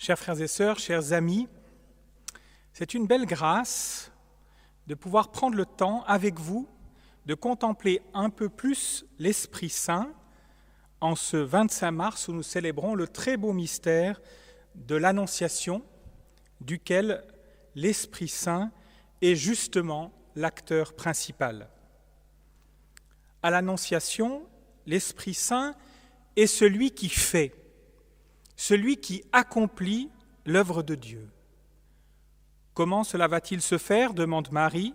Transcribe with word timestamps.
Chers 0.00 0.16
frères 0.16 0.40
et 0.40 0.46
sœurs, 0.46 0.78
chers 0.78 1.12
amis, 1.12 1.48
c'est 2.72 2.94
une 2.94 3.08
belle 3.08 3.26
grâce 3.26 4.12
de 4.86 4.94
pouvoir 4.94 5.32
prendre 5.32 5.56
le 5.56 5.66
temps 5.66 6.04
avec 6.06 6.38
vous 6.38 6.68
de 7.26 7.34
contempler 7.34 8.00
un 8.14 8.30
peu 8.30 8.48
plus 8.48 9.04
l'Esprit 9.18 9.70
Saint 9.70 10.12
en 11.00 11.16
ce 11.16 11.36
25 11.36 11.90
mars 11.90 12.28
où 12.28 12.32
nous 12.32 12.44
célébrons 12.44 12.94
le 12.94 13.08
très 13.08 13.36
beau 13.36 13.52
mystère 13.52 14.20
de 14.76 14.94
l'Annonciation, 14.94 15.82
duquel 16.60 17.24
l'Esprit 17.74 18.28
Saint 18.28 18.70
est 19.20 19.34
justement 19.34 20.12
l'acteur 20.36 20.94
principal. 20.94 21.68
À 23.42 23.50
l'Annonciation, 23.50 24.46
l'Esprit 24.86 25.34
Saint 25.34 25.74
est 26.36 26.46
celui 26.46 26.92
qui 26.92 27.08
fait, 27.08 27.52
celui 28.58 28.96
qui 28.96 29.22
accomplit 29.32 30.10
l'œuvre 30.44 30.82
de 30.82 30.96
Dieu. 30.96 31.30
Comment 32.74 33.04
cela 33.04 33.28
va-t-il 33.28 33.62
se 33.62 33.78
faire? 33.78 34.14
demande 34.14 34.50
Marie. 34.50 34.94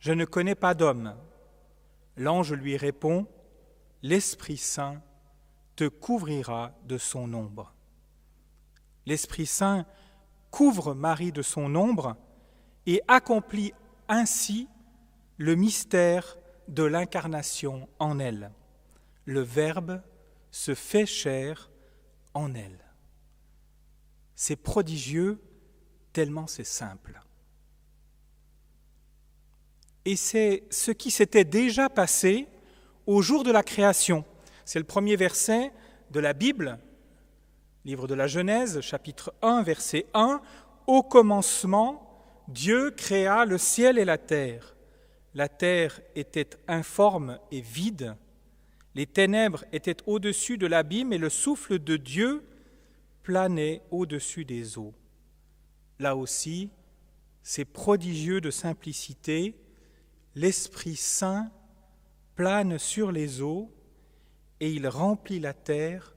Je 0.00 0.12
ne 0.12 0.24
connais 0.24 0.54
pas 0.54 0.74
d'homme. 0.74 1.14
L'ange 2.16 2.54
lui 2.54 2.76
répond, 2.76 3.26
L'Esprit 4.02 4.56
Saint 4.56 5.02
te 5.76 5.86
couvrira 5.88 6.72
de 6.86 6.96
son 6.96 7.34
ombre. 7.34 7.74
L'Esprit 9.04 9.46
Saint 9.46 9.84
couvre 10.50 10.94
Marie 10.94 11.32
de 11.32 11.42
son 11.42 11.74
ombre 11.74 12.16
et 12.86 13.02
accomplit 13.08 13.74
ainsi 14.08 14.68
le 15.36 15.54
mystère 15.54 16.38
de 16.68 16.84
l'incarnation 16.84 17.90
en 17.98 18.18
elle. 18.18 18.52
Le 19.26 19.40
Verbe 19.40 20.00
se 20.50 20.74
fait 20.74 21.06
chair 21.06 21.69
en 22.34 22.54
elle. 22.54 22.84
C'est 24.34 24.56
prodigieux 24.56 25.38
tellement 26.12 26.46
c'est 26.46 26.64
simple. 26.64 27.20
Et 30.04 30.16
c'est 30.16 30.64
ce 30.70 30.90
qui 30.90 31.10
s'était 31.10 31.44
déjà 31.44 31.88
passé 31.88 32.48
au 33.06 33.22
jour 33.22 33.44
de 33.44 33.52
la 33.52 33.62
création. 33.62 34.24
C'est 34.64 34.78
le 34.78 34.84
premier 34.84 35.16
verset 35.16 35.72
de 36.10 36.20
la 36.20 36.32
Bible, 36.32 36.78
livre 37.84 38.06
de 38.06 38.14
la 38.14 38.26
Genèse, 38.26 38.80
chapitre 38.80 39.34
1, 39.42 39.62
verset 39.62 40.06
1. 40.14 40.40
Au 40.86 41.02
commencement, 41.02 42.44
Dieu 42.48 42.90
créa 42.90 43.44
le 43.44 43.58
ciel 43.58 43.98
et 43.98 44.04
la 44.04 44.18
terre. 44.18 44.74
La 45.34 45.48
terre 45.48 46.00
était 46.16 46.50
informe 46.66 47.38
et 47.52 47.60
vide. 47.60 48.16
Les 48.94 49.06
ténèbres 49.06 49.64
étaient 49.72 49.96
au-dessus 50.06 50.58
de 50.58 50.66
l'abîme 50.66 51.12
et 51.12 51.18
le 51.18 51.28
souffle 51.28 51.78
de 51.78 51.96
Dieu 51.96 52.44
planait 53.22 53.82
au-dessus 53.90 54.44
des 54.44 54.78
eaux. 54.78 54.94
Là 55.98 56.16
aussi, 56.16 56.70
c'est 57.42 57.64
prodigieux 57.64 58.40
de 58.40 58.50
simplicité. 58.50 59.54
L'Esprit 60.34 60.96
Saint 60.96 61.50
plane 62.34 62.78
sur 62.78 63.12
les 63.12 63.42
eaux 63.42 63.70
et 64.60 64.70
il 64.70 64.88
remplit 64.88 65.40
la 65.40 65.52
terre 65.52 66.14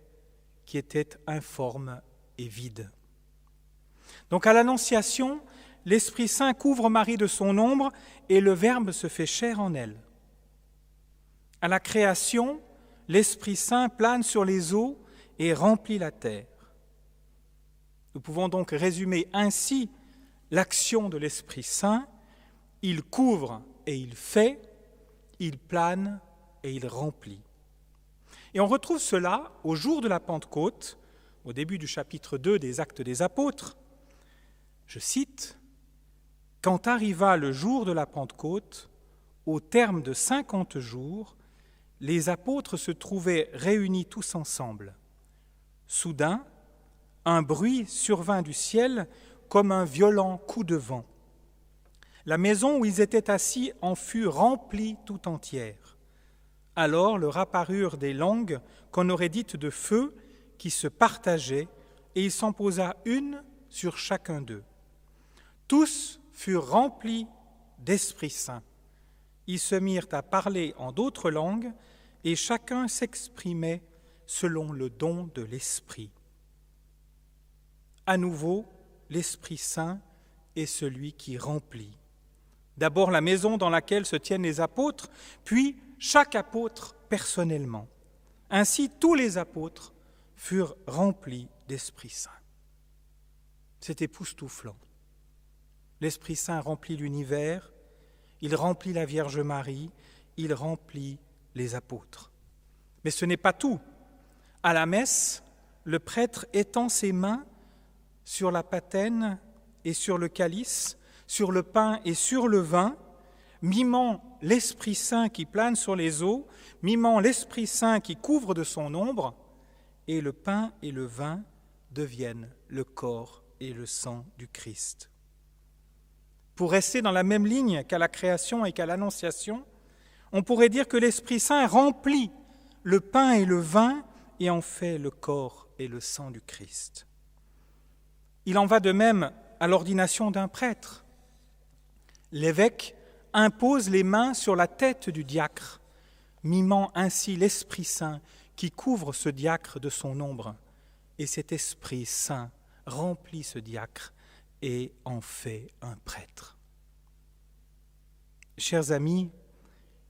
qui 0.66 0.78
était 0.78 1.10
informe 1.28 2.02
et 2.38 2.48
vide. 2.48 2.92
Donc 4.30 4.48
à 4.48 4.54
l'Annonciation, 4.54 5.42
l'Esprit 5.86 6.28
Saint 6.28 6.54
couvre 6.54 6.90
Marie 6.90 7.18
de 7.18 7.28
son 7.28 7.58
ombre 7.58 7.92
et 8.30 8.42
le 8.42 8.54
Verbe 8.54 8.92
se 8.92 9.08
fait 9.08 9.26
chair 9.26 9.60
en 9.60 9.74
elle. 9.74 10.00
À 11.64 11.70
la 11.70 11.80
création, 11.80 12.60
l'Esprit 13.08 13.56
Saint 13.56 13.88
plane 13.88 14.22
sur 14.22 14.44
les 14.44 14.74
eaux 14.74 15.00
et 15.40 15.54
remplit 15.54 15.98
la 15.98 16.12
terre. 16.12 16.46
Nous 18.14 18.20
pouvons 18.20 18.50
donc 18.50 18.72
résumer 18.72 19.30
ainsi 19.32 19.90
l'action 20.52 21.08
de 21.08 21.18
l'Esprit 21.18 21.64
Saint. 21.64 22.06
Il 22.82 23.02
couvre 23.02 23.62
et 23.88 23.96
il 23.96 24.14
fait, 24.14 24.60
il 25.40 25.58
plane 25.58 26.20
et 26.64 26.74
il 26.74 26.86
remplit. 26.86 27.42
Et 28.54 28.60
on 28.60 28.68
retrouve 28.68 29.00
cela 29.00 29.50
au 29.64 29.74
jour 29.74 30.02
de 30.02 30.10
la 30.10 30.20
Pentecôte, 30.20 30.98
au 31.46 31.54
début 31.54 31.78
du 31.78 31.88
chapitre 31.88 32.38
2 32.38 32.60
des 32.60 32.82
Actes 32.82 33.02
des 33.02 33.22
Apôtres. 33.22 33.78
Je 34.86 35.00
cite, 35.00 35.58
Quand 36.62 36.88
arriva 36.88 37.38
le 37.38 37.54
jour 37.54 37.86
de 37.86 37.94
la 37.94 38.06
Pentecôte, 38.06 38.90
au 39.46 39.62
terme 39.62 40.02
de 40.02 40.12
cinquante 40.12 40.78
jours, 40.78 41.38
les 42.04 42.28
apôtres 42.28 42.76
se 42.76 42.92
trouvaient 42.92 43.50
réunis 43.54 44.06
tous 44.06 44.36
ensemble. 44.36 44.94
Soudain, 45.88 46.46
un 47.24 47.42
bruit 47.42 47.86
survint 47.88 48.42
du 48.42 48.52
ciel 48.52 49.08
comme 49.48 49.72
un 49.72 49.86
violent 49.86 50.38
coup 50.38 50.66
de 50.66 50.76
vent. 50.76 51.06
La 52.26 52.38
maison 52.38 52.78
où 52.78 52.84
ils 52.84 53.00
étaient 53.00 53.32
assis 53.32 53.72
en 53.82 53.96
fut 53.96 54.28
remplie 54.28 54.98
tout 55.06 55.30
entière. 55.30 55.98
Alors 56.76 57.18
leur 57.18 57.38
apparurent 57.38 57.96
des 57.96 58.14
langues 58.14 58.60
qu'on 58.92 59.10
aurait 59.10 59.30
dites 59.30 59.56
de 59.56 59.70
feu 59.70 60.14
qui 60.58 60.72
se 60.72 60.90
partageaient, 60.90 61.70
et 62.16 62.26
il 62.26 62.32
s'en 62.32 62.52
posa 62.52 62.98
une 63.06 63.42
sur 63.70 63.98
chacun 63.98 64.42
d'eux. 64.42 64.64
Tous 65.70 66.20
furent 66.34 66.70
remplis 66.70 67.28
d'Esprit 67.80 68.30
Saint. 68.30 68.62
Ils 69.48 69.60
se 69.60 69.76
mirent 69.76 70.08
à 70.12 70.22
parler 70.22 70.74
en 70.78 70.92
d'autres 70.92 71.32
langues, 71.32 71.72
et 72.24 72.36
chacun 72.36 72.88
s'exprimait 72.88 73.82
selon 74.26 74.72
le 74.72 74.90
don 74.90 75.30
de 75.36 75.42
l'Esprit. 75.42 76.12
À 78.06 78.18
nouveau, 78.18 78.66
l'Esprit 79.10 79.58
Saint 79.58 80.02
est 80.56 80.66
celui 80.66 81.14
qui 81.14 81.38
remplit. 81.38 81.98
D'abord 82.78 83.12
la 83.12 83.22
maison 83.22 83.58
dans 83.58 83.70
laquelle 83.70 84.06
se 84.06 84.16
tiennent 84.16 84.44
les 84.44 84.60
apôtres, 84.60 85.10
puis 85.44 85.78
chaque 86.00 86.36
apôtre 86.36 86.96
personnellement. 87.10 87.88
Ainsi 88.50 88.90
tous 89.00 89.16
les 89.16 89.38
apôtres 89.38 89.94
furent 90.36 90.76
remplis 90.88 91.48
d'Esprit 91.68 92.10
Saint. 92.10 92.32
C'est 93.80 94.02
époustouflant. 94.02 94.78
L'Esprit 96.02 96.36
Saint 96.36 96.60
remplit 96.60 96.98
l'univers, 96.98 97.72
il 98.42 98.56
remplit 98.56 98.94
la 98.94 99.06
Vierge 99.06 99.40
Marie, 99.40 99.92
il 100.36 100.54
remplit 100.54 101.20
les 101.56 101.76
apôtres. 101.76 102.32
Mais 103.04 103.12
ce 103.12 103.26
n'est 103.26 103.38
pas 103.38 103.54
tout. 103.54 103.80
À 104.62 104.74
la 104.74 104.86
messe, 104.86 105.44
le 105.84 106.00
prêtre 106.00 106.46
étend 106.54 106.90
ses 106.90 107.12
mains 107.12 107.46
sur 108.24 108.52
la 108.52 108.64
patène 108.64 109.40
et 109.84 109.94
sur 109.94 110.18
le 110.18 110.30
calice, 110.30 110.98
sur 111.28 111.52
le 111.52 111.64
pain 111.64 112.00
et 112.06 112.14
sur 112.14 112.48
le 112.48 112.60
vin, 112.60 112.96
mimant 113.62 114.38
l'Esprit 114.42 114.96
Saint 114.96 115.30
qui 115.30 115.46
plane 115.46 115.76
sur 115.76 115.96
les 115.96 116.24
eaux, 116.24 116.48
mimant 116.82 117.20
l'Esprit 117.20 117.68
Saint 117.68 118.00
qui 118.00 118.16
couvre 118.16 118.54
de 118.54 118.64
son 118.64 118.94
ombre, 118.94 119.36
et 120.08 120.22
le 120.22 120.34
pain 120.34 120.74
et 120.82 120.92
le 120.92 121.06
vin 121.06 121.42
deviennent 121.92 122.50
le 122.68 122.84
corps 122.84 123.44
et 123.60 123.74
le 123.74 123.86
sang 123.86 124.26
du 124.38 124.48
Christ. 124.48 125.10
Pour 126.56 126.72
rester 126.72 127.02
dans 127.02 127.12
la 127.12 127.24
même 127.24 127.46
ligne 127.46 127.84
qu'à 127.84 127.98
la 127.98 128.08
création 128.08 128.66
et 128.66 128.74
qu'à 128.74 128.86
l'annonciation, 128.86 129.66
on 130.34 130.42
pourrait 130.42 130.70
dire 130.70 130.88
que 130.88 130.98
l'Esprit 130.98 131.40
Saint 131.40 131.66
remplit 131.68 132.32
le 132.82 133.00
pain 133.00 133.34
et 133.34 133.46
le 133.46 133.60
vin 133.60 134.04
et 134.40 134.50
en 134.50 134.62
fait 134.62 134.98
le 134.98 135.12
corps 135.12 135.68
et 135.78 135.88
le 135.88 136.00
sang 136.00 136.32
du 136.32 136.42
Christ. 136.42 137.08
Il 138.46 138.58
en 138.58 138.66
va 138.66 138.80
de 138.80 138.92
même 138.92 139.32
à 139.60 139.68
l'ordination 139.68 140.32
d'un 140.32 140.48
prêtre. 140.48 141.06
L'évêque 142.32 142.96
impose 143.32 143.90
les 143.90 144.04
mains 144.04 144.34
sur 144.34 144.56
la 144.56 144.68
tête 144.68 145.10
du 145.10 145.24
diacre, 145.24 145.80
mimant 146.44 146.92
ainsi 146.96 147.36
l'Esprit 147.36 147.86
Saint 147.86 148.20
qui 148.56 148.72
couvre 148.72 149.14
ce 149.14 149.30
diacre 149.30 149.80
de 149.80 149.90
son 149.90 150.20
ombre. 150.20 150.56
Et 151.20 151.28
cet 151.28 151.52
Esprit 151.52 152.06
Saint 152.06 152.52
remplit 152.88 153.44
ce 153.44 153.60
diacre 153.60 154.14
et 154.64 154.92
en 155.06 155.22
fait 155.22 155.70
un 155.82 155.96
prêtre. 156.06 156.58
Chers 158.58 158.92
amis, 158.92 159.32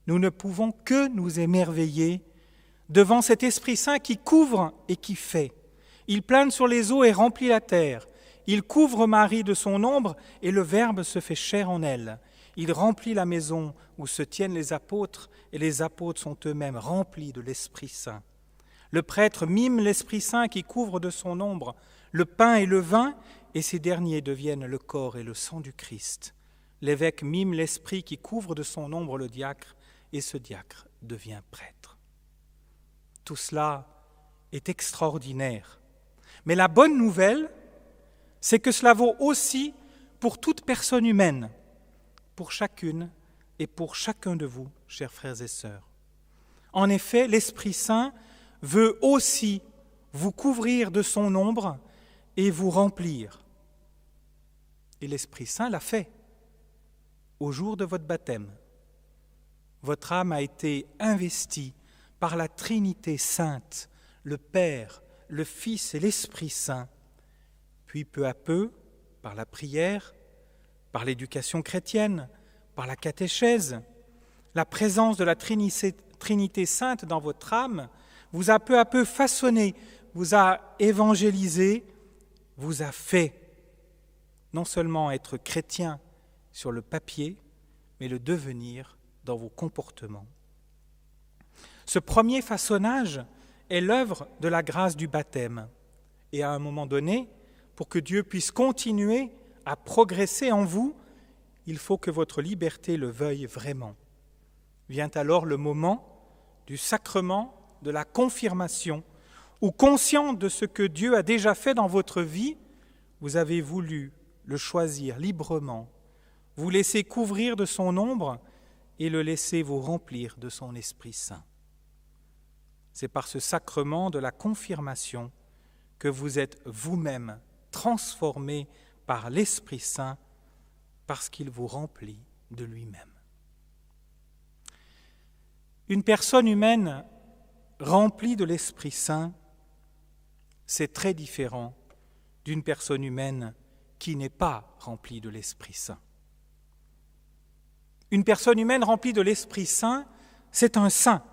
nous 0.08 0.20
ne 0.20 0.30
pouvons 0.30 0.72
que 0.72 1.08
nous 1.10 1.40
émerveiller 1.40 2.22
devant 2.90 3.22
cet 3.22 3.44
Esprit 3.44 3.78
Saint 3.78 4.00
qui 4.00 4.18
couvre 4.18 4.74
et 4.88 4.96
qui 4.96 5.16
fait. 5.16 5.52
Il 6.08 6.22
plane 6.22 6.52
sur 6.52 6.68
les 6.68 6.92
eaux 6.92 7.04
et 7.04 7.12
remplit 7.12 7.48
la 7.48 7.62
terre. 7.62 8.08
Il 8.46 8.62
couvre 8.62 9.08
Marie 9.08 9.44
de 9.44 9.54
son 9.54 9.84
ombre 9.84 10.16
et 10.42 10.52
le 10.52 10.62
Verbe 10.62 11.04
se 11.04 11.20
fait 11.20 11.36
chair 11.36 11.70
en 11.70 11.82
elle. 11.82 12.20
Il 12.58 12.72
remplit 12.72 13.14
la 13.14 13.26
maison 13.26 13.74
où 13.98 14.06
se 14.06 14.22
tiennent 14.22 14.54
les 14.54 14.74
apôtres 14.74 15.30
et 15.54 15.58
les 15.58 15.82
apôtres 15.82 16.22
sont 16.22 16.38
eux-mêmes 16.46 16.78
remplis 16.78 17.32
de 17.32 17.42
l'Esprit 17.42 17.88
Saint. 17.88 18.22
Le 18.92 19.02
prêtre 19.02 19.48
mime 19.48 19.80
l'Esprit 19.80 20.22
Saint 20.22 20.48
qui 20.48 20.64
couvre 20.64 21.00
de 21.00 21.10
son 21.10 21.40
ombre 21.40 21.76
le 22.12 22.26
pain 22.26 22.56
et 22.56 22.68
le 22.68 22.80
vin 22.80 23.16
et 23.56 23.64
ces 23.64 23.80
derniers 23.80 24.22
deviennent 24.22 24.66
le 24.66 24.78
corps 24.78 25.18
et 25.18 25.24
le 25.24 25.34
sang 25.34 25.62
du 25.62 25.74
Christ. 25.74 26.36
L'évêque 26.82 27.24
mime 27.24 27.54
l'Esprit 27.54 28.04
qui 28.04 28.18
couvre 28.18 28.54
de 28.54 28.62
son 28.62 28.94
ombre 28.94 29.18
le 29.18 29.28
diacre 29.28 29.76
et 30.14 30.22
ce 30.22 30.38
diacre 30.38 30.88
devient 31.02 31.42
prêtre. 31.52 31.98
Tout 33.26 33.36
cela 33.36 33.88
est 34.52 34.70
extraordinaire. 34.70 35.82
Mais 36.46 36.56
la 36.56 36.68
bonne 36.68 36.98
nouvelle, 36.98 37.50
c'est 38.40 38.60
que 38.60 38.72
cela 38.72 38.94
vaut 38.94 39.16
aussi 39.20 39.74
pour 40.20 40.40
toute 40.40 40.64
personne 40.66 41.06
humaine, 41.06 41.50
pour 42.36 42.52
chacune 42.52 43.10
et 43.60 43.68
pour 43.68 43.96
chacun 43.96 44.36
de 44.36 44.46
vous, 44.46 44.70
chers 44.88 45.12
frères 45.12 45.42
et 45.42 45.48
sœurs. 45.48 45.90
En 46.72 46.90
effet, 46.90 47.28
l'Esprit 47.28 47.74
Saint 47.74 48.14
veut 48.62 48.98
aussi 49.02 49.62
vous 50.12 50.32
couvrir 50.32 50.92
de 50.92 51.02
son 51.02 51.34
ombre 51.36 51.80
et 52.38 52.52
vous 52.52 52.70
remplir. 52.70 53.44
Et 55.02 55.08
l'Esprit 55.08 55.46
Saint 55.46 55.70
l'a 55.70 55.80
fait 55.80 56.10
au 57.40 57.52
jour 57.52 57.78
de 57.78 57.86
votre 57.86 58.06
baptême. 58.06 58.50
Votre 59.84 60.14
âme 60.14 60.32
a 60.32 60.42
été 60.42 60.88
investie 61.00 61.74
par 62.20 62.38
la 62.38 62.48
Trinité 62.48 63.18
sainte, 63.18 63.90
le 64.24 64.38
Père, 64.38 65.04
le 65.28 65.44
Fils 65.44 65.94
et 65.94 66.00
l'Esprit 66.00 66.50
Saint. 66.50 66.88
Puis 67.86 68.06
peu 68.06 68.26
à 68.26 68.34
peu, 68.34 68.72
par 69.22 69.36
la 69.36 69.46
prière, 69.46 70.16
par 70.94 71.04
l'éducation 71.04 71.62
chrétienne, 71.62 72.30
par 72.76 72.88
la 72.88 72.96
catéchèse, 72.96 73.82
la 74.56 74.66
présence 74.66 75.18
de 75.18 75.26
la 75.26 75.36
Trinité, 75.36 76.66
sainte 76.66 77.04
dans 77.06 77.20
votre 77.20 77.52
âme 77.52 77.90
vous 78.32 78.50
a 78.50 78.60
peu 78.60 78.80
à 78.80 78.86
peu 78.86 79.04
façonné, 79.04 79.76
vous 80.14 80.34
a 80.34 80.76
évangélisé, 80.80 81.84
vous 82.58 82.82
a 82.82 82.92
fait 82.92 83.34
non 84.54 84.66
seulement 84.66 85.12
être 85.12 85.38
chrétien 85.38 86.00
sur 86.52 86.72
le 86.72 86.82
papier, 86.82 87.38
mais 88.00 88.08
le 88.08 88.20
devenir 88.20 88.98
dans 89.24 89.36
vos 89.36 89.50
comportements. 89.50 90.26
Ce 91.86 92.00
premier 92.00 92.42
façonnage 92.42 93.22
est 93.70 93.82
l'œuvre 93.82 94.28
de 94.40 94.48
la 94.48 94.64
grâce 94.64 94.96
du 94.96 95.08
baptême. 95.08 95.68
Et 96.32 96.44
à 96.44 96.52
un 96.52 96.60
moment 96.60 96.86
donné, 96.86 97.30
pour 97.76 97.88
que 97.90 98.00
Dieu 98.00 98.24
puisse 98.24 98.52
continuer 98.52 99.32
à 99.66 99.76
progresser 99.76 100.52
en 100.52 100.66
vous, 100.66 100.96
il 101.66 101.78
faut 101.78 101.98
que 101.98 102.12
votre 102.12 102.42
liberté 102.42 102.98
le 102.98 103.10
veuille 103.10 103.46
vraiment. 103.46 103.96
Vient 104.90 105.10
alors 105.16 105.46
le 105.46 105.58
moment 105.58 106.10
du 106.68 106.78
sacrement 106.78 107.56
de 107.82 107.92
la 107.92 108.06
confirmation, 108.06 109.04
où 109.62 109.72
conscient 109.72 110.34
de 110.34 110.50
ce 110.50 110.66
que 110.66 110.84
Dieu 110.84 111.16
a 111.16 111.24
déjà 111.24 111.56
fait 111.56 111.74
dans 111.74 111.88
votre 111.88 112.22
vie, 112.22 112.58
vous 113.22 113.38
avez 113.38 113.62
voulu 113.62 114.12
le 114.46 114.58
choisir 114.58 115.18
librement, 115.18 115.90
vous 116.58 116.70
laisser 116.70 117.04
couvrir 117.04 117.56
de 117.56 117.66
son 117.66 117.98
ombre 117.98 118.40
et 119.04 119.10
le 119.10 119.22
laisser 119.22 119.64
vous 119.64 119.82
remplir 119.82 120.38
de 120.38 120.48
son 120.48 120.76
Esprit 120.76 121.12
Saint. 121.12 121.44
C'est 122.94 123.10
par 123.10 123.28
ce 123.28 123.38
sacrement 123.38 124.10
de 124.10 124.18
la 124.18 124.32
confirmation 124.32 125.30
que 126.00 126.08
vous 126.08 126.40
êtes 126.40 126.62
vous-même 126.66 127.38
transformé 127.70 128.66
par 129.06 129.30
l'Esprit 129.30 129.82
Saint 129.82 130.18
parce 131.06 131.28
qu'il 131.28 131.50
vous 131.50 131.68
remplit 131.68 132.22
de 132.52 132.64
lui-même. 132.64 133.12
Une 135.90 136.04
personne 136.04 136.48
humaine 136.48 137.04
remplie 137.82 138.38
de 138.38 138.46
l'Esprit 138.46 138.92
Saint, 138.92 139.34
c'est 140.66 140.94
très 140.94 141.14
différent 141.14 141.76
d'une 142.46 142.64
personne 142.64 143.04
humaine 143.04 143.54
qui 144.00 144.16
n'est 144.16 144.30
pas 144.30 144.74
remplie 144.80 145.20
de 145.20 145.28
l'Esprit 145.28 145.74
Saint. 145.74 146.00
Une 148.14 148.24
personne 148.24 148.60
humaine 148.60 148.84
remplie 148.84 149.12
de 149.12 149.24
l'Esprit 149.24 149.66
Saint, 149.66 150.06
c'est 150.52 150.78
un 150.78 150.92
saint, 150.92 151.24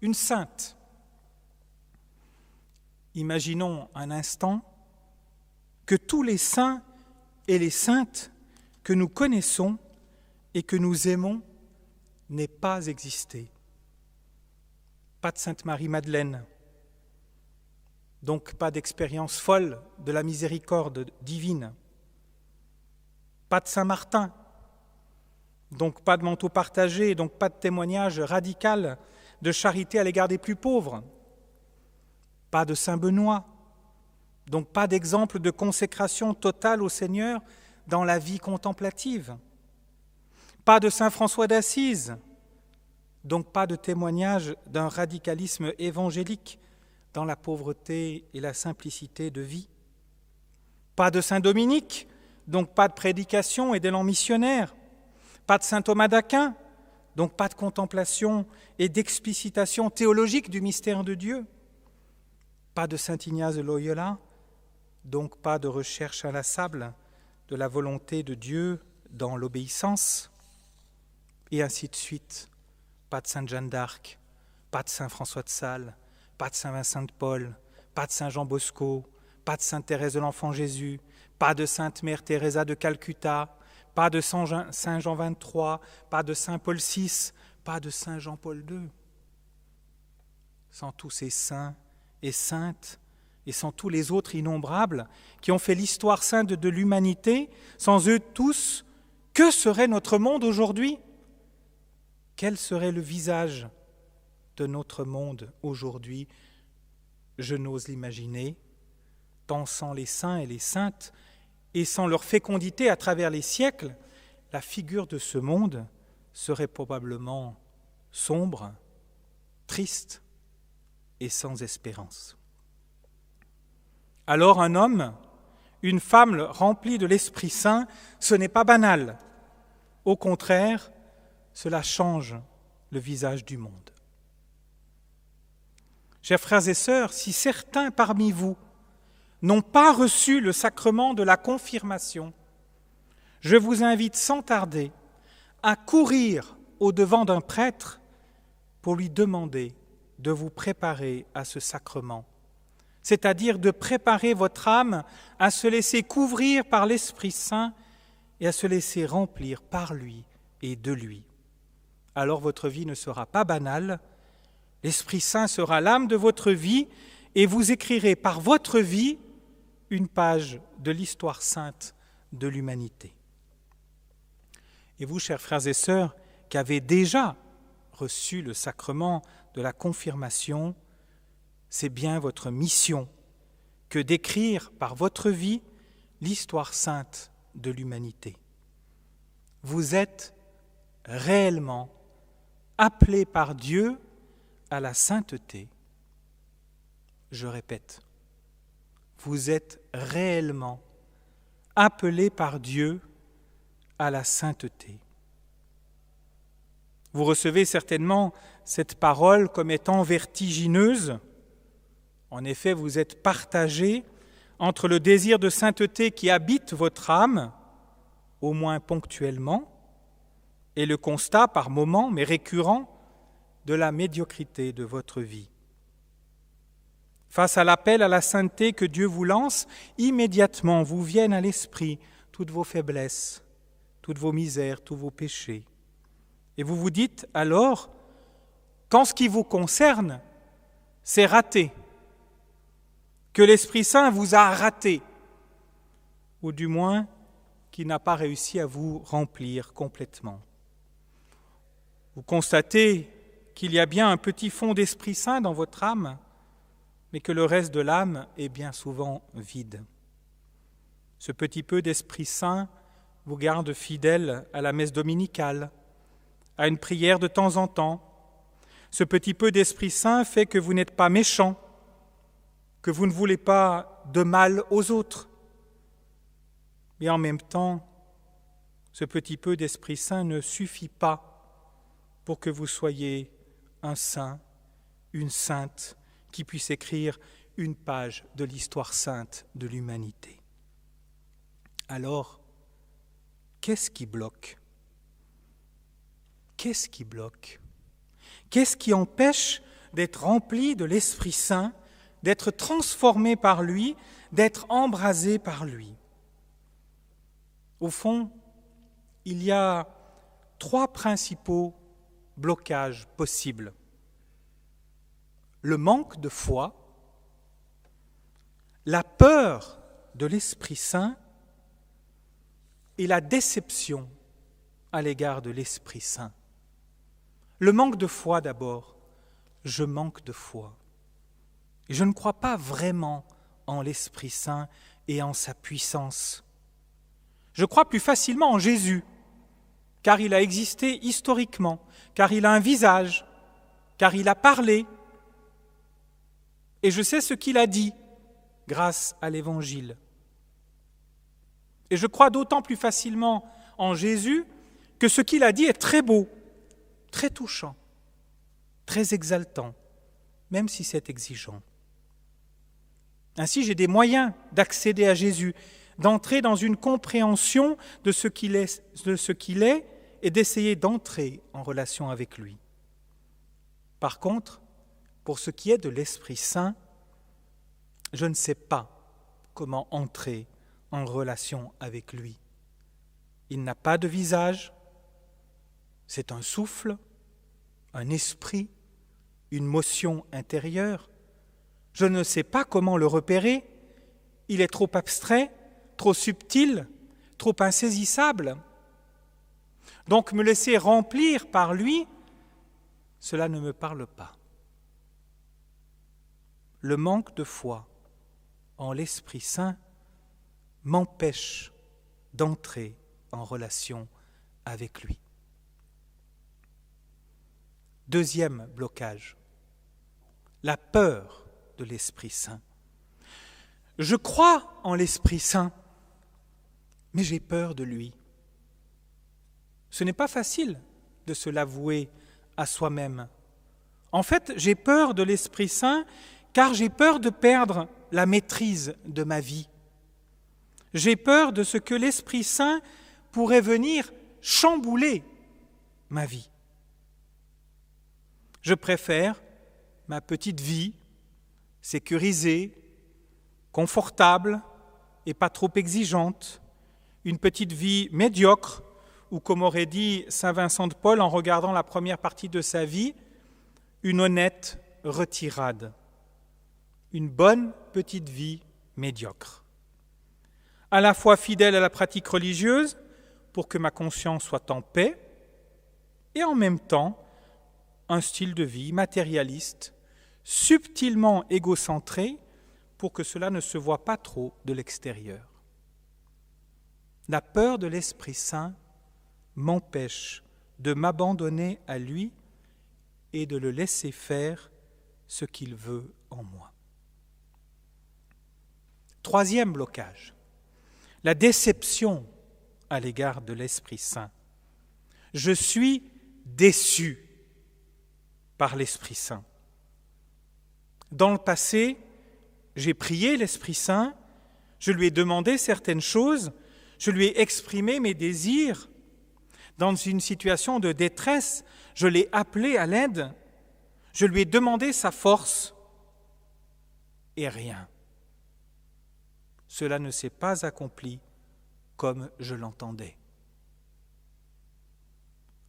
une 0.00 0.14
sainte. 0.14 0.76
Imaginons 3.14 3.88
un 3.94 4.10
instant 4.10 4.62
que 5.86 5.94
tous 5.94 6.24
les 6.24 6.38
saints 6.38 6.82
et 7.46 7.60
les 7.60 7.70
saintes 7.70 8.32
que 8.82 8.94
nous 8.94 9.08
connaissons 9.08 9.78
et 10.54 10.64
que 10.64 10.74
nous 10.74 11.06
aimons 11.06 11.40
n'aient 12.30 12.48
pas 12.48 12.88
existé. 12.88 13.48
Pas 15.20 15.30
de 15.30 15.38
Sainte 15.38 15.64
Marie-Madeleine, 15.64 16.44
donc 18.24 18.54
pas 18.54 18.72
d'expérience 18.72 19.38
folle 19.38 19.80
de 20.00 20.10
la 20.10 20.24
miséricorde 20.24 21.08
divine. 21.22 21.72
Pas 23.48 23.60
de 23.60 23.68
Saint 23.68 23.84
Martin, 23.84 24.34
donc 25.70 26.00
pas 26.02 26.16
de 26.16 26.24
manteau 26.24 26.48
partagé, 26.48 27.14
donc 27.14 27.32
pas 27.32 27.48
de 27.48 27.54
témoignage 27.54 28.20
radical 28.20 28.98
de 29.42 29.52
charité 29.52 29.98
à 29.98 30.04
l'égard 30.04 30.28
des 30.28 30.38
plus 30.38 30.56
pauvres. 30.56 31.02
Pas 32.50 32.64
de 32.64 32.74
Saint 32.74 32.96
Benoît, 32.96 33.44
donc 34.46 34.68
pas 34.68 34.86
d'exemple 34.86 35.40
de 35.40 35.50
consécration 35.50 36.34
totale 36.34 36.82
au 36.82 36.88
Seigneur 36.88 37.40
dans 37.86 38.04
la 38.04 38.18
vie 38.18 38.38
contemplative. 38.38 39.36
Pas 40.64 40.80
de 40.80 40.88
Saint 40.88 41.10
François 41.10 41.46
d'Assise, 41.46 42.16
donc 43.24 43.52
pas 43.52 43.66
de 43.66 43.76
témoignage 43.76 44.54
d'un 44.66 44.88
radicalisme 44.88 45.72
évangélique 45.78 46.58
dans 47.12 47.24
la 47.24 47.36
pauvreté 47.36 48.24
et 48.34 48.40
la 48.40 48.54
simplicité 48.54 49.30
de 49.30 49.40
vie. 49.40 49.68
Pas 50.94 51.10
de 51.10 51.20
Saint 51.20 51.40
Dominique, 51.40 52.08
donc 52.46 52.74
pas 52.74 52.88
de 52.88 52.94
prédication 52.94 53.74
et 53.74 53.80
d'élan 53.80 54.04
missionnaire. 54.04 54.74
Pas 55.46 55.58
de 55.58 55.62
Saint 55.62 55.82
Thomas 55.82 56.08
d'Aquin, 56.08 56.56
donc 57.14 57.34
pas 57.34 57.48
de 57.48 57.54
contemplation 57.54 58.46
et 58.78 58.88
d'explicitation 58.88 59.90
théologique 59.90 60.50
du 60.50 60.60
mystère 60.60 61.04
de 61.04 61.14
Dieu. 61.14 61.46
Pas 62.74 62.86
de 62.86 62.96
Saint 62.96 63.16
Ignace 63.16 63.54
de 63.54 63.62
Loyola, 63.62 64.18
donc 65.04 65.38
pas 65.38 65.58
de 65.58 65.68
recherche 65.68 66.24
inlassable 66.24 66.92
de 67.48 67.56
la 67.56 67.68
volonté 67.68 68.22
de 68.22 68.34
Dieu 68.34 68.82
dans 69.10 69.36
l'obéissance, 69.36 70.30
et 71.52 71.62
ainsi 71.62 71.88
de 71.88 71.94
suite. 71.94 72.48
Pas 73.08 73.20
de 73.20 73.28
Sainte 73.28 73.48
Jeanne 73.48 73.70
d'Arc, 73.70 74.18
pas 74.72 74.82
de 74.82 74.88
Saint 74.88 75.08
François 75.08 75.42
de 75.42 75.48
Sales, 75.48 75.96
pas 76.36 76.50
de 76.50 76.56
Saint 76.56 76.72
Vincent 76.72 77.02
de 77.02 77.12
Paul, 77.12 77.54
pas 77.94 78.06
de 78.06 78.10
Saint 78.10 78.30
Jean 78.30 78.44
Bosco, 78.44 79.08
pas 79.44 79.56
de 79.56 79.62
Sainte 79.62 79.86
Thérèse 79.86 80.14
de 80.14 80.20
l'Enfant 80.20 80.52
Jésus, 80.52 81.00
pas 81.38 81.54
de 81.54 81.66
Sainte 81.66 82.02
Mère 82.02 82.24
Teresa 82.24 82.64
de 82.64 82.74
Calcutta, 82.74 83.55
pas 83.96 84.10
de 84.10 84.20
Saint 84.20 84.44
Jean, 84.44 84.70
Saint 84.72 85.00
Jean 85.00 85.14
23, 85.14 85.80
pas 86.10 86.22
de 86.22 86.34
Saint 86.34 86.58
Paul 86.58 86.76
VI, 86.76 87.32
pas 87.64 87.80
de 87.80 87.88
Saint 87.88 88.18
Jean-Paul 88.18 88.62
II. 88.70 88.90
Sans 90.70 90.92
tous 90.92 91.08
ces 91.08 91.30
saints 91.30 91.74
et 92.20 92.30
saintes 92.30 93.00
et 93.46 93.52
sans 93.52 93.72
tous 93.72 93.88
les 93.88 94.12
autres 94.12 94.34
innombrables 94.34 95.08
qui 95.40 95.50
ont 95.50 95.58
fait 95.58 95.74
l'histoire 95.74 96.22
sainte 96.22 96.48
de 96.48 96.68
l'humanité, 96.68 97.48
sans 97.78 98.06
eux 98.06 98.20
tous, 98.20 98.84
que 99.32 99.50
serait 99.50 99.88
notre 99.88 100.18
monde 100.18 100.44
aujourd'hui? 100.44 100.98
Quel 102.36 102.58
serait 102.58 102.92
le 102.92 103.00
visage 103.00 103.66
de 104.58 104.66
notre 104.66 105.04
monde 105.04 105.50
aujourd'hui? 105.62 106.28
Je 107.38 107.56
n'ose 107.56 107.88
l'imaginer, 107.88 108.58
tant 109.46 109.64
sans 109.64 109.94
les 109.94 110.04
saints 110.04 110.36
et 110.36 110.46
les 110.46 110.58
saintes, 110.58 111.14
et 111.74 111.84
sans 111.84 112.06
leur 112.06 112.24
fécondité 112.24 112.88
à 112.88 112.96
travers 112.96 113.30
les 113.30 113.42
siècles, 113.42 113.94
la 114.52 114.60
figure 114.60 115.06
de 115.06 115.18
ce 115.18 115.38
monde 115.38 115.86
serait 116.32 116.66
probablement 116.66 117.56
sombre, 118.10 118.72
triste 119.66 120.22
et 121.20 121.28
sans 121.28 121.62
espérance. 121.62 122.36
Alors 124.26 124.60
un 124.60 124.74
homme, 124.74 125.14
une 125.82 126.00
femme 126.00 126.40
remplie 126.40 126.98
de 126.98 127.06
l'Esprit 127.06 127.50
Saint, 127.50 127.86
ce 128.18 128.34
n'est 128.34 128.48
pas 128.48 128.64
banal. 128.64 129.18
Au 130.04 130.16
contraire, 130.16 130.90
cela 131.52 131.82
change 131.82 132.36
le 132.90 132.98
visage 132.98 133.44
du 133.44 133.56
monde. 133.56 133.90
Chers 136.22 136.40
frères 136.40 136.68
et 136.68 136.74
sœurs, 136.74 137.12
si 137.12 137.32
certains 137.32 137.90
parmi 137.90 138.32
vous 138.32 138.56
n'ont 139.42 139.62
pas 139.62 139.92
reçu 139.92 140.40
le 140.40 140.52
sacrement 140.52 141.14
de 141.14 141.22
la 141.22 141.36
confirmation, 141.36 142.32
je 143.40 143.56
vous 143.56 143.82
invite 143.82 144.16
sans 144.16 144.42
tarder 144.42 144.90
à 145.62 145.76
courir 145.76 146.56
au 146.80 146.92
devant 146.92 147.24
d'un 147.24 147.40
prêtre 147.40 148.00
pour 148.82 148.96
lui 148.96 149.10
demander 149.10 149.74
de 150.18 150.30
vous 150.30 150.50
préparer 150.50 151.26
à 151.34 151.44
ce 151.44 151.60
sacrement 151.60 152.24
c'est-à-dire 153.06 153.60
de 153.60 153.70
préparer 153.70 154.34
votre 154.34 154.66
âme 154.66 155.04
à 155.38 155.52
se 155.52 155.68
laisser 155.68 156.02
couvrir 156.02 156.64
par 156.64 156.86
l'Esprit 156.86 157.30
Saint 157.30 157.72
et 158.40 158.48
à 158.48 158.52
se 158.52 158.66
laisser 158.66 159.06
remplir 159.06 159.62
par 159.62 159.94
lui 159.94 160.24
et 160.60 160.74
de 160.74 160.90
lui. 160.90 161.22
Alors 162.16 162.40
votre 162.40 162.68
vie 162.68 162.84
ne 162.84 162.96
sera 162.96 163.24
pas 163.24 163.44
banale, 163.44 164.00
l'Esprit 164.82 165.20
Saint 165.20 165.46
sera 165.46 165.80
l'âme 165.80 166.08
de 166.08 166.16
votre 166.16 166.50
vie 166.50 166.88
et 167.36 167.46
vous 167.46 167.70
écrirez 167.70 168.16
par 168.16 168.40
votre 168.40 168.80
vie 168.80 169.18
une 169.90 170.08
page 170.08 170.60
de 170.78 170.90
l'histoire 170.90 171.42
sainte 171.42 171.94
de 172.32 172.48
l'humanité. 172.48 173.14
Et 174.98 175.04
vous, 175.04 175.18
chers 175.18 175.40
frères 175.40 175.66
et 175.66 175.74
sœurs, 175.74 176.16
qui 176.48 176.58
avez 176.58 176.80
déjà 176.80 177.36
reçu 177.92 178.42
le 178.42 178.54
sacrement 178.54 179.22
de 179.54 179.62
la 179.62 179.72
confirmation, 179.72 180.74
c'est 181.68 181.88
bien 181.88 182.18
votre 182.18 182.50
mission 182.50 183.08
que 183.88 183.98
d'écrire 183.98 184.70
par 184.72 184.94
votre 184.94 185.30
vie 185.30 185.62
l'histoire 186.20 186.74
sainte 186.74 187.30
de 187.54 187.70
l'humanité. 187.70 188.36
Vous 189.62 189.94
êtes 189.94 190.34
réellement 191.04 191.90
appelés 192.78 193.24
par 193.24 193.54
Dieu 193.54 193.98
à 194.70 194.80
la 194.80 194.94
sainteté. 194.94 195.68
Je 197.30 197.46
répète, 197.46 198.00
vous 199.26 199.50
êtes 199.50 199.80
réellement 199.92 200.80
appelés 201.74 202.30
par 202.30 202.60
Dieu 202.60 203.00
à 203.98 204.10
la 204.10 204.22
sainteté. 204.22 205.00
Vous 207.12 207.24
recevez 207.24 207.64
certainement 207.64 208.32
cette 208.64 208.94
parole 208.94 209.48
comme 209.48 209.70
étant 209.70 210.02
vertigineuse. 210.02 211.18
En 212.30 212.44
effet, 212.44 212.72
vous 212.72 212.98
êtes 212.98 213.22
partagés 213.22 214.04
entre 214.58 214.86
le 214.86 215.00
désir 215.00 215.38
de 215.38 215.50
sainteté 215.50 216.12
qui 216.12 216.30
habite 216.30 216.72
votre 216.72 217.10
âme, 217.10 217.52
au 218.40 218.52
moins 218.52 218.80
ponctuellement, 218.80 219.72
et 220.76 220.86
le 220.86 220.96
constat 220.96 221.48
par 221.48 221.68
moments, 221.70 222.10
mais 222.10 222.24
récurrent, 222.24 222.88
de 223.64 223.74
la 223.74 223.90
médiocrité 223.90 224.72
de 224.72 224.84
votre 224.84 225.20
vie. 225.20 225.48
Face 227.28 227.58
à 227.58 227.64
l'appel 227.64 228.02
à 228.02 228.08
la 228.08 228.20
sainteté 228.20 228.72
que 228.72 228.84
Dieu 228.84 229.06
vous 229.06 229.24
lance, 229.24 229.66
immédiatement 229.98 230.82
vous 230.82 231.02
viennent 231.02 231.32
à 231.32 231.40
l'esprit 231.40 231.98
toutes 232.32 232.50
vos 232.50 232.64
faiblesses, 232.64 233.42
toutes 234.02 234.18
vos 234.18 234.32
misères, 234.32 234.80
tous 234.82 234.96
vos 234.96 235.10
péchés. 235.10 235.64
Et 236.58 236.62
vous 236.62 236.76
vous 236.76 236.90
dites 236.90 237.26
alors 237.34 237.90
qu'en 238.88 239.04
ce 239.04 239.14
qui 239.14 239.28
vous 239.28 239.44
concerne, 239.44 240.20
c'est 241.02 241.26
raté, 241.26 241.72
que 243.32 243.42
l'Esprit 243.42 243.84
Saint 243.84 244.10
vous 244.10 244.34
a 244.34 244.50
raté, 244.50 245.02
ou 246.42 246.52
du 246.52 246.66
moins 246.66 247.06
qu'il 247.70 247.86
n'a 247.86 247.98
pas 247.98 248.14
réussi 248.14 248.58
à 248.58 248.66
vous 248.66 249.00
remplir 249.04 249.74
complètement. 249.74 250.40
Vous 252.14 252.22
constatez 252.22 253.10
qu'il 253.54 253.72
y 253.72 253.78
a 253.78 253.86
bien 253.86 254.10
un 254.10 254.16
petit 254.16 254.48
fond 254.48 254.72
d'Esprit 254.72 255.14
Saint 255.14 255.40
dans 255.40 255.52
votre 255.52 255.82
âme, 255.82 256.18
mais 257.16 257.20
que 257.20 257.32
le 257.32 257.46
reste 257.46 257.72
de 257.72 257.80
l'âme 257.80 258.26
est 258.36 258.50
bien 258.50 258.72
souvent 258.72 259.22
vide. 259.32 259.82
Ce 261.18 261.32
petit 261.32 261.62
peu 261.62 261.80
d'Esprit 261.80 262.26
Saint 262.26 262.68
vous 263.24 263.38
garde 263.38 263.72
fidèle 263.72 264.46
à 264.52 264.60
la 264.60 264.74
messe 264.74 264.92
dominicale, 264.92 265.70
à 266.58 266.68
une 266.68 266.76
prière 266.76 267.18
de 267.18 267.26
temps 267.26 267.56
en 267.56 267.68
temps. 267.68 268.02
Ce 268.90 269.02
petit 269.02 269.32
peu 269.32 269.50
d'Esprit 269.50 269.90
Saint 269.90 270.24
fait 270.26 270.44
que 270.44 270.58
vous 270.58 270.74
n'êtes 270.74 270.90
pas 270.90 271.08
méchant, 271.08 271.58
que 272.82 272.90
vous 272.90 273.06
ne 273.06 273.12
voulez 273.12 273.38
pas 273.38 274.04
de 274.12 274.22
mal 274.22 274.62
aux 274.68 274.90
autres. 274.90 275.30
Mais 277.00 277.08
en 277.08 277.16
même 277.16 277.40
temps, 277.40 277.82
ce 278.92 279.06
petit 279.06 279.38
peu 279.38 279.56
d'Esprit 279.56 279.96
Saint 279.96 280.24
ne 280.24 280.42
suffit 280.42 280.90
pas 280.90 281.72
pour 282.26 282.40
que 282.40 282.50
vous 282.50 282.66
soyez 282.66 283.32
un 283.82 283.94
saint, 283.94 284.38
une 285.14 285.30
sainte, 285.30 285.95
qui 286.36 286.44
puisse 286.44 286.68
écrire 286.68 287.18
une 287.56 287.74
page 287.74 288.26
de 288.34 288.44
l'histoire 288.44 288.92
sainte 288.92 289.46
de 289.54 289.66
l'humanité. 289.66 290.38
Alors, 291.88 292.42
qu'est-ce 293.62 293.90
qui 293.90 294.04
bloque? 294.04 294.58
Qu'est-ce 296.58 296.90
qui 296.90 297.06
bloque? 297.06 297.58
Qu'est-ce 298.50 298.76
qui 298.76 298.92
empêche 298.92 299.62
d'être 299.94 300.24
rempli 300.24 300.76
de 300.76 300.84
l'Esprit 300.84 301.32
Saint, 301.32 301.72
d'être 302.22 302.50
transformé 302.50 303.34
par 303.34 303.62
lui, 303.62 303.96
d'être 304.30 304.66
embrasé 304.68 305.38
par 305.38 305.64
lui? 305.64 305.96
Au 307.80 307.88
fond, 307.88 308.30
il 309.24 309.42
y 309.42 309.52
a 309.52 309.88
trois 310.58 310.92
principaux 310.92 311.72
blocages 312.36 313.06
possibles. 313.16 313.72
Le 315.66 315.78
manque 315.78 316.20
de 316.20 316.28
foi, 316.28 316.76
la 318.84 319.02
peur 319.02 319.80
de 320.14 320.24
l'Esprit 320.24 320.76
Saint 320.76 321.16
et 322.98 323.08
la 323.08 323.20
déception 323.20 324.08
à 324.92 325.02
l'égard 325.02 325.42
de 325.42 325.50
l'Esprit 325.50 326.00
Saint. 326.00 326.32
Le 327.58 327.72
manque 327.72 327.96
de 327.96 328.06
foi 328.06 328.40
d'abord. 328.40 328.94
Je 329.64 329.82
manque 329.82 330.22
de 330.22 330.30
foi. 330.30 330.76
Je 331.88 332.04
ne 332.04 332.12
crois 332.12 332.34
pas 332.34 332.56
vraiment 332.56 333.24
en 333.66 333.82
l'Esprit 333.82 334.30
Saint 334.30 334.68
et 335.08 335.20
en 335.20 335.34
sa 335.34 335.52
puissance. 335.52 336.44
Je 337.54 337.64
crois 337.64 337.88
plus 337.88 337.98
facilement 337.98 338.52
en 338.52 338.60
Jésus, 338.60 339.02
car 340.04 340.20
il 340.20 340.32
a 340.32 340.40
existé 340.40 341.04
historiquement, 341.04 341.80
car 342.14 342.30
il 342.30 342.46
a 342.46 342.52
un 342.52 342.60
visage, 342.60 343.26
car 343.98 344.14
il 344.14 344.28
a 344.28 344.36
parlé. 344.36 344.86
Et 346.86 346.92
je 346.92 347.02
sais 347.02 347.20
ce 347.20 347.34
qu'il 347.34 347.58
a 347.58 347.66
dit 347.66 347.92
grâce 348.68 349.16
à 349.20 349.28
l'Évangile. 349.28 349.96
Et 351.90 351.96
je 351.96 352.06
crois 352.06 352.30
d'autant 352.30 352.62
plus 352.62 352.76
facilement 352.76 353.44
en 353.76 353.96
Jésus 353.96 354.44
que 355.00 355.08
ce 355.08 355.20
qu'il 355.20 355.42
a 355.42 355.50
dit 355.50 355.64
est 355.64 355.72
très 355.72 356.00
beau, 356.00 356.28
très 357.10 357.28
touchant, 357.28 357.74
très 358.86 359.14
exaltant, 359.14 359.74
même 360.52 360.68
si 360.68 360.84
c'est 360.84 361.10
exigeant. 361.10 361.60
Ainsi, 363.36 363.64
j'ai 363.64 363.74
des 363.74 363.88
moyens 363.88 364.30
d'accéder 364.52 365.08
à 365.08 365.14
Jésus, 365.14 365.56
d'entrer 365.98 366.40
dans 366.40 366.54
une 366.54 366.76
compréhension 366.76 367.76
de 368.04 368.12
ce 368.12 368.28
qu'il 368.28 368.54
est, 368.54 368.80
de 369.04 369.16
ce 369.16 369.32
qu'il 369.32 369.64
est 369.64 369.84
et 370.22 370.30
d'essayer 370.30 370.76
d'entrer 370.76 371.40
en 371.52 371.64
relation 371.64 372.10
avec 372.10 372.38
lui. 372.38 372.56
Par 373.98 374.20
contre, 374.20 374.60
pour 375.26 375.40
ce 375.40 375.50
qui 375.50 375.72
est 375.72 375.78
de 375.78 375.88
l'Esprit 375.88 376.36
Saint, 376.36 376.76
je 378.12 378.26
ne 378.26 378.34
sais 378.34 378.54
pas 378.54 378.88
comment 379.54 379.88
entrer 379.90 380.46
en 380.92 381.04
relation 381.04 381.72
avec 381.80 382.12
lui. 382.12 382.38
Il 383.50 383.64
n'a 383.64 383.74
pas 383.74 383.98
de 383.98 384.06
visage, 384.06 384.72
c'est 386.06 386.30
un 386.30 386.42
souffle, 386.42 386.96
un 387.92 388.08
esprit, 388.08 388.68
une 389.50 389.66
motion 389.66 390.24
intérieure. 390.30 391.10
Je 391.92 392.06
ne 392.06 392.22
sais 392.22 392.44
pas 392.44 392.64
comment 392.64 392.96
le 392.96 393.08
repérer. 393.08 393.64
Il 394.46 394.60
est 394.60 394.72
trop 394.72 394.90
abstrait, 394.94 395.50
trop 395.96 396.14
subtil, 396.14 396.86
trop 397.36 397.56
insaisissable. 397.58 398.56
Donc 400.06 400.32
me 400.32 400.44
laisser 400.44 400.78
remplir 400.78 401.48
par 401.48 401.74
lui, 401.74 402.06
cela 403.18 403.48
ne 403.48 403.58
me 403.58 403.72
parle 403.72 404.06
pas. 404.06 404.36
Le 406.86 406.96
manque 406.96 407.34
de 407.34 407.42
foi 407.42 407.88
en 408.78 408.92
l'Esprit 408.92 409.40
Saint 409.40 409.76
m'empêche 410.84 411.72
d'entrer 412.32 412.96
en 413.32 413.42
relation 413.42 414.06
avec 414.64 415.02
lui. 415.02 415.18
Deuxième 418.06 418.68
blocage, 418.72 419.36
la 420.62 420.76
peur 420.76 421.48
de 421.76 421.82
l'Esprit 421.82 422.30
Saint. 422.30 422.60
Je 423.98 424.14
crois 424.14 424.80
en 424.84 424.94
l'Esprit 424.94 425.40
Saint, 425.40 425.72
mais 427.14 427.24
j'ai 427.24 427.40
peur 427.40 427.74
de 427.74 427.82
lui. 427.82 428.12
Ce 429.90 430.04
n'est 430.04 430.12
pas 430.12 430.28
facile 430.28 430.80
de 431.26 431.34
se 431.34 431.50
l'avouer 431.50 432.08
à 432.56 432.64
soi-même. 432.64 433.26
En 434.12 434.22
fait, 434.22 434.52
j'ai 434.54 434.76
peur 434.76 435.14
de 435.14 435.24
l'Esprit 435.24 435.68
Saint 435.68 436.06
car 436.52 436.74
j'ai 436.74 436.88
peur 436.88 437.20
de 437.20 437.30
perdre 437.30 437.88
la 438.12 438.26
maîtrise 438.26 438.94
de 439.06 439.24
ma 439.24 439.40
vie. 439.40 439.68
J'ai 440.94 441.16
peur 441.16 441.52
de 441.52 441.62
ce 441.62 441.78
que 441.78 441.94
l'Esprit 441.94 442.44
Saint 442.44 442.80
pourrait 443.32 443.60
venir 443.60 444.12
chambouler 444.40 445.22
ma 446.08 446.24
vie. 446.24 446.48
Je 448.62 448.74
préfère 448.74 449.42
ma 450.08 450.20
petite 450.20 450.60
vie 450.60 450.94
sécurisée, 451.82 452.72
confortable 453.72 454.62
et 455.26 455.34
pas 455.34 455.50
trop 455.50 455.70
exigeante, 455.74 456.60
une 457.24 457.38
petite 457.38 457.72
vie 457.72 458.08
médiocre, 458.12 458.82
ou 459.30 459.40
comme 459.40 459.62
aurait 459.62 459.86
dit 459.86 460.24
Saint 460.28 460.52
Vincent 460.52 460.86
de 460.86 460.94
Paul 460.94 461.20
en 461.20 461.28
regardant 461.28 461.72
la 461.72 461.82
première 461.82 462.18
partie 462.18 462.48
de 462.48 462.60
sa 462.60 462.84
vie, 462.84 463.14
une 464.02 464.20
honnête 464.20 464.80
retirade, 465.04 465.92
une 467.12 467.28
bonne 467.28 467.72
petite 467.92 468.28
vie 468.28 468.62
médiocre. 468.96 469.64
À 470.90 471.00
la 471.00 471.14
fois 471.14 471.36
fidèle 471.36 471.74
à 471.74 471.80
la 471.80 471.90
pratique 471.90 472.26
religieuse, 472.26 472.96
pour 473.52 473.68
que 473.68 473.78
ma 473.78 473.90
conscience 473.90 474.44
soit 474.44 474.70
en 474.70 474.82
paix, 474.82 475.18
et 476.34 476.44
en 476.44 476.54
même 476.54 476.78
temps 476.78 477.22
un 478.08 478.20
style 478.20 478.54
de 478.54 478.64
vie 478.64 478.92
matérialiste, 478.92 479.94
subtilement 480.44 481.44
égocentré, 481.48 482.38
pour 482.98 483.12
que 483.12 483.24
cela 483.24 483.50
ne 483.50 483.60
se 483.60 483.78
voit 483.78 484.04
pas 484.04 484.16
trop 484.16 484.54
de 484.64 484.72
l'extérieur. 484.72 485.46
La 487.28 487.40
peur 487.40 487.78
de 487.78 487.86
l'Esprit 487.86 488.34
Saint 488.34 488.74
m'empêche 489.54 490.44
de 490.78 490.94
m'abandonner 490.94 491.80
à 491.86 491.98
lui 491.98 492.32
et 493.32 493.46
de 493.46 493.56
le 493.56 493.70
laisser 493.70 494.12
faire 494.12 494.70
ce 495.26 495.44
qu'il 495.44 495.74
veut 495.74 496.12
en 496.30 496.44
moi. 496.44 496.72
Troisième 499.26 499.72
blocage, 499.72 500.34
la 501.24 501.34
déception 501.34 502.24
à 502.88 503.00
l'égard 503.00 503.42
de 503.42 503.52
l'Esprit 503.54 503.98
Saint. 503.98 504.30
Je 505.34 505.50
suis 505.50 506.04
déçu 506.44 507.18
par 508.56 508.76
l'Esprit 508.76 509.16
Saint. 509.16 509.42
Dans 511.10 511.32
le 511.32 511.38
passé, 511.38 511.96
j'ai 512.76 512.94
prié 512.94 513.36
l'Esprit 513.36 513.74
Saint, 513.74 514.14
je 514.78 514.92
lui 514.92 515.08
ai 515.08 515.10
demandé 515.10 515.58
certaines 515.58 516.00
choses, 516.00 516.52
je 517.00 517.10
lui 517.10 517.24
ai 517.26 517.40
exprimé 517.40 517.98
mes 517.98 518.14
désirs. 518.14 518.88
Dans 519.76 519.96
une 519.96 520.20
situation 520.20 520.78
de 520.78 520.92
détresse, 520.92 521.64
je 521.96 522.06
l'ai 522.06 522.28
appelé 522.30 522.76
à 522.76 522.86
l'aide, 522.86 523.32
je 524.12 524.24
lui 524.24 524.42
ai 524.42 524.44
demandé 524.44 524.92
sa 524.92 525.10
force, 525.10 525.74
et 527.36 527.48
rien 527.48 527.88
cela 529.78 529.98
ne 529.98 530.10
s'est 530.10 530.30
pas 530.30 530.64
accompli 530.64 531.20
comme 531.98 532.30
je 532.38 532.54
l'entendais. 532.54 533.18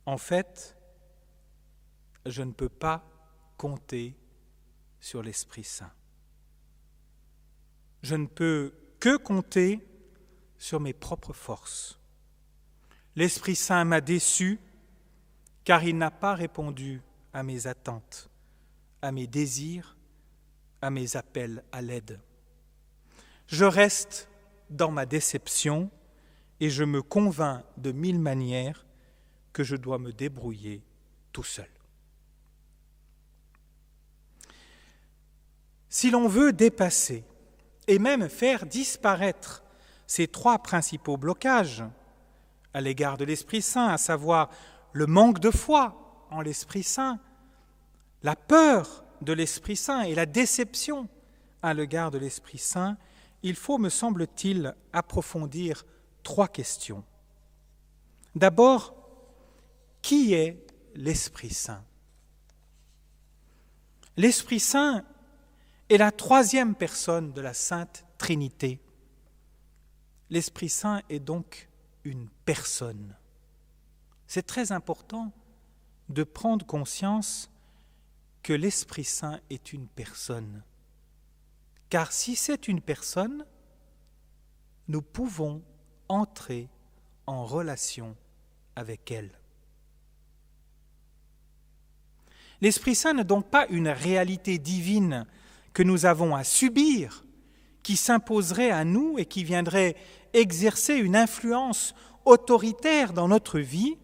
En 0.05 0.17
fait, 0.17 0.77
je 2.25 2.41
ne 2.41 2.53
peux 2.53 2.69
pas 2.69 3.03
compter 3.57 4.15
sur 5.01 5.21
l'Esprit 5.21 5.65
Saint. 5.65 5.91
Je 8.01 8.15
ne 8.15 8.27
peux 8.27 8.73
que 9.01 9.17
compter 9.17 9.85
sur 10.57 10.79
mes 10.79 10.93
propres 10.93 11.33
forces. 11.33 11.99
L'Esprit 13.17 13.57
Saint 13.57 13.83
m'a 13.83 13.99
déçu 13.99 14.57
car 15.65 15.83
il 15.83 15.97
n'a 15.97 16.11
pas 16.11 16.33
répondu 16.33 17.01
à 17.33 17.43
mes 17.43 17.67
attentes, 17.67 18.29
à 19.01 19.11
mes 19.11 19.27
désirs, 19.27 19.97
à 20.81 20.91
mes 20.91 21.17
appels 21.17 21.61
à 21.73 21.81
l'aide 21.81 22.21
je 23.48 23.66
reste 23.66 24.30
dans 24.70 24.92
ma 24.92 25.06
déception 25.06 25.89
et 26.60 26.70
je 26.70 26.84
me 26.84 27.01
convainc 27.01 27.63
de 27.77 27.92
mille 27.92 28.20
manières 28.20 28.86
que 29.54 29.63
je 29.63 29.75
dois 29.75 29.98
me 29.98 30.12
débrouiller 30.12 30.84
tout 31.32 31.44
seul. 31.44 31.70
Si 35.89 36.12
l'on 36.12 36.27
veut 36.27 36.54
dépasser 36.54 37.24
et 37.88 38.00
même 38.00 38.30
faire 38.30 38.66
disparaître 38.66 39.63
ces 40.06 40.27
trois 40.27 40.60
principaux 40.60 41.18
blocages 41.18 41.84
à 42.74 42.82
l'égard 42.82 43.18
de 43.18 43.25
l'Esprit 43.25 43.62
Saint, 43.62 43.88
à 43.88 43.98
savoir 43.98 44.50
le 44.94 45.06
manque 45.06 45.39
de 45.39 45.51
foi 45.51 46.27
en 46.30 46.42
l'Esprit 46.42 46.84
Saint, 46.84 47.20
la 48.24 48.36
peur 48.36 49.06
de 49.22 49.34
l'Esprit 49.34 49.75
Saint 49.75 50.01
et 50.01 50.16
la 50.16 50.25
déception 50.25 51.08
à 51.62 51.74
l'égard 51.74 52.12
de 52.12 52.18
l'Esprit 52.18 52.58
Saint, 52.58 52.98
il 53.48 53.56
faut, 53.56 53.77
me 53.77 53.89
semble-t-il, 53.89 54.75
approfondir 54.94 55.86
trois 56.24 56.48
questions. 56.48 57.04
D'abord, 58.36 58.94
qui 60.01 60.34
est 60.34 60.66
l'Esprit 60.96 61.50
Saint? 61.50 61.84
L'Esprit 64.16 64.60
Saint 64.60 65.06
est 65.89 65.98
la 65.98 66.12
troisième 66.12 66.75
personne 66.75 67.32
de 67.34 67.42
la 67.42 67.54
Sainte 67.54 68.06
Trinité. 68.18 68.82
L'Esprit 70.30 70.70
Saint 70.70 71.01
est 71.10 71.20
donc 71.20 71.70
une 72.03 72.27
personne. 72.46 73.16
C'est 74.27 74.46
très 74.46 74.72
important 74.72 75.31
de 76.10 76.24
prendre 76.24 76.66
conscience 76.66 77.50
que 78.44 78.53
l'Esprit 78.53 79.05
Saint 79.05 79.40
est 79.50 79.72
une 79.72 79.88
personne. 79.88 80.64
Car 81.89 82.11
si 82.11 82.35
c'est 82.35 82.67
une 82.67 82.81
personne, 82.81 83.45
nous 84.87 85.01
pouvons 85.01 85.61
entrer 86.09 86.69
en 87.25 87.45
relation 87.45 88.15
avec 88.75 89.11
elle. 89.11 89.31
L'Esprit 92.61 92.95
Saint 92.95 93.13
n'est 93.13 93.23
donc 93.23 93.50
pas 93.50 93.67
une 93.69 93.89
réalité 93.89 94.57
divine 94.57 95.25
que 95.73 95.83
nous 95.83 96.05
avons 96.05 96.35
à 96.35 96.43
subir, 96.43 97.23
qui 97.83 97.95
s'imposerait 97.95 98.71
à 98.71 98.83
nous 98.83 99.19
et 99.19 99.25
qui 99.25 99.43
viendrait 99.43 99.95
exercer 100.33 100.95
une 100.95 101.15
influence 101.15 101.93
autoritaire 102.25 103.13
dans 103.13 103.27
notre 103.27 103.59
vie, 103.59 103.97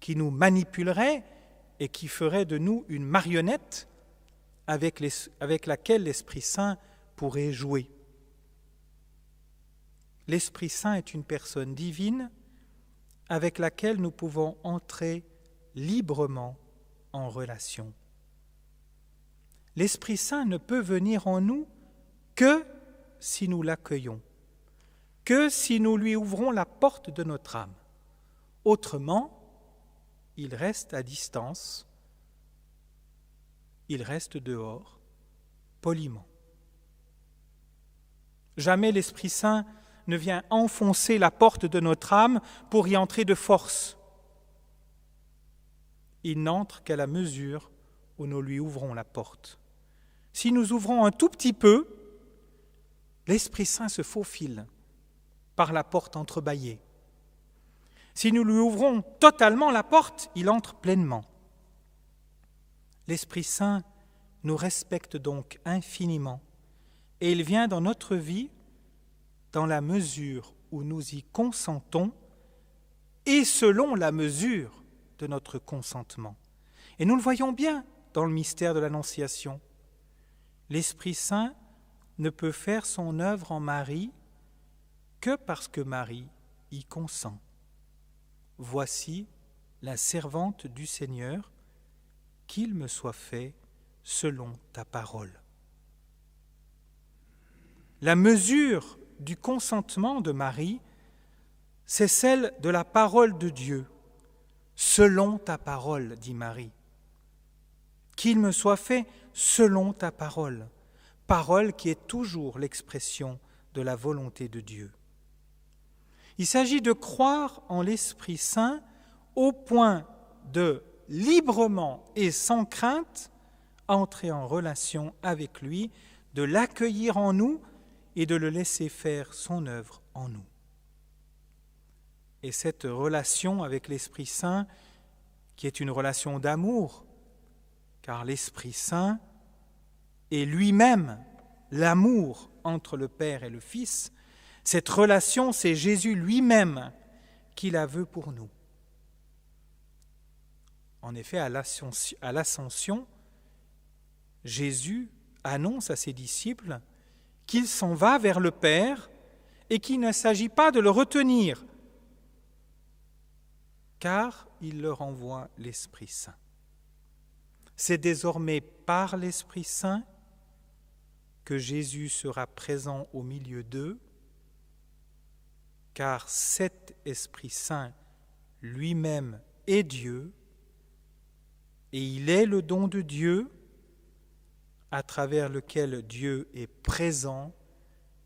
qui 0.00 0.16
nous 0.16 0.30
manipulerait 0.30 1.22
et 1.78 1.88
qui 1.88 2.08
ferait 2.08 2.46
de 2.46 2.58
nous 2.58 2.84
une 2.88 3.04
marionnette 3.04 3.86
avec, 4.66 5.00
laquelle 5.66 6.04
l'Esprit 6.04 6.40
Saint 6.40 6.78
pourrait 7.20 7.52
jouer. 7.52 7.90
L'Esprit 10.26 10.70
Saint 10.70 10.94
est 10.94 11.12
une 11.12 11.22
personne 11.22 11.74
divine 11.74 12.30
avec 13.28 13.58
laquelle 13.58 14.00
nous 14.00 14.10
pouvons 14.10 14.56
entrer 14.64 15.22
librement 15.74 16.56
en 17.12 17.28
relation. 17.28 17.92
L'Esprit 19.76 20.16
Saint 20.16 20.46
ne 20.46 20.56
peut 20.56 20.80
venir 20.80 21.26
en 21.26 21.42
nous 21.42 21.68
que 22.36 22.64
si 23.18 23.48
nous 23.48 23.62
l'accueillons, 23.62 24.22
que 25.26 25.50
si 25.50 25.78
nous 25.78 25.98
lui 25.98 26.16
ouvrons 26.16 26.50
la 26.50 26.64
porte 26.64 27.10
de 27.10 27.22
notre 27.22 27.56
âme. 27.56 27.74
Autrement, 28.64 29.30
il 30.38 30.54
reste 30.54 30.94
à 30.94 31.02
distance, 31.02 31.86
il 33.90 34.02
reste 34.02 34.38
dehors, 34.38 34.98
poliment. 35.82 36.29
Jamais 38.60 38.92
l'Esprit 38.92 39.30
Saint 39.30 39.64
ne 40.06 40.16
vient 40.16 40.42
enfoncer 40.50 41.16
la 41.16 41.30
porte 41.30 41.64
de 41.64 41.80
notre 41.80 42.12
âme 42.12 42.40
pour 42.68 42.86
y 42.88 42.96
entrer 42.96 43.24
de 43.24 43.34
force. 43.34 43.96
Il 46.24 46.42
n'entre 46.42 46.82
qu'à 46.82 46.96
la 46.96 47.06
mesure 47.06 47.70
où 48.18 48.26
nous 48.26 48.42
lui 48.42 48.60
ouvrons 48.60 48.92
la 48.92 49.04
porte. 49.04 49.58
Si 50.34 50.52
nous 50.52 50.72
ouvrons 50.74 51.06
un 51.06 51.10
tout 51.10 51.30
petit 51.30 51.54
peu, 51.54 51.88
l'Esprit 53.26 53.64
Saint 53.64 53.88
se 53.88 54.02
faufile 54.02 54.66
par 55.56 55.72
la 55.72 55.82
porte 55.82 56.16
entrebâillée. 56.16 56.78
Si 58.14 58.30
nous 58.30 58.44
lui 58.44 58.58
ouvrons 58.58 59.02
totalement 59.20 59.70
la 59.70 59.82
porte, 59.82 60.30
il 60.34 60.50
entre 60.50 60.74
pleinement. 60.74 61.24
L'Esprit 63.08 63.44
Saint 63.44 63.82
nous 64.44 64.56
respecte 64.56 65.16
donc 65.16 65.58
infiniment 65.64 66.42
et 67.20 67.32
il 67.32 67.42
vient 67.42 67.68
dans 67.68 67.80
notre 67.80 68.16
vie 68.16 68.50
dans 69.52 69.66
la 69.66 69.80
mesure 69.80 70.54
où 70.70 70.82
nous 70.82 71.14
y 71.14 71.22
consentons 71.22 72.12
et 73.26 73.44
selon 73.44 73.94
la 73.94 74.12
mesure 74.12 74.82
de 75.18 75.26
notre 75.26 75.58
consentement. 75.58 76.36
Et 76.98 77.04
nous 77.04 77.16
le 77.16 77.22
voyons 77.22 77.52
bien 77.52 77.84
dans 78.14 78.24
le 78.24 78.32
mystère 78.32 78.74
de 78.74 78.80
l'Annonciation. 78.80 79.60
L'Esprit 80.68 81.14
Saint 81.14 81.54
ne 82.18 82.30
peut 82.30 82.52
faire 82.52 82.86
son 82.86 83.18
œuvre 83.20 83.52
en 83.52 83.60
Marie 83.60 84.12
que 85.20 85.36
parce 85.36 85.68
que 85.68 85.80
Marie 85.80 86.28
y 86.70 86.84
consent. 86.84 87.38
Voici 88.58 89.26
la 89.82 89.96
servante 89.96 90.66
du 90.66 90.86
Seigneur, 90.86 91.50
qu'il 92.46 92.74
me 92.74 92.88
soit 92.88 93.14
fait 93.14 93.54
selon 94.02 94.52
ta 94.72 94.84
parole. 94.84 95.39
La 98.02 98.16
mesure 98.16 98.98
du 99.18 99.36
consentement 99.36 100.22
de 100.22 100.32
Marie, 100.32 100.80
c'est 101.84 102.08
celle 102.08 102.54
de 102.60 102.70
la 102.70 102.84
parole 102.84 103.36
de 103.36 103.50
Dieu. 103.50 103.84
Selon 104.74 105.36
ta 105.36 105.58
parole, 105.58 106.16
dit 106.16 106.32
Marie. 106.32 106.72
Qu'il 108.16 108.38
me 108.38 108.52
soit 108.52 108.78
fait 108.78 109.06
selon 109.34 109.92
ta 109.92 110.10
parole, 110.10 110.66
parole 111.26 111.74
qui 111.74 111.90
est 111.90 112.06
toujours 112.06 112.58
l'expression 112.58 113.38
de 113.74 113.82
la 113.82 113.96
volonté 113.96 114.48
de 114.48 114.60
Dieu. 114.60 114.90
Il 116.38 116.46
s'agit 116.46 116.80
de 116.80 116.92
croire 116.92 117.62
en 117.68 117.82
l'Esprit 117.82 118.38
Saint 118.38 118.80
au 119.36 119.52
point 119.52 120.06
de 120.52 120.82
librement 121.08 122.04
et 122.16 122.30
sans 122.30 122.64
crainte 122.64 123.30
entrer 123.88 124.30
en 124.30 124.46
relation 124.46 125.12
avec 125.22 125.60
lui, 125.60 125.90
de 126.34 126.42
l'accueillir 126.42 127.16
en 127.16 127.32
nous 127.32 127.60
et 128.20 128.26
de 128.26 128.34
le 128.34 128.50
laisser 128.50 128.90
faire 128.90 129.32
son 129.32 129.66
œuvre 129.66 130.02
en 130.12 130.28
nous. 130.28 130.44
Et 132.42 132.52
cette 132.52 132.82
relation 132.82 133.62
avec 133.62 133.88
l'Esprit 133.88 134.26
Saint, 134.26 134.66
qui 135.56 135.66
est 135.66 135.80
une 135.80 135.90
relation 135.90 136.38
d'amour, 136.38 137.06
car 138.02 138.26
l'Esprit 138.26 138.74
Saint 138.74 139.18
est 140.30 140.44
lui-même 140.44 141.18
l'amour 141.70 142.50
entre 142.62 142.98
le 142.98 143.08
Père 143.08 143.42
et 143.42 143.48
le 143.48 143.58
Fils, 143.58 144.12
Cette 144.64 144.90
relation, 144.90 145.50
c'est 145.50 145.74
Jésus 145.74 146.14
lui-même 146.14 146.92
qui 147.56 147.70
la 147.70 147.86
veut 147.86 148.04
pour 148.04 148.32
nous. 148.32 148.50
En 151.00 151.14
effet, 151.14 151.38
à 151.38 151.48
l'ascension, 151.48 153.06
Jésus 154.44 155.10
annonce 155.42 155.88
à 155.90 155.96
ses 155.96 156.12
disciples 156.12 156.80
qu'il 157.50 157.66
s'en 157.66 157.94
va 157.94 158.16
vers 158.16 158.38
le 158.38 158.52
Père 158.52 159.10
et 159.70 159.80
qu'il 159.80 159.98
ne 159.98 160.12
s'agit 160.12 160.48
pas 160.48 160.70
de 160.70 160.78
le 160.78 160.88
retenir, 160.88 161.64
car 163.98 164.46
il 164.60 164.80
leur 164.80 165.02
envoie 165.02 165.50
l'Esprit 165.58 166.06
Saint. 166.06 166.36
C'est 167.74 167.98
désormais 167.98 168.60
par 168.60 169.16
l'Esprit 169.16 169.64
Saint 169.64 170.04
que 171.44 171.58
Jésus 171.58 172.08
sera 172.08 172.46
présent 172.46 173.08
au 173.12 173.24
milieu 173.24 173.64
d'eux, 173.64 173.98
car 175.92 176.28
cet 176.28 176.94
Esprit 177.04 177.50
Saint 177.50 177.92
lui-même 178.62 179.40
est 179.66 179.82
Dieu, 179.82 180.32
et 181.92 182.00
il 182.00 182.30
est 182.30 182.46
le 182.46 182.62
don 182.62 182.86
de 182.86 183.00
Dieu 183.00 183.50
à 184.90 185.02
travers 185.02 185.48
lequel 185.48 186.02
Dieu 186.02 186.48
est 186.54 186.66
présent 186.66 187.52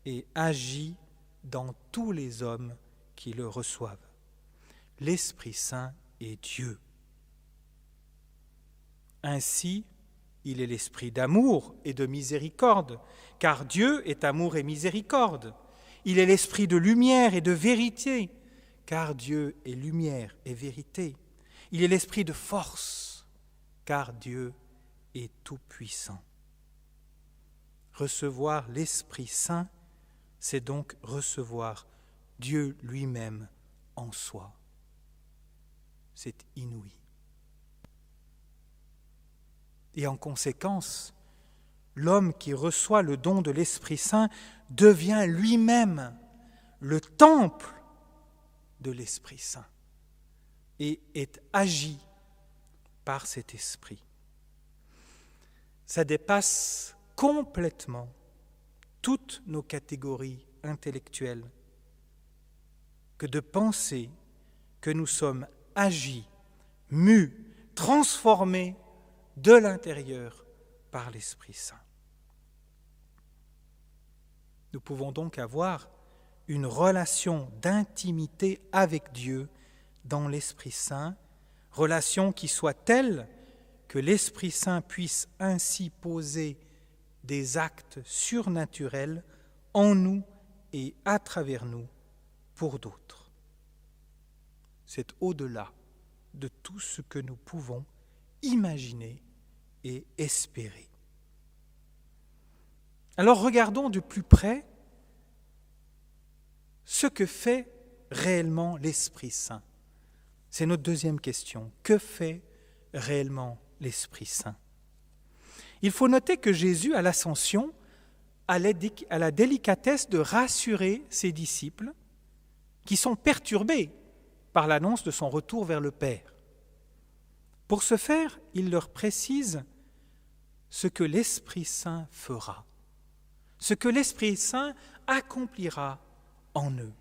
et 0.05 0.25
agit 0.35 0.95
dans 1.43 1.73
tous 1.91 2.11
les 2.11 2.43
hommes 2.43 2.75
qui 3.15 3.33
le 3.33 3.47
reçoivent. 3.47 3.97
L'Esprit 4.99 5.53
Saint 5.53 5.93
est 6.19 6.41
Dieu. 6.41 6.79
Ainsi, 9.23 9.85
il 10.43 10.61
est 10.61 10.67
l'esprit 10.67 11.11
d'amour 11.11 11.75
et 11.83 11.93
de 11.93 12.05
miséricorde, 12.05 12.99
car 13.39 13.65
Dieu 13.65 14.07
est 14.07 14.23
amour 14.23 14.55
et 14.55 14.63
miséricorde. 14.63 15.53
Il 16.05 16.19
est 16.19 16.27
l'esprit 16.27 16.67
de 16.67 16.77
lumière 16.77 17.33
et 17.33 17.41
de 17.41 17.51
vérité, 17.51 18.29
car 18.85 19.15
Dieu 19.15 19.55
est 19.65 19.73
lumière 19.73 20.35
et 20.45 20.53
vérité. 20.53 21.17
Il 21.71 21.83
est 21.83 21.87
l'esprit 21.87 22.23
de 22.23 22.33
force, 22.33 23.27
car 23.85 24.13
Dieu 24.13 24.53
est 25.15 25.31
tout-puissant. 25.43 26.21
Recevoir 27.95 28.67
l'Esprit 28.69 29.27
Saint, 29.27 29.69
c'est 30.39 30.59
donc 30.59 30.95
recevoir 31.01 31.87
Dieu 32.39 32.75
lui-même 32.83 33.47
en 33.95 34.11
soi. 34.11 34.53
C'est 36.13 36.45
inouï. 36.55 36.93
Et 39.95 40.07
en 40.07 40.17
conséquence, 40.17 41.13
l'homme 41.95 42.33
qui 42.33 42.53
reçoit 42.53 43.01
le 43.01 43.15
don 43.15 43.41
de 43.41 43.51
l'Esprit 43.51 43.97
Saint 43.97 44.29
devient 44.69 45.25
lui-même 45.27 46.17
le 46.81 46.99
temple 46.99 47.73
de 48.81 48.91
l'Esprit 48.91 49.37
Saint 49.37 49.65
et 50.79 51.01
est 51.13 51.41
agi 51.53 51.97
par 53.05 53.25
cet 53.25 53.55
Esprit. 53.55 54.03
Ça 55.85 56.03
dépasse 56.03 56.94
complètement 57.15 58.09
toutes 59.01 59.41
nos 59.47 59.63
catégories 59.63 60.45
intellectuelles 60.63 61.49
que 63.17 63.25
de 63.25 63.39
penser 63.39 64.09
que 64.81 64.89
nous 64.89 65.07
sommes 65.07 65.47
agis, 65.75 66.27
mus, 66.89 67.33
transformés 67.75 68.75
de 69.37 69.53
l'intérieur 69.53 70.45
par 70.91 71.11
l'Esprit 71.11 71.53
Saint. 71.53 71.79
Nous 74.73 74.79
pouvons 74.81 75.11
donc 75.11 75.39
avoir 75.39 75.89
une 76.47 76.65
relation 76.65 77.51
d'intimité 77.61 78.61
avec 78.71 79.11
Dieu 79.11 79.49
dans 80.03 80.27
l'Esprit 80.27 80.71
Saint, 80.71 81.15
relation 81.71 82.31
qui 82.31 82.47
soit 82.47 82.73
telle 82.73 83.27
que 83.87 83.99
l'Esprit 83.99 84.51
Saint 84.51 84.81
puisse 84.81 85.27
ainsi 85.39 85.89
poser 85.89 86.57
des 87.25 87.57
actes 87.57 87.99
surnaturels 88.03 89.23
en 89.73 89.95
nous 89.95 90.23
et 90.73 90.95
à 91.05 91.19
travers 91.19 91.65
nous 91.65 91.87
pour 92.53 92.79
d'autres. 92.79 93.31
C'est 94.85 95.13
au-delà 95.19 95.71
de 96.33 96.47
tout 96.47 96.79
ce 96.79 97.01
que 97.01 97.19
nous 97.19 97.35
pouvons 97.35 97.85
imaginer 98.41 99.23
et 99.83 100.05
espérer. 100.17 100.89
Alors 103.17 103.41
regardons 103.41 103.89
de 103.89 103.99
plus 103.99 104.23
près 104.23 104.65
ce 106.83 107.07
que 107.07 107.25
fait 107.25 107.71
réellement 108.11 108.77
l'Esprit 108.77 109.31
Saint. 109.31 109.63
C'est 110.49 110.65
notre 110.65 110.83
deuxième 110.83 111.19
question. 111.19 111.71
Que 111.83 111.97
fait 111.97 112.43
réellement 112.93 113.59
l'Esprit 113.79 114.25
Saint? 114.25 114.55
Il 115.85 115.91
faut 115.91 116.07
noter 116.07 116.37
que 116.37 116.51
Jésus, 116.51 116.95
à 116.95 117.03
l'ascension, 117.03 117.71
a 118.47 118.57
la 118.57 119.31
délicatesse 119.31 120.09
de 120.09 120.17
rassurer 120.17 121.05
ses 121.11 121.31
disciples 121.31 121.93
qui 122.87 122.97
sont 122.97 123.15
perturbés 123.15 123.91
par 124.51 124.65
l'annonce 124.65 125.03
de 125.03 125.11
son 125.11 125.29
retour 125.29 125.63
vers 125.63 125.79
le 125.79 125.91
Père. 125.91 126.33
Pour 127.67 127.83
ce 127.83 127.97
faire, 127.97 128.39
il 128.55 128.71
leur 128.71 128.89
précise 128.89 129.63
ce 130.71 130.87
que 130.87 131.03
l'Esprit 131.03 131.65
Saint 131.65 132.07
fera, 132.09 132.65
ce 133.59 133.75
que 133.75 133.87
l'Esprit 133.87 134.37
Saint 134.37 134.73
accomplira 135.05 136.01
en 136.55 136.71
eux. 136.79 136.93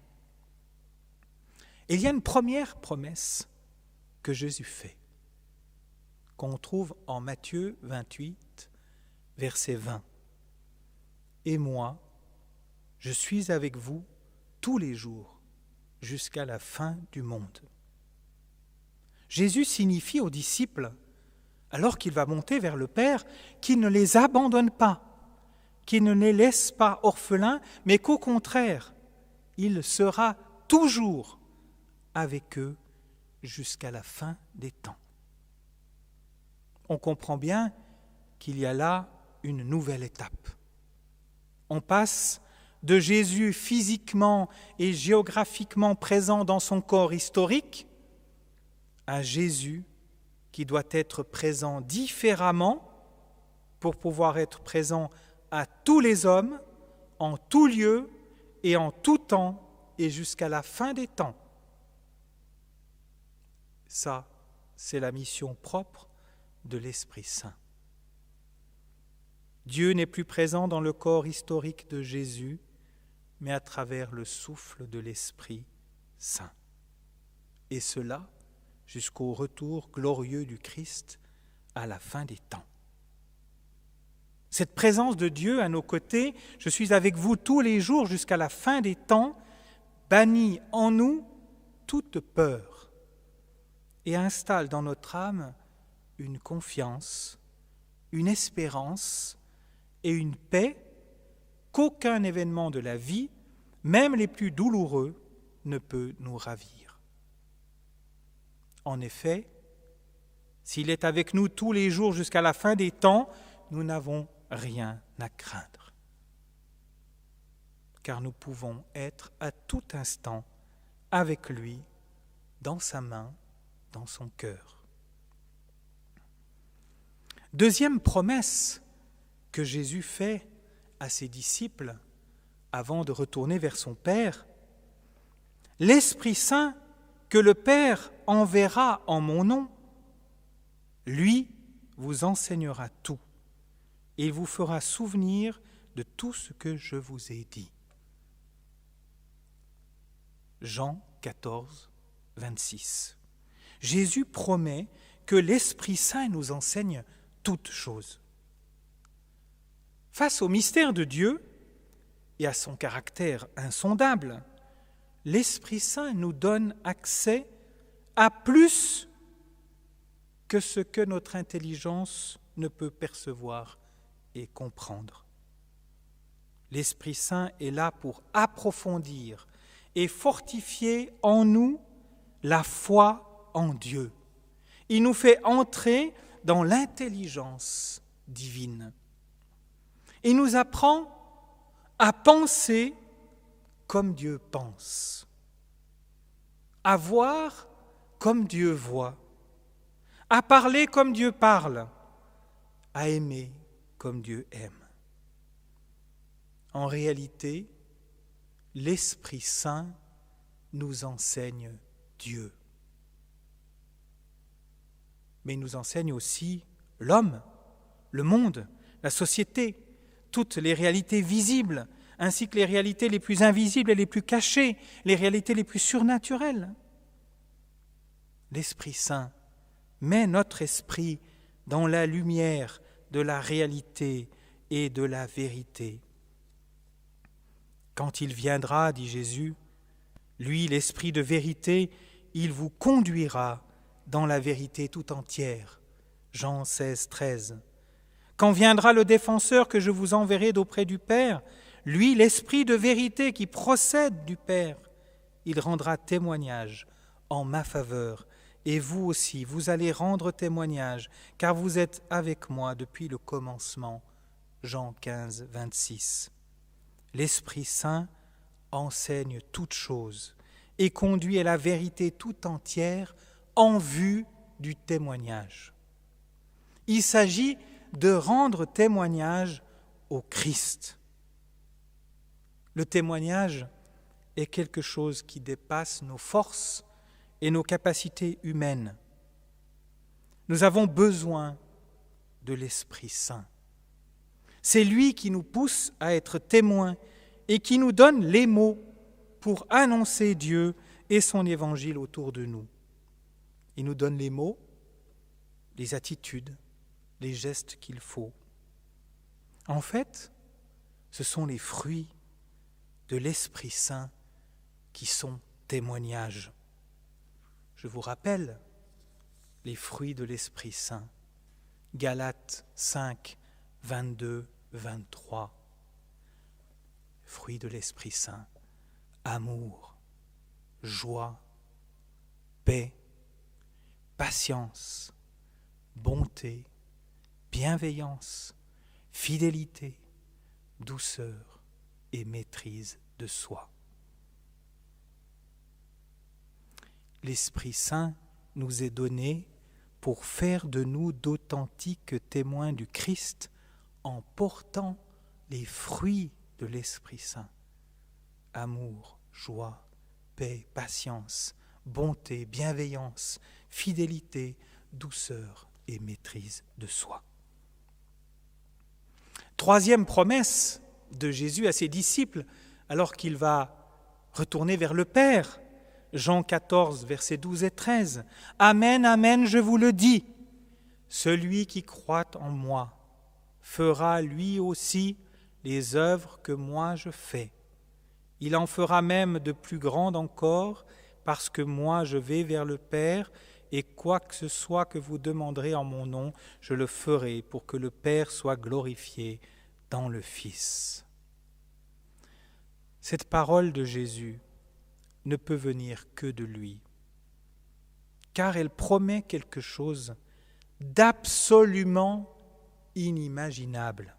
il 1.88 2.02
y 2.02 2.06
a 2.06 2.10
une 2.10 2.20
première 2.20 2.76
promesse 2.76 3.48
que 4.22 4.34
Jésus 4.34 4.64
fait, 4.64 4.98
qu'on 6.36 6.58
trouve 6.58 6.94
en 7.06 7.22
Matthieu 7.22 7.78
28, 7.80 8.70
verset 9.38 9.74
20. 9.74 10.02
Et 11.44 11.58
moi, 11.58 12.00
je 12.98 13.10
suis 13.10 13.52
avec 13.52 13.76
vous 13.76 14.04
tous 14.60 14.78
les 14.78 14.94
jours 14.94 15.40
jusqu'à 16.00 16.44
la 16.44 16.58
fin 16.58 16.96
du 17.12 17.22
monde. 17.22 17.60
Jésus 19.28 19.64
signifie 19.64 20.20
aux 20.20 20.30
disciples, 20.30 20.92
alors 21.70 21.98
qu'il 21.98 22.12
va 22.12 22.24
monter 22.24 22.60
vers 22.60 22.76
le 22.76 22.86
Père, 22.86 23.24
qu'il 23.60 23.80
ne 23.80 23.88
les 23.88 24.16
abandonne 24.16 24.70
pas, 24.70 25.02
qu'il 25.86 26.04
ne 26.04 26.12
les 26.12 26.32
laisse 26.32 26.70
pas 26.70 27.00
orphelins, 27.02 27.60
mais 27.84 27.98
qu'au 27.98 28.18
contraire, 28.18 28.94
il 29.56 29.82
sera 29.82 30.36
toujours 30.68 31.38
avec 32.14 32.58
eux 32.58 32.76
jusqu'à 33.42 33.90
la 33.90 34.02
fin 34.02 34.36
des 34.54 34.70
temps. 34.70 34.96
On 36.88 36.98
comprend 36.98 37.36
bien 37.36 37.72
qu'il 38.38 38.58
y 38.58 38.66
a 38.66 38.72
là 38.72 39.08
une 39.44 39.62
nouvelle 39.62 40.02
étape. 40.02 40.48
On 41.70 41.80
passe 41.80 42.40
de 42.82 42.98
Jésus 42.98 43.52
physiquement 43.52 44.48
et 44.78 44.92
géographiquement 44.92 45.94
présent 45.94 46.44
dans 46.44 46.60
son 46.60 46.80
corps 46.80 47.14
historique 47.14 47.86
à 49.06 49.22
Jésus 49.22 49.84
qui 50.50 50.66
doit 50.66 50.84
être 50.90 51.22
présent 51.22 51.80
différemment 51.80 52.90
pour 53.80 53.96
pouvoir 53.96 54.38
être 54.38 54.60
présent 54.60 55.10
à 55.50 55.66
tous 55.66 56.00
les 56.00 56.26
hommes, 56.26 56.58
en 57.18 57.36
tout 57.36 57.66
lieu 57.66 58.10
et 58.62 58.76
en 58.76 58.90
tout 58.90 59.18
temps 59.18 59.60
et 59.98 60.10
jusqu'à 60.10 60.48
la 60.48 60.62
fin 60.62 60.94
des 60.94 61.06
temps. 61.06 61.36
Ça, 63.86 64.26
c'est 64.76 65.00
la 65.00 65.12
mission 65.12 65.54
propre 65.54 66.08
de 66.64 66.78
l'Esprit 66.78 67.24
Saint. 67.24 67.54
Dieu 69.66 69.92
n'est 69.92 70.06
plus 70.06 70.24
présent 70.24 70.68
dans 70.68 70.80
le 70.80 70.92
corps 70.92 71.26
historique 71.26 71.88
de 71.88 72.02
Jésus, 72.02 72.58
mais 73.40 73.52
à 73.52 73.60
travers 73.60 74.12
le 74.12 74.24
souffle 74.24 74.88
de 74.88 74.98
l'Esprit 74.98 75.64
Saint. 76.18 76.52
Et 77.70 77.80
cela 77.80 78.28
jusqu'au 78.86 79.32
retour 79.32 79.90
glorieux 79.90 80.44
du 80.44 80.58
Christ 80.58 81.18
à 81.74 81.86
la 81.86 81.98
fin 81.98 82.24
des 82.24 82.38
temps. 82.38 82.64
Cette 84.50 84.74
présence 84.74 85.16
de 85.16 85.28
Dieu 85.28 85.62
à 85.62 85.68
nos 85.68 85.82
côtés, 85.82 86.34
je 86.58 86.68
suis 86.68 86.92
avec 86.92 87.16
vous 87.16 87.34
tous 87.34 87.60
les 87.60 87.80
jours 87.80 88.06
jusqu'à 88.06 88.36
la 88.36 88.48
fin 88.48 88.82
des 88.82 88.94
temps, 88.94 89.36
bannit 90.10 90.60
en 90.70 90.90
nous 90.90 91.26
toute 91.86 92.20
peur 92.20 92.90
et 94.06 94.14
installe 94.14 94.68
dans 94.68 94.82
notre 94.82 95.16
âme 95.16 95.54
une 96.18 96.38
confiance, 96.38 97.40
une 98.12 98.28
espérance 98.28 99.38
et 100.04 100.10
une 100.10 100.36
paix 100.36 100.76
qu'aucun 101.72 102.22
événement 102.22 102.70
de 102.70 102.78
la 102.78 102.96
vie, 102.96 103.30
même 103.82 104.14
les 104.14 104.28
plus 104.28 104.52
douloureux, 104.52 105.20
ne 105.64 105.78
peut 105.78 106.14
nous 106.20 106.36
ravir. 106.36 107.00
En 108.84 109.00
effet, 109.00 109.48
s'il 110.62 110.90
est 110.90 111.04
avec 111.04 111.34
nous 111.34 111.48
tous 111.48 111.72
les 111.72 111.90
jours 111.90 112.12
jusqu'à 112.12 112.42
la 112.42 112.52
fin 112.52 112.76
des 112.76 112.90
temps, 112.90 113.28
nous 113.70 113.82
n'avons 113.82 114.28
rien 114.50 115.00
à 115.18 115.28
craindre. 115.28 115.92
car 118.02 118.20
nous 118.20 118.32
pouvons 118.32 118.84
être 118.94 119.32
à 119.40 119.50
tout 119.50 119.82
instant 119.94 120.44
avec 121.10 121.48
lui, 121.48 121.80
dans 122.60 122.78
sa 122.78 123.00
main, 123.00 123.32
dans 123.92 124.04
son 124.04 124.28
cœur. 124.36 124.84
Deuxième 127.54 128.00
promesse 128.00 128.83
que 129.54 129.62
Jésus 129.62 130.02
fait 130.02 130.44
à 130.98 131.08
ses 131.08 131.28
disciples 131.28 131.96
avant 132.72 133.04
de 133.04 133.12
retourner 133.12 133.56
vers 133.56 133.76
son 133.76 133.94
Père, 133.94 134.48
l'Esprit 135.78 136.34
Saint 136.34 136.76
que 137.28 137.38
le 137.38 137.54
Père 137.54 138.12
enverra 138.26 139.00
en 139.06 139.20
mon 139.20 139.44
nom, 139.44 139.68
lui 141.06 141.52
vous 141.96 142.24
enseignera 142.24 142.88
tout 143.04 143.20
et 144.18 144.26
il 144.26 144.32
vous 144.32 144.44
fera 144.44 144.80
souvenir 144.80 145.62
de 145.94 146.02
tout 146.02 146.32
ce 146.32 146.52
que 146.52 146.74
je 146.74 146.96
vous 146.96 147.30
ai 147.30 147.46
dit. 147.48 147.70
Jean 150.62 151.00
14, 151.20 151.92
26. 152.38 153.16
Jésus 153.78 154.24
promet 154.24 154.88
que 155.26 155.36
l'Esprit 155.36 155.96
Saint 155.96 156.28
nous 156.28 156.50
enseigne 156.50 157.04
toutes 157.44 157.70
choses. 157.70 158.20
Face 160.14 160.42
au 160.42 160.48
mystère 160.48 160.92
de 160.92 161.02
Dieu 161.02 161.42
et 162.38 162.46
à 162.46 162.52
son 162.52 162.76
caractère 162.76 163.48
insondable, 163.56 164.44
l'Esprit 165.24 165.80
Saint 165.80 166.12
nous 166.12 166.32
donne 166.32 166.76
accès 166.84 167.48
à 168.14 168.30
plus 168.30 169.08
que 170.46 170.60
ce 170.60 170.78
que 170.78 171.00
notre 171.00 171.34
intelligence 171.34 172.38
ne 172.56 172.68
peut 172.68 172.92
percevoir 172.92 173.80
et 174.36 174.46
comprendre. 174.46 175.26
L'Esprit 176.70 177.16
Saint 177.16 177.50
est 177.58 177.72
là 177.72 177.90
pour 177.90 178.22
approfondir 178.34 179.48
et 179.96 180.06
fortifier 180.06 181.12
en 181.22 181.44
nous 181.44 181.80
la 182.44 182.62
foi 182.62 183.50
en 183.52 183.74
Dieu. 183.74 184.12
Il 184.88 185.02
nous 185.02 185.12
fait 185.12 185.44
entrer 185.44 186.14
dans 186.44 186.62
l'intelligence 186.62 188.00
divine. 188.28 188.92
Il 190.24 190.36
nous 190.36 190.56
apprend 190.56 191.06
à 191.98 192.12
penser 192.12 192.94
comme 193.86 194.14
Dieu 194.14 194.38
pense, 194.50 195.28
à 196.82 196.96
voir 196.96 197.68
comme 198.18 198.46
Dieu 198.46 198.72
voit, 198.72 199.16
à 200.30 200.40
parler 200.40 200.86
comme 200.86 201.12
Dieu 201.12 201.30
parle, 201.30 201.86
à 202.94 203.08
aimer 203.08 203.52
comme 203.98 204.22
Dieu 204.22 204.46
aime. 204.50 204.72
En 206.72 206.86
réalité, 206.86 207.68
l'Esprit 208.74 209.42
Saint 209.42 209.94
nous 210.72 211.04
enseigne 211.04 211.76
Dieu. 212.18 212.50
Mais 215.44 215.52
il 215.52 215.60
nous 215.60 215.76
enseigne 215.76 216.12
aussi 216.12 216.64
l'homme, 216.98 217.42
le 218.10 218.22
monde, 218.22 218.66
la 219.02 219.10
société, 219.10 219.83
toutes 220.34 220.56
les 220.56 220.74
réalités 220.74 221.20
visibles, 221.20 221.86
ainsi 222.18 222.48
que 222.48 222.56
les 222.56 222.64
réalités 222.64 223.08
les 223.08 223.20
plus 223.20 223.44
invisibles 223.44 223.92
et 223.92 223.94
les 223.94 224.04
plus 224.04 224.22
cachées, 224.22 224.76
les 225.04 225.14
réalités 225.14 225.54
les 225.54 225.62
plus 225.62 225.78
surnaturelles. 225.78 226.74
L'Esprit 228.50 228.94
Saint 228.94 229.30
met 230.00 230.26
notre 230.26 230.60
esprit 230.60 231.20
dans 231.68 231.86
la 231.86 232.06
lumière 232.06 232.82
de 233.12 233.20
la 233.20 233.40
réalité 233.40 234.28
et 234.70 234.90
de 234.90 235.04
la 235.04 235.26
vérité. 235.26 236.00
Quand 237.94 238.20
il 238.20 238.34
viendra, 238.34 238.92
dit 238.92 239.08
Jésus, 239.08 239.54
lui, 240.40 240.66
l'Esprit 240.66 241.12
de 241.12 241.20
vérité, 241.20 241.90
il 242.34 242.50
vous 242.50 242.70
conduira 242.70 243.64
dans 244.08 244.26
la 244.26 244.40
vérité 244.40 244.88
tout 244.88 245.12
entière. 245.12 245.80
Jean 246.32 246.64
16, 246.64 247.08
13. 247.08 247.60
Quand 248.36 248.52
viendra 248.52 248.92
le 248.92 249.04
défenseur 249.04 249.68
que 249.68 249.80
je 249.80 249.90
vous 249.90 250.14
enverrai 250.14 250.52
d'auprès 250.52 250.84
du 250.84 250.98
Père, 250.98 251.42
lui, 251.84 252.14
l'Esprit 252.14 252.64
de 252.64 252.74
vérité 252.74 253.32
qui 253.32 253.46
procède 253.46 254.24
du 254.24 254.36
Père, 254.36 254.78
il 255.44 255.60
rendra 255.60 255.96
témoignage 255.96 256.86
en 257.30 257.44
ma 257.44 257.64
faveur. 257.64 258.26
Et 258.64 258.78
vous 258.78 259.04
aussi, 259.04 259.44
vous 259.44 259.68
allez 259.68 259.92
rendre 259.92 260.30
témoignage, 260.30 261.10
car 261.36 261.54
vous 261.54 261.78
êtes 261.78 262.02
avec 262.08 262.48
moi 262.48 262.74
depuis 262.74 263.08
le 263.08 263.18
commencement. 263.18 264.02
Jean 264.62 264.94
15, 265.00 265.46
26. 265.52 266.30
L'Esprit 267.12 267.66
Saint 267.66 268.08
enseigne 268.72 269.40
toutes 269.52 269.74
choses 269.74 270.34
et 270.78 270.90
conduit 270.90 271.38
à 271.38 271.44
la 271.44 271.58
vérité 271.58 272.10
tout 272.10 272.46
entière 272.46 273.14
en 273.54 273.78
vue 273.78 274.24
du 274.58 274.74
témoignage. 274.74 275.74
Il 276.86 277.02
s'agit 277.02 277.58
de 277.98 278.12
rendre 278.12 278.64
témoignage 278.64 279.62
au 280.10 280.22
Christ. 280.22 280.98
Le 282.74 282.84
témoignage 282.84 283.66
est 284.36 284.46
quelque 284.46 284.82
chose 284.82 285.22
qui 285.22 285.40
dépasse 285.40 286.02
nos 286.02 286.18
forces 286.18 286.84
et 287.40 287.50
nos 287.50 287.62
capacités 287.62 288.38
humaines. 288.42 288.96
Nous 290.48 290.64
avons 290.64 290.86
besoin 290.86 291.56
de 292.42 292.54
l'Esprit 292.54 293.08
Saint. 293.08 293.46
C'est 294.60 294.84
lui 294.84 295.14
qui 295.14 295.30
nous 295.30 295.42
pousse 295.42 295.92
à 296.00 296.14
être 296.14 296.38
témoins 296.38 296.96
et 297.48 297.58
qui 297.58 297.78
nous 297.78 297.92
donne 297.92 298.24
les 298.24 298.46
mots 298.46 298.82
pour 299.40 299.66
annoncer 299.70 300.34
Dieu 300.34 300.74
et 301.10 301.20
son 301.20 301.46
évangile 301.46 301.98
autour 301.98 302.32
de 302.32 302.44
nous. 302.44 302.66
Il 303.76 303.84
nous 303.84 303.94
donne 303.94 304.16
les 304.18 304.30
mots, 304.30 304.58
les 305.76 305.94
attitudes, 305.94 306.56
les 307.20 307.34
gestes 307.34 307.76
qu'il 307.80 308.00
faut. 308.00 308.32
En 309.66 309.80
fait, 309.80 310.32
ce 311.10 311.24
sont 311.24 311.46
les 311.46 311.58
fruits 311.58 312.08
de 313.08 313.16
l'Esprit 313.16 313.70
Saint 313.70 314.10
qui 314.92 315.06
sont 315.06 315.40
témoignages. 315.68 316.52
Je 317.76 317.88
vous 317.88 318.00
rappelle 318.00 318.60
les 319.64 319.74
fruits 319.74 320.14
de 320.14 320.24
l'Esprit 320.24 320.72
Saint. 320.72 321.08
Galates 321.94 322.66
5, 322.74 323.38
22, 323.82 324.48
23. 324.72 325.54
Fruits 327.24 327.58
de 327.58 327.68
l'Esprit 327.68 328.10
Saint. 328.10 328.46
Amour, 329.24 329.96
joie, 330.82 331.40
paix, 332.64 332.92
patience, 334.16 335.14
bonté, 335.96 336.64
bienveillance, 337.54 338.52
fidélité, 339.12 339.96
douceur 340.80 341.62
et 342.12 342.24
maîtrise 342.24 342.98
de 343.20 343.28
soi. 343.28 343.70
l'Esprit 347.22 347.72
Saint 347.72 348.16
nous 348.56 348.82
est 348.82 348.90
donné 348.90 349.46
pour 350.00 350.24
faire 350.24 350.66
de 350.66 350.82
nous 350.82 351.12
d'authentiques 351.12 352.16
témoins 352.28 352.72
du 352.72 352.88
Christ 352.88 353.52
en 354.02 354.22
portant 354.34 354.98
les 355.48 355.64
fruits 355.64 356.32
de 356.58 356.66
l'Esprit 356.66 357.18
Saint. 357.18 357.48
Amour, 358.52 359.20
joie, 359.32 359.88
paix, 360.34 360.66
patience, 360.74 361.54
bonté, 361.86 362.46
bienveillance, 362.46 363.38
fidélité, 363.70 364.56
douceur 364.92 365.70
et 365.86 366.00
maîtrise 366.00 366.64
de 366.78 366.88
soi. 366.88 367.22
Troisième 369.56 370.04
promesse 370.04 370.82
de 371.12 371.30
Jésus 371.30 371.66
à 371.66 371.72
ses 371.72 371.88
disciples, 371.88 372.44
alors 372.88 373.12
qu'il 373.12 373.36
va 373.36 373.76
retourner 374.32 374.76
vers 374.76 374.94
le 374.94 375.04
Père, 375.04 375.60
Jean 376.12 376.42
14, 376.42 377.06
versets 377.06 377.36
12 377.36 377.64
et 377.64 377.70
13. 377.70 378.24
Amen, 378.58 379.04
Amen, 379.04 379.46
je 379.46 379.58
vous 379.58 379.76
le 379.76 379.92
dis. 379.92 380.24
Celui 381.08 381.66
qui 381.66 381.82
croit 381.82 382.30
en 382.40 382.50
moi 382.50 382.96
fera 383.60 384.20
lui 384.20 384.58
aussi 384.58 385.16
les 385.64 385.96
œuvres 385.96 386.40
que 386.42 386.52
moi 386.52 386.96
je 386.96 387.10
fais. 387.10 387.52
Il 388.40 388.56
en 388.56 388.66
fera 388.66 389.02
même 389.02 389.38
de 389.38 389.52
plus 389.52 389.78
grandes 389.78 390.16
encore, 390.16 390.84
parce 391.24 391.48
que 391.48 391.62
moi 391.62 392.04
je 392.04 392.18
vais 392.18 392.42
vers 392.42 392.64
le 392.64 392.76
Père, 392.76 393.32
et 393.76 393.82
quoi 393.82 394.20
que 394.20 394.36
ce 394.36 394.46
soit 394.46 394.84
que 394.84 395.00
vous 395.00 395.18
demanderez 395.18 395.74
en 395.74 395.82
mon 395.82 396.06
nom, 396.06 396.32
je 396.60 396.74
le 396.74 396.86
ferai 396.86 397.42
pour 397.42 397.66
que 397.66 397.76
le 397.76 397.90
Père 397.90 398.30
soit 398.30 398.54
glorifié 398.54 399.40
dans 399.90 400.08
le 400.08 400.20
Fils. 400.20 401.04
Cette 403.00 403.24
parole 403.24 403.72
de 403.72 403.84
Jésus 403.84 404.38
ne 405.24 405.34
peut 405.34 405.56
venir 405.56 406.06
que 406.14 406.28
de 406.28 406.44
lui, 406.44 406.78
car 408.32 408.56
elle 408.56 408.70
promet 408.70 409.22
quelque 409.22 409.60
chose 409.60 410.14
d'absolument 410.80 412.32
inimaginable, 412.94 414.14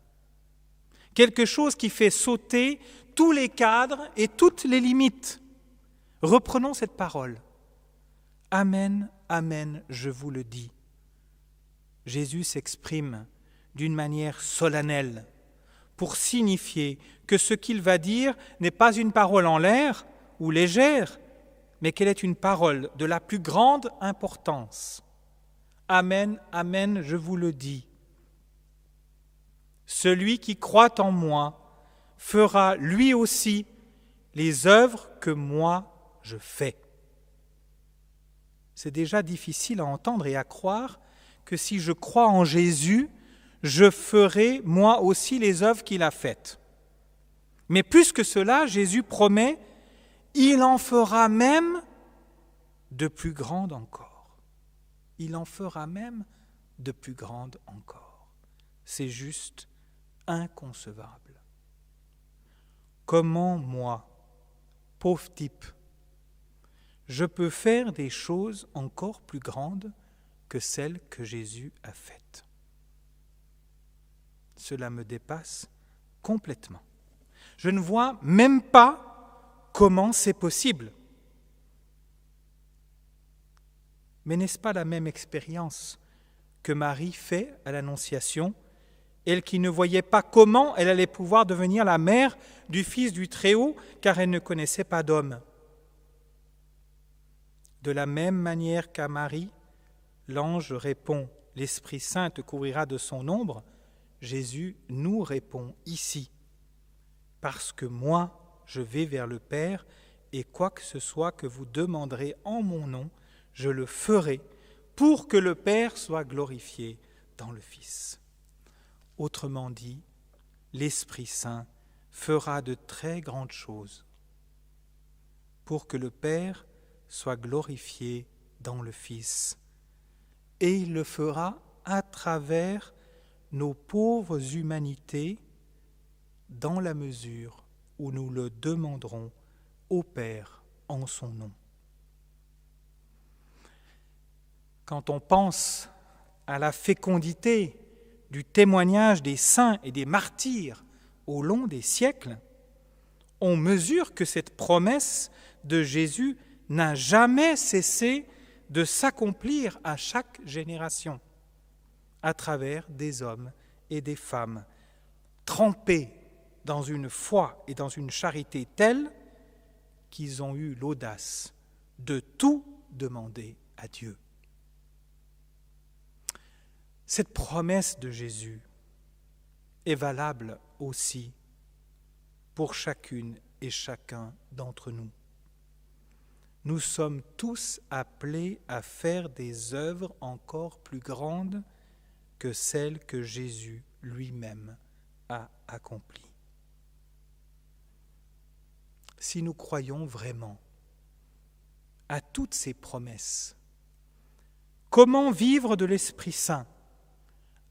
quelque 1.14 1.46
chose 1.46 1.76
qui 1.76 1.90
fait 1.90 2.10
sauter 2.10 2.78
tous 3.16 3.32
les 3.32 3.48
cadres 3.48 4.06
et 4.18 4.28
toutes 4.28 4.66
les 4.66 4.82
limites. 4.82 5.42
Reprenons 6.22 6.74
cette 6.74 6.98
parole. 6.98 7.40
Amen, 8.52 9.10
Amen, 9.30 9.84
je 9.90 10.10
vous 10.10 10.30
le 10.30 10.44
dis. 10.44 10.72
Jésus 12.06 12.44
s'exprime 12.44 13.26
d'une 13.74 13.96
manière 13.96 14.42
solennelle 14.42 15.26
pour 15.98 16.16
signifier 16.16 17.00
que 17.26 17.38
ce 17.38 17.54
qu'il 17.54 17.82
va 17.82 17.98
dire 17.98 18.36
n'est 18.60 18.72
pas 18.72 18.94
une 18.94 19.12
parole 19.12 19.48
en 19.48 19.58
l'air 19.58 20.06
ou 20.40 20.52
légère, 20.52 21.20
mais 21.82 21.92
qu'elle 21.92 22.08
est 22.08 22.24
une 22.24 22.36
parole 22.36 22.90
de 22.98 23.06
la 23.06 23.20
plus 23.20 23.40
grande 23.40 23.90
importance. 24.02 25.04
Amen, 25.88 26.40
Amen, 26.52 27.02
je 27.02 27.16
vous 27.16 27.38
le 27.38 27.54
dis. 27.54 27.88
Celui 29.86 30.40
qui 30.40 30.58
croit 30.58 31.00
en 31.00 31.12
moi 31.12 31.62
fera 32.18 32.76
lui 32.76 33.14
aussi 33.14 33.66
les 34.34 34.68
œuvres 34.68 35.10
que 35.20 35.32
moi 35.32 36.20
je 36.22 36.38
fais. 36.38 36.76
C'est 38.76 38.92
déjà 38.92 39.24
difficile 39.24 39.80
à 39.80 39.86
entendre 39.86 40.28
et 40.28 40.36
à 40.36 40.44
croire 40.44 41.00
que 41.46 41.58
si 41.58 41.80
je 41.80 41.94
crois 41.94 42.28
en 42.28 42.44
Jésus, 42.44 43.10
je 43.64 43.90
ferai 43.90 44.62
moi 44.64 45.02
aussi 45.02 45.40
les 45.40 45.64
œuvres 45.64 45.84
qu'il 45.84 46.04
a 46.04 46.12
faites. 46.12 46.60
Mais 47.70 47.84
plus 47.84 48.12
que 48.12 48.24
cela, 48.24 48.68
Jésus 48.68 49.02
promet, 49.02 49.58
il 50.34 50.62
en 50.62 50.78
fera 50.78 51.30
même 51.30 51.82
de 52.92 53.08
plus 53.08 53.34
grandes 53.34 53.74
encore. 53.74 54.38
Il 55.18 55.36
en 55.36 55.46
fera 55.46 55.88
même 55.88 56.26
de 56.80 56.92
plus 56.92 57.14
grandes 57.14 57.58
encore. 57.66 58.28
C'est 58.84 59.10
juste 59.10 59.68
inconcevable. 60.28 61.42
Comment 63.06 63.58
moi, 63.58 64.08
pauvre 65.00 65.34
type, 65.34 65.66
je 67.08 67.26
peux 67.26 67.50
faire 67.50 67.92
des 67.92 68.10
choses 68.10 68.68
encore 68.74 69.22
plus 69.22 69.40
grandes 69.40 69.92
que 70.50 70.60
celles 70.60 71.00
que 71.10 71.24
Jésus 71.24 71.72
a 71.84 71.92
faites 71.92 72.46
Cela 74.56 74.90
me 74.90 75.04
dépasse 75.04 75.70
complètement. 76.22 76.82
Je 77.58 77.70
ne 77.70 77.80
vois 77.80 78.18
même 78.22 78.62
pas 78.62 79.70
comment 79.74 80.12
c'est 80.12 80.34
possible. 80.34 80.92
Mais 84.26 84.38
n'est-ce 84.38 84.58
pas 84.58 84.74
la 84.74 84.86
même 84.86 85.06
expérience 85.06 86.00
que 86.64 86.74
Marie 86.74 87.12
fait 87.12 87.56
à 87.64 87.72
l'Annonciation? 87.72 88.56
Elle 89.28 89.44
qui 89.44 89.60
ne 89.60 89.70
voyait 89.70 90.02
pas 90.02 90.24
comment 90.24 90.76
elle 90.76 90.90
allait 90.90 91.08
pouvoir 91.08 91.46
devenir 91.46 91.86
la 91.86 91.98
mère 91.98 92.38
du 92.70 92.84
Fils 92.84 93.12
du 93.12 93.28
Très-Haut, 93.28 93.76
car 94.02 94.20
elle 94.20 94.30
ne 94.30 94.40
connaissait 94.40 94.84
pas 94.84 95.04
d'homme. 95.04 95.40
De 97.86 97.92
la 97.92 98.08
même 98.08 98.36
manière 98.36 98.92
qu'à 98.92 99.08
Marie, 99.08 99.52
l'ange 100.28 100.74
répond 100.74 101.30
L'Esprit 101.56 102.00
Saint 102.00 102.32
te 102.32 102.42
couvrira 102.42 102.88
de 102.88 102.98
son 102.98 103.28
ombre, 103.28 103.64
Jésus 104.22 104.76
nous 104.90 105.22
répond 105.22 105.76
ici 105.86 106.32
Parce 107.42 107.72
que 107.72 107.86
moi, 107.86 108.64
je 108.66 108.82
vais 108.82 109.06
vers 109.06 109.28
le 109.28 109.38
Père, 109.38 109.86
et 110.34 110.44
quoi 110.44 110.72
que 110.72 110.82
ce 110.82 110.98
soit 110.98 111.32
que 111.32 111.46
vous 111.46 111.66
demanderez 111.66 112.36
en 112.44 112.64
mon 112.64 112.88
nom, 112.88 113.12
je 113.54 113.70
le 113.70 113.86
ferai, 113.86 114.42
pour 114.96 115.28
que 115.28 115.38
le 115.38 115.54
Père 115.54 115.96
soit 115.96 116.24
glorifié 116.24 116.98
dans 117.38 117.52
le 117.52 117.62
Fils. 117.62 118.20
Autrement 119.20 119.70
dit, 119.70 120.02
l'Esprit 120.74 121.28
Saint 121.28 121.68
fera 122.10 122.64
de 122.64 122.74
très 122.74 123.22
grandes 123.22 123.52
choses 123.52 124.08
pour 125.66 125.86
que 125.86 125.98
le 125.98 126.10
Père 126.10 126.66
soit 127.16 127.38
glorifié 127.38 128.28
dans 128.60 128.82
le 128.82 128.92
Fils. 128.92 129.58
Et 130.60 130.76
il 130.76 130.92
le 130.92 131.06
fera 131.06 131.58
à 131.86 132.02
travers 132.02 132.94
nos 133.54 133.74
pauvres 133.74 134.56
humanités 134.56 135.40
dans 136.50 136.82
la 136.82 136.94
mesure 136.94 137.64
où 138.00 138.12
nous 138.12 138.30
le 138.30 138.50
demanderons 138.50 139.32
au 139.90 140.04
Père 140.04 140.62
en 140.90 141.08
son 141.08 141.30
nom. 141.30 141.52
Quand 144.84 145.10
on 145.10 145.22
pense 145.22 145.88
à 146.48 146.60
la 146.60 146.74
fécondité 146.74 147.80
du 148.30 148.44
témoignage 148.44 149.24
des 149.24 149.38
saints 149.38 149.80
et 149.86 149.94
des 149.94 150.06
martyrs 150.06 150.84
au 151.28 151.42
long 151.42 151.66
des 151.66 151.82
siècles, 151.82 152.38
on 153.40 153.56
mesure 153.56 154.14
que 154.14 154.26
cette 154.26 154.58
promesse 154.58 155.32
de 155.64 155.82
Jésus 155.82 156.38
n'a 156.70 156.96
jamais 156.96 157.56
cessé 157.56 158.28
de 158.70 158.84
s'accomplir 158.84 159.80
à 159.84 159.98
chaque 159.98 160.40
génération 160.46 161.20
à 162.22 162.34
travers 162.34 162.90
des 162.90 163.22
hommes 163.22 163.52
et 163.90 164.02
des 164.02 164.16
femmes 164.16 164.66
trempés 165.46 166.10
dans 166.66 166.82
une 166.82 167.10
foi 167.10 167.64
et 167.68 167.76
dans 167.76 167.90
une 167.90 168.10
charité 168.10 168.68
telle 168.76 169.12
qu'ils 170.10 170.42
ont 170.42 170.56
eu 170.56 170.74
l'audace 170.76 171.54
de 172.00 172.20
tout 172.20 172.66
demander 172.92 173.56
à 173.78 173.88
Dieu. 173.88 174.18
Cette 177.06 177.30
promesse 177.30 178.00
de 178.00 178.10
Jésus 178.10 178.62
est 179.86 179.96
valable 179.96 180.60
aussi 180.80 181.32
pour 182.56 182.74
chacune 182.74 183.40
et 183.62 183.70
chacun 183.70 184.34
d'entre 184.52 184.92
nous. 184.92 185.12
Nous 186.66 186.80
sommes 186.80 187.22
tous 187.38 187.80
appelés 187.92 188.60
à 188.68 188.82
faire 188.82 189.30
des 189.30 189.76
œuvres 189.76 190.16
encore 190.20 190.80
plus 190.80 190.98
grandes 190.98 191.64
que 192.40 192.54
celles 192.54 193.00
que 193.00 193.22
Jésus 193.22 193.84
lui-même 194.02 194.76
a 195.30 195.48
accomplies. 195.68 196.32
Si 199.20 199.44
nous 199.44 199.54
croyons 199.54 200.08
vraiment 200.08 200.60
à 202.10 202.20
toutes 202.20 202.56
ces 202.56 202.74
promesses, 202.74 203.56
comment 204.90 205.30
vivre 205.30 205.76
de 205.76 205.86
l'Esprit 205.86 206.32
Saint 206.32 206.66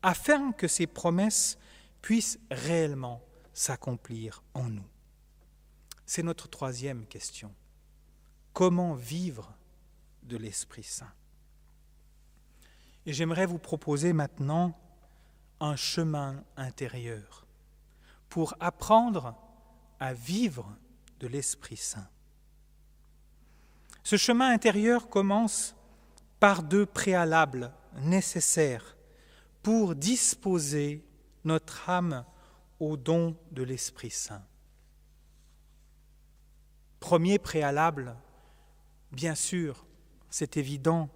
afin 0.03 0.53
que 0.53 0.69
ces 0.69 0.87
promesses 0.87 1.59
puissent 2.01 2.39
réellement 2.49 3.25
s'accomplir 3.53 4.45
en 4.55 4.69
nous? 4.69 4.89
C'est 6.07 6.23
notre 6.23 6.49
troisième 6.49 7.07
question. 7.07 7.53
Comment 8.55 8.95
vivre 8.95 9.53
de 10.23 10.37
l'Esprit 10.37 10.85
Saint 10.85 11.12
Et 13.05 13.12
j'aimerais 13.12 13.47
vous 13.47 13.59
proposer 13.59 14.12
maintenant 14.12 14.79
un 15.59 15.75
chemin 15.75 16.45
intérieur 16.57 17.49
pour 18.29 18.55
apprendre 18.61 19.35
à 19.99 20.14
vivre 20.14 20.73
de 21.19 21.27
l'Esprit 21.27 21.77
Saint. 21.77 22.09
Ce 24.05 24.17
chemin 24.17 24.51
intérieur 24.51 25.09
commence 25.09 25.75
par 26.38 26.62
deux 26.62 26.87
préalables 26.87 27.73
nécessaires 27.97 28.97
pour 29.64 29.97
disposer 29.97 31.05
notre 31.43 31.90
âme 31.90 32.25
au 32.79 32.97
don 32.97 33.37
de 33.51 33.64
l'Esprit 33.64 34.11
Saint. 34.11 34.45
Premier 37.01 37.40
préalable, 37.40 38.17
bien 39.14 39.35
sûr, 39.35 39.87
c'est 40.31 40.57
évident, 40.57 41.09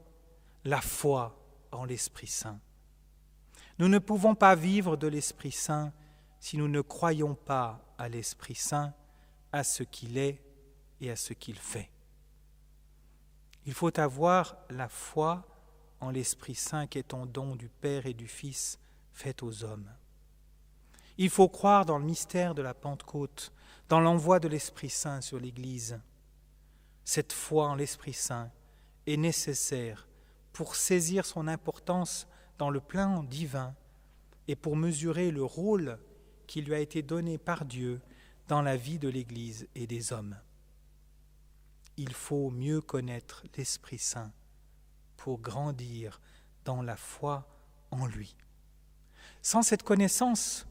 la 0.64 0.80
foi 0.80 1.38
en 1.72 1.84
l'Esprit 1.84 2.26
Saint. 2.26 2.60
Nous 3.78 3.88
ne 3.88 3.98
pouvons 3.98 4.34
pas 4.34 4.54
vivre 4.54 4.96
de 4.96 5.06
l'Esprit 5.06 5.52
Saint 5.52 5.92
si 6.40 6.56
nous 6.56 6.68
ne 6.68 6.80
croyons 6.80 7.34
pas 7.34 7.84
à 7.98 8.08
l'Esprit 8.08 8.54
Saint, 8.54 8.94
à 9.52 9.64
ce 9.64 9.82
qu'il 9.82 10.18
est 10.18 10.42
et 11.00 11.10
à 11.10 11.16
ce 11.16 11.32
qu'il 11.32 11.58
fait. 11.58 11.90
Il 13.66 13.74
faut 13.74 13.98
avoir 13.98 14.56
la 14.70 14.88
foi 14.88 15.46
en 16.00 16.10
l'Esprit 16.10 16.54
Saint 16.54 16.86
qui 16.86 16.98
est 16.98 17.14
en 17.14 17.26
don 17.26 17.56
du 17.56 17.68
Père 17.68 18.06
et 18.06 18.14
du 18.14 18.28
Fils 18.28 18.78
fait 19.12 19.42
aux 19.42 19.64
hommes. 19.64 19.90
Il 21.18 21.30
faut 21.30 21.48
croire 21.48 21.84
dans 21.84 21.98
le 21.98 22.04
mystère 22.04 22.54
de 22.54 22.62
la 22.62 22.74
Pentecôte, 22.74 23.52
dans 23.88 24.00
l'envoi 24.00 24.38
de 24.38 24.48
l'Esprit 24.48 24.90
Saint 24.90 25.20
sur 25.20 25.40
l'Église. 25.40 26.00
Cette 27.10 27.32
foi 27.32 27.66
en 27.66 27.74
l'Esprit 27.74 28.12
Saint 28.12 28.50
est 29.06 29.16
nécessaire 29.16 30.06
pour 30.52 30.76
saisir 30.76 31.24
son 31.24 31.48
importance 31.48 32.28
dans 32.58 32.68
le 32.68 32.80
plan 32.80 33.22
divin 33.22 33.74
et 34.46 34.54
pour 34.54 34.76
mesurer 34.76 35.30
le 35.30 35.42
rôle 35.42 35.98
qui 36.46 36.60
lui 36.60 36.74
a 36.74 36.80
été 36.80 37.00
donné 37.00 37.38
par 37.38 37.64
Dieu 37.64 38.02
dans 38.46 38.60
la 38.60 38.76
vie 38.76 38.98
de 38.98 39.08
l'Église 39.08 39.68
et 39.74 39.86
des 39.86 40.12
hommes. 40.12 40.36
Il 41.96 42.12
faut 42.12 42.50
mieux 42.50 42.82
connaître 42.82 43.42
l'Esprit 43.56 43.98
Saint 43.98 44.30
pour 45.16 45.40
grandir 45.40 46.20
dans 46.66 46.82
la 46.82 46.98
foi 46.98 47.48
en 47.90 48.04
lui. 48.04 48.36
Sans 49.40 49.62
cette 49.62 49.82
connaissance, 49.82 50.66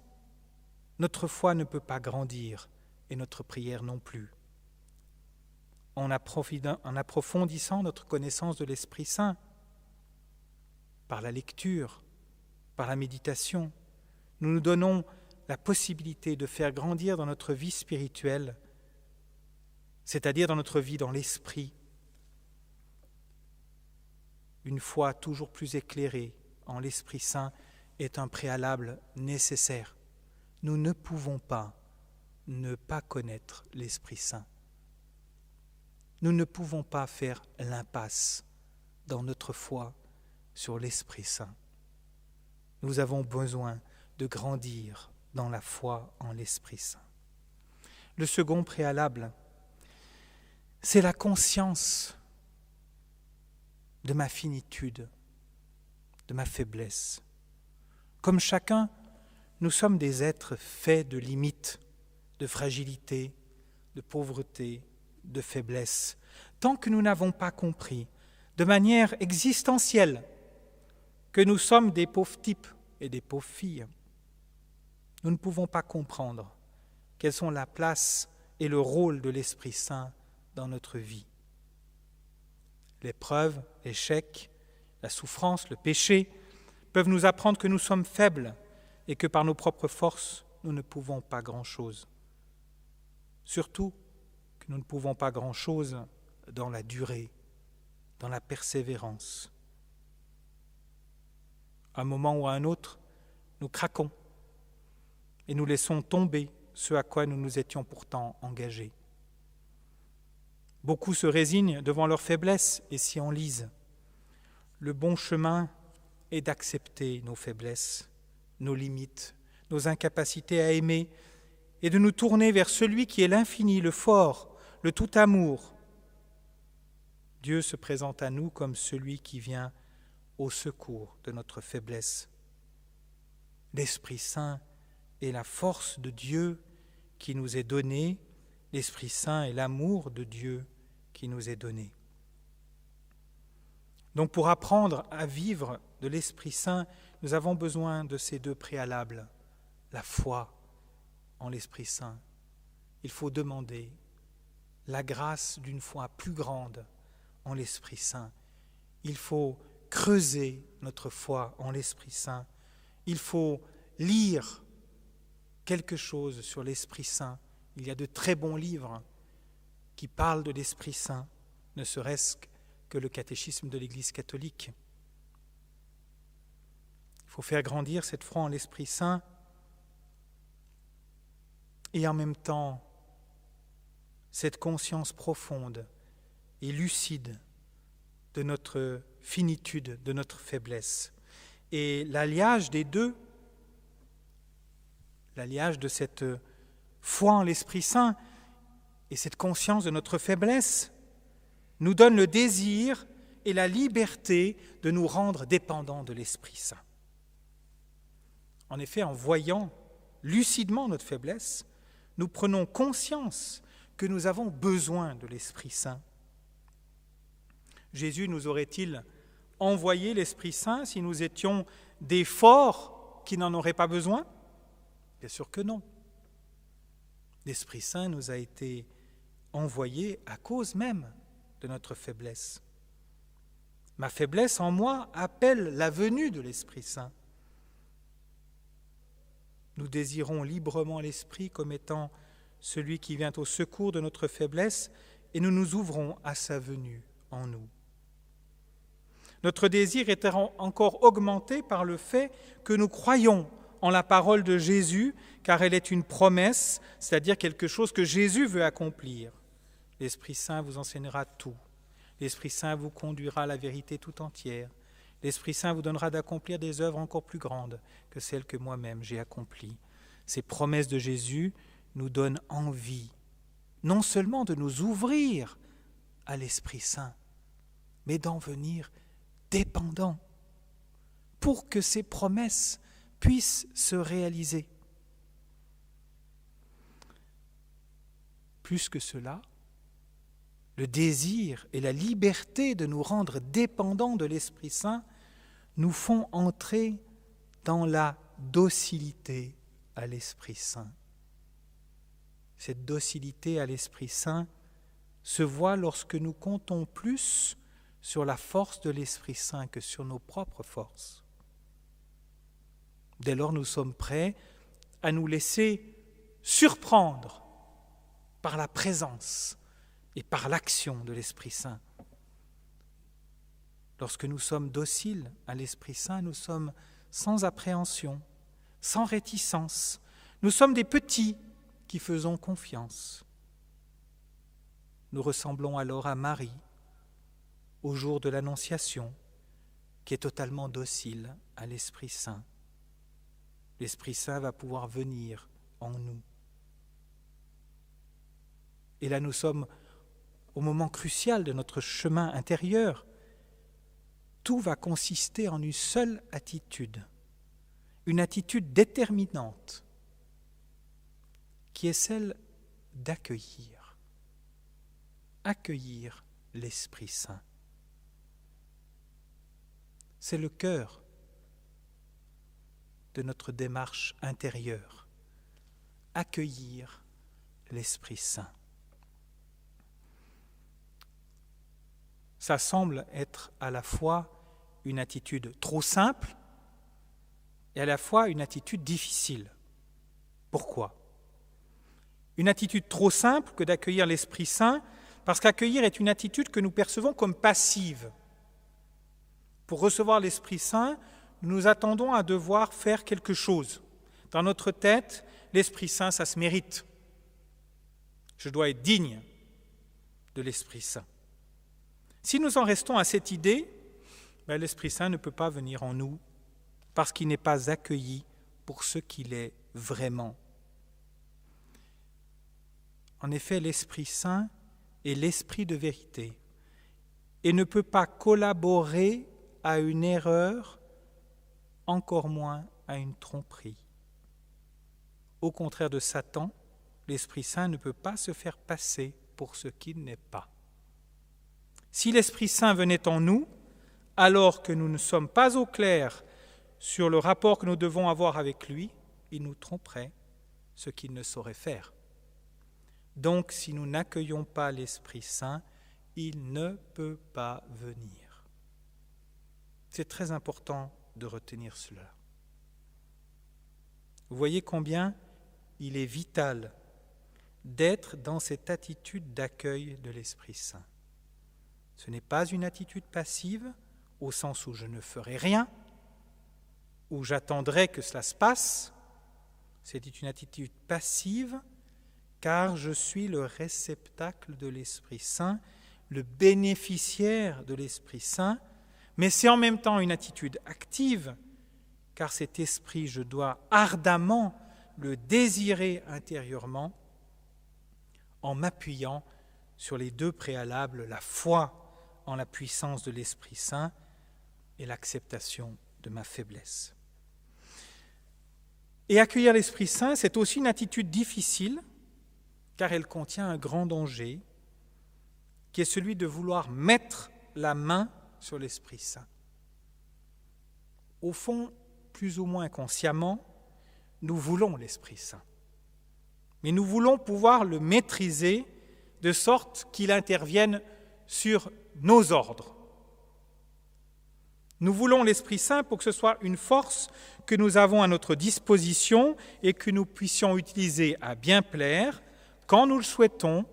notre 0.99 1.25
foi 1.25 1.55
ne 1.55 1.63
peut 1.63 1.79
pas 1.79 1.99
grandir 1.99 2.69
et 3.09 3.15
notre 3.15 3.41
prière 3.41 3.81
non 3.81 3.97
plus. 3.97 4.36
En 5.98 6.12
approfondissant 6.12 7.82
notre 7.82 8.06
connaissance 8.06 8.58
de 8.58 8.66
l'Esprit 8.66 9.06
Saint, 9.06 9.36
par 11.08 11.22
la 11.22 11.32
lecture, 11.32 12.04
par 12.76 12.88
la 12.88 12.95
méditation, 12.95 13.72
nous 14.41 14.52
nous 14.52 14.60
donnons 14.60 15.04
la 15.48 15.58
possibilité 15.58 16.36
de 16.36 16.45
faire 16.45 16.72
grandir 16.72 17.18
dans 17.18 17.26
notre 17.26 17.54
vie 17.54 17.72
spirituelle, 17.72 18.56
c'est-à-dire 20.06 20.48
dans 20.48 20.56
notre 20.56 20.80
vie 20.80 20.98
dans 20.98 21.12
l'esprit, 21.12 21.74
une 24.66 24.80
foi 24.80 25.14
toujours 25.14 25.50
plus 25.50 25.76
éclairée 25.76 26.36
en 26.66 26.80
l'Esprit 26.80 27.20
Saint 27.20 27.54
est 28.00 28.20
un 28.20 28.28
préalable 28.28 29.00
nécessaire. 29.16 29.95
Nous 30.62 30.78
ne 30.78 30.91
pouvons 30.91 31.39
pas 31.39 31.74
ne 32.48 32.76
pas 32.76 33.02
connaître 33.02 33.66
l'Esprit 33.74 34.18
Saint. 34.18 34.45
Nous 36.22 36.32
ne 36.32 36.43
pouvons 36.43 36.84
pas 36.84 37.05
faire 37.07 37.43
l'impasse 37.59 38.43
dans 39.07 39.24
notre 39.24 39.53
foi 39.53 39.93
sur 40.53 40.80
l'Esprit 40.80 41.24
Saint. 41.24 41.53
Nous 42.82 42.99
avons 42.99 43.24
besoin 43.24 43.80
de 44.18 44.26
grandir 44.26 45.11
dans 45.34 45.49
la 45.49 45.61
foi 45.61 46.13
en 46.20 46.32
l'Esprit 46.32 46.78
Saint. 46.78 47.01
Le 48.15 48.26
second 48.26 48.63
préalable, 48.63 49.32
c'est 50.82 51.01
la 51.01 51.13
conscience 51.13 52.18
de 54.03 54.13
ma 54.13 54.30
finitude, 54.30 55.07
de 56.28 56.34
ma 56.34 56.45
faiblesse. 56.45 57.22
Comme 58.22 58.39
chacun, 58.39 58.89
nous 59.61 59.72
sommes 59.72 59.97
des 59.97 60.24
êtres 60.24 60.55
faits 60.55 61.07
de 61.07 61.18
limites, 61.18 61.80
de 62.39 62.47
fragilité, 62.47 63.34
de 63.95 64.01
pauvreté, 64.01 64.82
de 65.28 65.41
faiblesse. 65.41 66.17
Tant 66.59 66.75
que 66.75 66.89
nous 66.89 67.01
n'avons 67.01 67.32
pas 67.32 67.51
compris, 67.51 68.07
de 68.57 68.63
manière 68.63 69.13
existentielle, 69.19 70.23
que 71.32 71.41
nous 71.41 71.57
sommes 71.57 71.91
des 71.91 72.07
pauvres 72.07 72.39
types 72.39 72.67
et 72.99 73.09
des 73.09 73.21
pauvres 73.21 73.45
filles, 73.45 73.86
nous 75.23 75.32
ne 75.32 75.38
pouvons 75.38 75.67
pas 75.67 75.82
comprendre 75.82 76.51
quelles 77.17 77.34
sont 77.34 77.51
la 77.51 77.65
place 77.65 78.30
et 78.59 78.67
le 78.67 78.80
rôle 78.80 79.21
de 79.21 79.30
l'Esprit 79.30 79.71
Saint 79.71 80.11
dans 80.55 80.67
notre 80.67 80.97
vie. 80.97 81.25
L'épreuve, 83.03 83.61
l'échec, 83.86 84.49
la 85.03 85.09
souffrance, 85.09 85.69
le 85.69 85.75
péché 85.75 86.30
peuvent 86.93 87.07
nous 87.07 87.25
apprendre 87.25 87.59
que 87.59 87.67
nous 87.67 87.80
sommes 87.80 88.05
faibles 88.05 88.55
et 89.07 89.15
que 89.15 89.28
par 89.28 89.43
nos 89.43 89.53
propres 89.53 89.88
forces, 89.88 90.45
nous 90.63 90.73
ne 90.73 90.82
pouvons 90.82 91.21
pas 91.21 91.41
grand-chose. 91.41 92.07
Surtout 93.45 93.93
nous 94.68 94.78
ne 94.78 94.84
pouvons 94.84 95.15
pas 95.15 95.32
grand-chose 95.32 95.97
dans 96.51 96.70
la 96.70 96.84
durée, 96.84 97.30
dans 98.20 98.30
la 98.30 98.41
persévérance. 98.41 99.51
À 101.93 102.01
un 102.01 102.05
moment 102.05 102.38
ou 102.38 102.47
à 102.47 102.53
un 102.53 102.63
autre, 102.63 102.99
nous 103.61 103.70
craquons 103.70 104.11
et 105.47 105.55
nous 105.55 105.65
laissons 105.65 106.01
tomber 106.01 106.49
ce 106.74 106.93
à 106.93 107.03
quoi 107.03 107.26
nous 107.26 107.38
nous 107.38 107.59
étions 107.59 107.84
pourtant 107.84 108.38
engagés. 108.41 108.91
Beaucoup 110.84 111.13
se 111.13 111.28
résignent 111.28 111.82
devant 111.82 112.07
leur 112.07 112.22
faiblesse 112.22 112.84
et 112.91 112.97
s'y 112.97 113.20
enlisent. 113.20 113.70
Le 114.80 114.93
bon 114.93 115.15
chemin 115.15 115.70
est 116.32 116.41
d'accepter 116.41 117.22
nos 117.26 117.36
faiblesses, 117.36 118.09
nos 118.59 118.76
limites, 118.76 119.34
nos 119.72 119.88
incapacités 119.88 120.61
à 120.61 120.72
aimer, 120.72 121.09
et 121.82 121.89
de 121.89 121.97
nous 121.97 122.11
tourner 122.11 122.51
vers 122.51 122.70
celui 122.70 123.05
qui 123.05 123.22
est 123.22 123.28
l'infini, 123.28 123.82
le 123.82 123.91
fort, 123.91 124.57
le 124.82 124.91
tout 124.91 125.09
amour. 125.15 125.73
Dieu 127.41 127.61
se 127.61 127.75
présente 127.75 128.21
à 128.21 128.30
nous 128.30 128.49
comme 128.49 128.75
celui 128.75 129.19
qui 129.19 129.39
vient 129.39 129.71
au 130.38 130.49
secours 130.49 131.17
de 131.23 131.32
notre 131.32 131.61
faiblesse. 131.61 132.30
L'Esprit 133.73 134.17
Saint 134.17 134.59
est 135.21 135.32
la 135.32 135.43
force 135.43 135.99
de 135.99 136.09
Dieu 136.09 136.61
qui 137.19 137.36
nous 137.36 137.57
est 137.57 137.63
donnée, 137.63 138.19
l'Esprit 138.73 139.09
Saint 139.09 139.43
est 139.43 139.53
l'amour 139.53 140.11
de 140.11 140.23
Dieu 140.23 140.65
qui 141.13 141.28
nous 141.28 141.49
est 141.49 141.55
donné. 141.55 141.91
Donc 144.15 144.32
pour 144.32 144.49
apprendre 144.49 145.05
à 145.11 145.25
vivre 145.25 145.80
de 146.01 146.07
l'Esprit 146.07 146.51
Saint, 146.51 146.88
nous 147.21 147.34
avons 147.34 147.55
besoin 147.55 148.03
de 148.03 148.17
ces 148.17 148.39
deux 148.39 148.55
préalables, 148.55 149.28
la 149.91 150.03
foi 150.03 150.53
en 151.39 151.49
l'Esprit 151.49 151.86
Saint. 151.86 152.19
Il 153.03 153.11
faut 153.11 153.30
demander 153.30 153.91
la 154.88 155.03
grâce 155.03 155.59
d'une 155.59 155.81
foi 155.81 156.09
plus 156.09 156.31
grande 156.31 156.85
en 157.45 157.53
l'Esprit 157.53 157.97
Saint. 157.97 158.31
Il 159.03 159.17
faut 159.17 159.57
creuser 159.89 160.65
notre 160.81 161.09
foi 161.09 161.55
en 161.59 161.71
l'Esprit 161.71 162.11
Saint. 162.11 162.45
Il 163.05 163.17
faut 163.17 163.61
lire 163.99 164.63
quelque 165.65 165.95
chose 165.95 166.41
sur 166.41 166.63
l'Esprit 166.63 167.03
Saint. 167.03 167.39
Il 167.75 167.85
y 167.85 167.91
a 167.91 167.95
de 167.95 168.05
très 168.05 168.35
bons 168.35 168.55
livres 168.55 169.03
qui 169.95 170.07
parlent 170.07 170.43
de 170.43 170.51
l'Esprit 170.51 170.93
Saint, 170.93 171.27
ne 171.75 171.83
serait-ce 171.83 172.38
que 172.89 172.97
le 172.97 173.09
catéchisme 173.09 173.69
de 173.69 173.77
l'Église 173.77 174.11
catholique. 174.11 174.71
Il 177.25 177.29
faut 177.29 177.41
faire 177.41 177.61
grandir 177.61 178.05
cette 178.05 178.23
foi 178.23 178.43
en 178.43 178.47
l'Esprit 178.47 178.85
Saint 178.85 179.21
et 181.93 182.07
en 182.07 182.13
même 182.13 182.35
temps 182.35 182.86
cette 184.38 184.57
conscience 184.57 185.13
profonde 185.13 185.88
et 186.61 186.71
lucide 186.71 187.39
de 188.35 188.43
notre 188.43 189.01
finitude, 189.19 189.97
de 190.03 190.13
notre 190.13 190.39
faiblesse. 190.39 191.11
Et 191.71 192.05
l'alliage 192.05 192.69
des 192.69 192.83
deux 192.83 193.15
l'alliage 195.38 195.79
de 195.79 195.88
cette 195.88 196.23
foi 197.01 197.33
en 197.33 197.41
l'Esprit 197.41 197.81
Saint 197.81 198.15
et 199.09 199.15
cette 199.15 199.38
conscience 199.38 199.85
de 199.85 199.89
notre 199.89 200.19
faiblesse 200.19 200.91
nous 201.79 201.95
donne 201.95 202.15
le 202.15 202.27
désir 202.27 203.07
et 203.43 203.53
la 203.53 203.67
liberté 203.67 204.55
de 204.83 204.91
nous 204.91 205.07
rendre 205.07 205.47
dépendants 205.47 206.03
de 206.03 206.13
l'Esprit 206.13 206.57
Saint. 206.57 206.83
En 208.69 208.77
effet, 208.77 209.01
en 209.01 209.13
voyant 209.13 209.71
lucidement 210.21 210.88
notre 210.88 211.05
faiblesse, 211.05 211.65
nous 212.19 212.27
prenons 212.27 212.67
conscience 212.67 213.63
que 213.98 214.06
nous 214.06 214.28
avons 214.28 214.45
besoin 214.45 215.16
de 215.16 215.28
l'Esprit 215.28 215.72
Saint. 215.72 216.00
Jésus 217.93 218.30
nous 218.30 218.48
aurait-il 218.48 219.04
envoyé 219.60 220.14
l'Esprit 220.14 220.54
Saint 220.54 220.86
si 220.86 221.02
nous 221.02 221.24
étions 221.24 221.66
des 222.00 222.24
forts 222.24 223.24
qui 223.26 223.38
n'en 223.38 223.54
auraient 223.54 223.74
pas 223.74 223.88
besoin? 223.88 224.26
Bien 225.20 225.30
sûr 225.30 225.50
que 225.50 225.62
non. 225.62 225.82
L'Esprit 227.45 227.82
Saint 227.82 228.08
nous 228.08 228.30
a 228.30 228.38
été 228.38 228.86
envoyé 229.52 230.20
à 230.26 230.38
cause 230.38 230.76
même 230.76 231.12
de 231.62 231.68
notre 231.68 231.95
faiblesse. 231.95 232.62
Ma 233.98 234.10
faiblesse 234.10 234.60
en 234.60 234.70
moi 234.70 235.10
appelle 235.14 235.76
la 235.76 235.89
venue 235.89 236.30
de 236.30 236.41
l'Esprit 236.41 236.84
Saint. 236.84 237.12
Nous 239.76 239.88
désirons 239.88 240.43
librement 240.43 241.00
l'Esprit 241.00 241.50
comme 241.50 241.72
étant 241.72 242.12
celui 242.60 242.99
qui 242.99 243.16
vient 243.16 243.32
au 243.38 243.45
secours 243.45 243.91
de 243.91 243.99
notre 243.99 244.28
faiblesse 244.28 244.91
et 245.34 245.39
nous 245.39 245.51
nous 245.51 245.76
ouvrons 245.76 246.18
à 246.24 246.36
sa 246.36 246.60
venue 246.60 247.01
en 247.32 247.47
nous. 247.47 247.68
Notre 249.43 249.68
désir 249.68 250.10
est 250.10 250.26
encore 250.26 251.03
augmenté 251.03 251.62
par 251.62 251.86
le 251.86 251.97
fait 251.97 252.32
que 252.64 252.74
nous 252.74 252.89
croyons 252.89 253.49
en 253.82 253.89
la 253.89 254.03
parole 254.03 254.43
de 254.43 254.58
Jésus, 254.58 255.14
car 255.43 255.62
elle 255.62 255.74
est 255.74 255.91
une 255.91 256.03
promesse, 256.03 256.82
c'est-à-dire 256.99 257.38
quelque 257.38 257.68
chose 257.68 257.91
que 257.91 258.03
Jésus 258.03 258.47
veut 258.47 258.64
accomplir. 258.64 259.32
L'Esprit 259.99 260.36
Saint 260.36 260.62
vous 260.62 260.78
enseignera 260.78 261.26
tout. 261.26 261.55
L'Esprit 262.20 262.49
Saint 262.49 262.76
vous 262.76 262.89
conduira 262.89 263.43
à 263.43 263.45
la 263.45 263.58
vérité 263.58 263.97
tout 263.97 264.22
entière. 264.22 264.70
L'Esprit 265.24 265.53
Saint 265.53 265.74
vous 265.74 265.82
donnera 265.82 266.10
d'accomplir 266.10 266.60
des 266.60 266.82
œuvres 266.82 266.97
encore 266.97 267.24
plus 267.24 267.39
grandes 267.39 267.80
que 268.10 268.20
celles 268.20 268.45
que 268.45 268.58
moi-même 268.58 269.03
j'ai 269.03 269.20
accomplies. 269.20 269.78
Ces 270.26 270.41
promesses 270.41 270.88
de 270.88 270.99
Jésus 270.99 271.53
nous 271.98 272.10
donnent 272.10 272.39
envie, 272.48 273.12
non 273.84 274.02
seulement 274.02 274.45
de 274.45 274.56
nous 274.56 274.82
ouvrir 274.82 275.58
à 276.26 276.38
l'Esprit 276.38 276.80
Saint, 276.80 277.14
mais 278.06 278.20
d'en 278.20 278.38
venir 278.38 278.91
dépendants, 279.52 280.20
pour 281.39 281.68
que 281.70 281.82
ces 281.82 282.04
promesses 282.04 282.80
puisse 283.20 283.68
se 283.74 283.95
réaliser. 283.95 284.68
Plus 288.64 288.89
que 288.89 289.00
cela, 289.00 289.41
le 290.78 290.88
désir 290.88 291.66
et 291.74 291.82
la 291.82 291.91
liberté 291.91 292.76
de 292.76 292.86
nous 292.86 293.02
rendre 293.02 293.39
dépendants 293.39 294.16
de 294.16 294.26
l'Esprit 294.26 294.70
Saint 294.70 295.04
nous 295.78 295.91
font 295.91 296.28
entrer 296.32 297.02
dans 297.64 297.86
la 297.86 298.18
docilité 298.38 299.56
à 299.95 300.06
l'Esprit 300.06 300.56
Saint. 300.56 300.91
Cette 302.58 302.86
docilité 302.86 303.60
à 303.60 303.66
l'Esprit 303.66 304.08
Saint 304.08 304.47
se 305.24 305.43
voit 305.43 305.76
lorsque 305.76 306.16
nous 306.16 306.34
comptons 306.34 306.86
plus 306.86 307.58
sur 308.01 308.26
la 308.26 308.38
force 308.38 308.82
de 308.82 308.89
l'Esprit 308.89 309.36
Saint 309.36 309.68
que 309.68 309.80
sur 309.80 310.05
nos 310.05 310.20
propres 310.20 310.64
forces. 310.64 311.24
Dès 313.20 313.36
lors, 313.36 313.51
nous 313.51 313.66
sommes 313.66 313.93
prêts 313.93 314.36
à 315.03 315.12
nous 315.12 315.28
laisser 315.28 315.95
surprendre 316.41 317.43
par 318.41 318.58
la 318.58 318.68
présence 318.68 319.58
et 320.16 320.24
par 320.24 320.49
l'action 320.49 321.03
de 321.03 321.14
l'Esprit 321.14 321.51
Saint. 321.51 321.80
Lorsque 323.99 324.26
nous 324.26 324.39
sommes 324.39 324.70
dociles 324.70 325.32
à 325.47 325.55
l'Esprit 325.55 325.95
Saint, 325.95 326.22
nous 326.22 326.34
sommes 326.34 326.72
sans 327.10 327.45
appréhension, 327.45 328.22
sans 328.80 329.05
réticence. 329.05 329.99
Nous 330.43 330.51
sommes 330.51 330.74
des 330.74 330.84
petits 330.84 331.36
qui 331.88 331.99
faisons 331.99 332.38
confiance. 332.38 333.25
Nous 335.13 335.23
ressemblons 335.23 335.77
alors 335.77 336.05
à 336.05 336.15
Marie 336.15 336.51
au 337.83 337.95
jour 337.95 338.19
de 338.19 338.29
l'Annonciation, 338.29 339.13
qui 340.03 340.13
est 340.13 340.17
totalement 340.17 340.69
docile 340.69 341.35
à 341.55 341.65
l'Esprit 341.65 342.09
Saint. 342.09 342.43
L'Esprit 343.79 344.13
Saint 344.13 344.39
va 344.39 344.51
pouvoir 344.51 344.88
venir 344.88 345.49
en 345.79 345.91
nous. 345.91 346.21
Et 349.01 349.09
là, 349.09 349.19
nous 349.19 349.31
sommes 349.31 349.67
au 350.55 350.61
moment 350.61 350.89
crucial 350.89 351.43
de 351.43 351.53
notre 351.53 351.81
chemin 351.81 352.29
intérieur. 352.33 353.05
Tout 354.43 354.59
va 354.59 354.75
consister 354.75 355.47
en 355.49 355.61
une 355.61 355.73
seule 355.73 356.23
attitude, 356.31 357.05
une 358.05 358.19
attitude 358.19 358.73
déterminante, 358.73 359.83
qui 361.78 361.88
est 361.88 361.93
celle 361.93 362.36
d'accueillir, 362.95 363.99
accueillir 365.43 366.25
l'Esprit 366.55 367.07
Saint. 367.07 367.39
C'est 370.19 370.39
le 370.39 370.49
cœur 370.49 371.03
de 373.13 373.21
notre 373.21 373.51
démarche 373.51 374.15
intérieure, 374.23 375.07
accueillir 376.15 377.03
l'Esprit 377.69 378.17
Saint. 378.17 378.51
Ça 382.39 382.57
semble 382.57 383.05
être 383.13 383.51
à 383.59 383.69
la 383.69 383.84
fois 383.84 384.82
une 384.84 384.97
attitude 384.97 385.53
trop 385.59 385.84
simple 385.84 386.36
et 387.75 387.82
à 387.82 387.86
la 387.86 387.99
fois 387.99 388.30
une 388.30 388.41
attitude 388.41 388.84
difficile. 388.84 389.51
Pourquoi? 390.49 390.97
Une 392.38 392.47
attitude 392.47 392.88
trop 392.88 393.09
simple 393.09 393.51
que 393.55 393.63
d'accueillir 393.63 394.05
l'Esprit 394.05 394.45
Saint, 394.45 394.81
parce 395.25 395.39
qu'accueillir 395.39 395.83
est 395.83 395.99
une 395.99 396.09
attitude 396.09 396.49
que 396.49 396.59
nous 396.59 396.71
percevons 396.71 397.13
comme 397.13 397.33
passive. 397.33 398.11
Pour 399.65 399.79
recevoir 399.79 400.19
l'Esprit 400.19 400.59
Saint, 400.59 400.97
nous 401.41 401.67
attendons 401.67 402.13
à 402.13 402.23
devoir 402.23 402.73
faire 402.73 403.03
quelque 403.03 403.33
chose. 403.33 403.81
Dans 404.31 404.43
notre 404.43 404.71
tête, 404.71 405.25
l'Esprit 405.53 405.88
Saint, 405.88 406.11
ça 406.11 406.25
se 406.25 406.39
mérite. 406.39 406.85
Je 408.38 408.49
dois 408.49 408.69
être 408.69 408.81
digne 408.81 409.19
de 410.35 410.41
l'Esprit 410.41 410.81
Saint. 410.81 411.05
Si 412.21 412.39
nous 412.39 412.57
en 412.57 412.63
restons 412.63 412.97
à 412.97 413.03
cette 413.03 413.31
idée, 413.31 413.69
ben, 414.47 414.59
l'Esprit 414.59 414.91
Saint 414.91 415.09
ne 415.09 415.17
peut 415.17 415.31
pas 415.31 415.49
venir 415.49 415.83
en 415.83 415.93
nous 415.93 416.19
parce 416.93 417.11
qu'il 417.11 417.27
n'est 417.27 417.38
pas 417.38 417.69
accueilli 417.69 418.23
pour 418.65 418.83
ce 418.83 418.99
qu'il 418.99 419.33
est 419.33 419.53
vraiment. 419.73 420.35
En 423.22 423.32
effet, 423.32 423.59
l'Esprit 423.59 424.05
Saint 424.05 424.49
est 425.05 425.15
l'Esprit 425.15 425.65
de 425.65 425.76
vérité 425.76 426.38
et 427.43 427.53
ne 427.53 427.63
peut 427.63 427.84
pas 427.84 428.05
collaborer 428.05 429.28
à 429.63 429.80
une 429.80 430.03
erreur 430.03 430.80
encore 431.88 432.30
moins 432.30 432.65
à 432.88 432.97
une 432.97 433.15
tromperie. 433.15 433.78
Au 435.41 435.51
contraire 435.51 435.89
de 435.89 435.99
Satan, 435.99 436.51
l'Esprit 437.07 437.43
Saint 437.43 437.68
ne 437.68 437.78
peut 437.78 437.93
pas 437.93 438.18
se 438.18 438.34
faire 438.34 438.57
passer 438.57 439.13
pour 439.36 439.55
ce 439.55 439.68
qu'il 439.68 440.03
n'est 440.03 440.18
pas. 440.18 440.49
Si 441.91 442.11
l'Esprit 442.11 442.47
Saint 442.47 442.74
venait 442.74 443.07
en 443.07 443.20
nous, 443.20 443.47
alors 444.18 444.61
que 444.63 444.74
nous 444.74 444.89
ne 444.89 444.97
sommes 444.97 445.30
pas 445.30 445.57
au 445.57 445.65
clair 445.65 446.24
sur 446.80 447.09
le 447.09 447.18
rapport 447.18 447.57
que 447.57 447.65
nous 447.65 447.76
devons 447.76 448.09
avoir 448.09 448.38
avec 448.38 448.68
lui, 448.68 448.91
il 449.32 449.43
nous 449.43 449.55
tromperait, 449.55 450.11
ce 450.76 450.89
qu'il 450.89 451.13
ne 451.13 451.24
saurait 451.24 451.53
faire. 451.53 451.93
Donc 453.18 453.51
si 453.51 453.74
nous 453.74 453.88
n'accueillons 453.88 454.43
pas 454.43 454.72
l'Esprit 454.72 455.24
Saint, 455.24 455.63
il 456.15 456.53
ne 456.53 456.78
peut 456.93 457.20
pas 457.34 457.63
venir. 457.72 458.45
C'est 459.89 460.07
très 460.07 460.32
important 460.32 460.93
de 461.15 461.26
retenir 461.26 461.76
cela. 461.76 462.13
Vous 464.30 464.38
voyez 464.38 464.61
combien 464.61 465.15
il 465.80 465.97
est 465.97 466.05
vital 466.05 466.72
d'être 467.65 468.18
dans 468.18 468.39
cette 468.39 468.70
attitude 468.70 469.34
d'accueil 469.34 469.97
de 470.03 470.11
l'Esprit 470.11 470.53
Saint. 470.53 470.86
Ce 471.95 472.11
n'est 472.11 472.22
pas 472.22 472.45
une 472.45 472.63
attitude 472.63 473.03
passive 473.05 473.74
au 474.22 474.32
sens 474.32 474.68
où 474.68 474.74
je 474.74 474.86
ne 474.86 475.01
ferai 475.01 475.38
rien, 475.38 475.68
où 477.09 477.24
j'attendrai 477.24 477.88
que 477.88 478.03
cela 478.03 478.22
se 478.22 478.36
passe. 478.36 478.93
C'est 479.84 480.22
une 480.22 480.28
attitude 480.28 480.72
passive 480.88 481.59
car 482.41 482.77
je 482.77 482.91
suis 482.91 483.27
le 483.27 483.45
réceptacle 483.45 484.55
de 484.55 484.67
l'Esprit 484.67 485.19
Saint, 485.19 485.59
le 486.09 486.23
bénéficiaire 486.23 487.63
de 487.63 487.73
l'Esprit 487.73 488.19
Saint 488.19 488.59
mais 489.17 489.31
c'est 489.31 489.49
en 489.49 489.57
même 489.57 489.81
temps 489.81 489.99
une 489.99 490.11
attitude 490.11 490.59
active, 490.65 491.35
car 492.13 492.31
cet 492.31 492.59
esprit, 492.59 493.07
je 493.07 493.23
dois 493.23 493.59
ardemment 493.71 494.57
le 494.97 495.17
désirer 495.17 496.03
intérieurement 496.07 496.93
en 498.43 498.55
m'appuyant 498.55 499.23
sur 499.75 499.97
les 499.97 500.11
deux 500.11 500.31
préalables, 500.31 501.05
la 501.05 501.19
foi 501.19 502.21
en 502.25 502.35
la 502.35 502.45
puissance 502.45 503.03
de 503.03 503.11
l'Esprit 503.11 503.55
Saint 503.55 503.91
et 504.79 504.85
l'acceptation 504.85 505.75
de 506.03 506.09
ma 506.09 506.23
faiblesse. 506.23 506.95
Et 509.09 509.19
accueillir 509.19 509.53
l'Esprit 509.53 509.88
Saint, 509.88 510.15
c'est 510.15 510.38
aussi 510.38 510.59
une 510.59 510.67
attitude 510.67 511.09
difficile, 511.09 511.81
car 512.78 512.93
elle 512.93 513.07
contient 513.07 513.49
un 513.49 513.57
grand 513.57 513.86
danger, 513.86 514.39
qui 515.73 515.82
est 515.82 515.86
celui 515.86 516.15
de 516.15 516.25
vouloir 516.25 516.69
mettre 516.69 517.32
la 517.55 517.73
main 517.73 518.09
sur 518.39 518.59
l'Esprit 518.59 518.99
Saint. 518.99 519.25
Au 521.21 521.34
fond, 521.34 521.71
plus 522.13 522.39
ou 522.39 522.45
moins 522.45 522.65
inconsciemment, 522.65 523.43
nous 524.21 524.38
voulons 524.38 524.78
l'Esprit 524.78 525.17
Saint. 525.17 525.41
Mais 526.63 526.71
nous 526.71 526.86
voulons 526.86 527.17
pouvoir 527.17 527.65
le 527.65 527.80
maîtriser 527.80 528.65
de 529.21 529.32
sorte 529.32 529.88
qu'il 529.91 530.11
intervienne 530.11 530.82
sur 531.25 531.71
nos 532.01 532.32
ordres. 532.32 532.75
Nous 534.80 534.93
voulons 534.93 535.23
l'Esprit 535.23 535.57
Saint 535.57 535.84
pour 535.84 535.97
que 535.97 536.03
ce 536.03 536.11
soit 536.11 536.38
une 536.41 536.57
force 536.57 537.09
que 537.47 537.55
nous 537.55 537.78
avons 537.78 538.03
à 538.03 538.07
notre 538.07 538.36
disposition 538.36 539.36
et 539.63 539.73
que 539.73 539.89
nous 539.89 540.05
puissions 540.05 540.57
utiliser 540.57 541.17
à 541.21 541.34
bien 541.34 541.63
plaire 541.63 542.21
quand 542.68 542.86
nous 542.86 542.97
le 542.97 543.03
souhaitons 543.03 543.65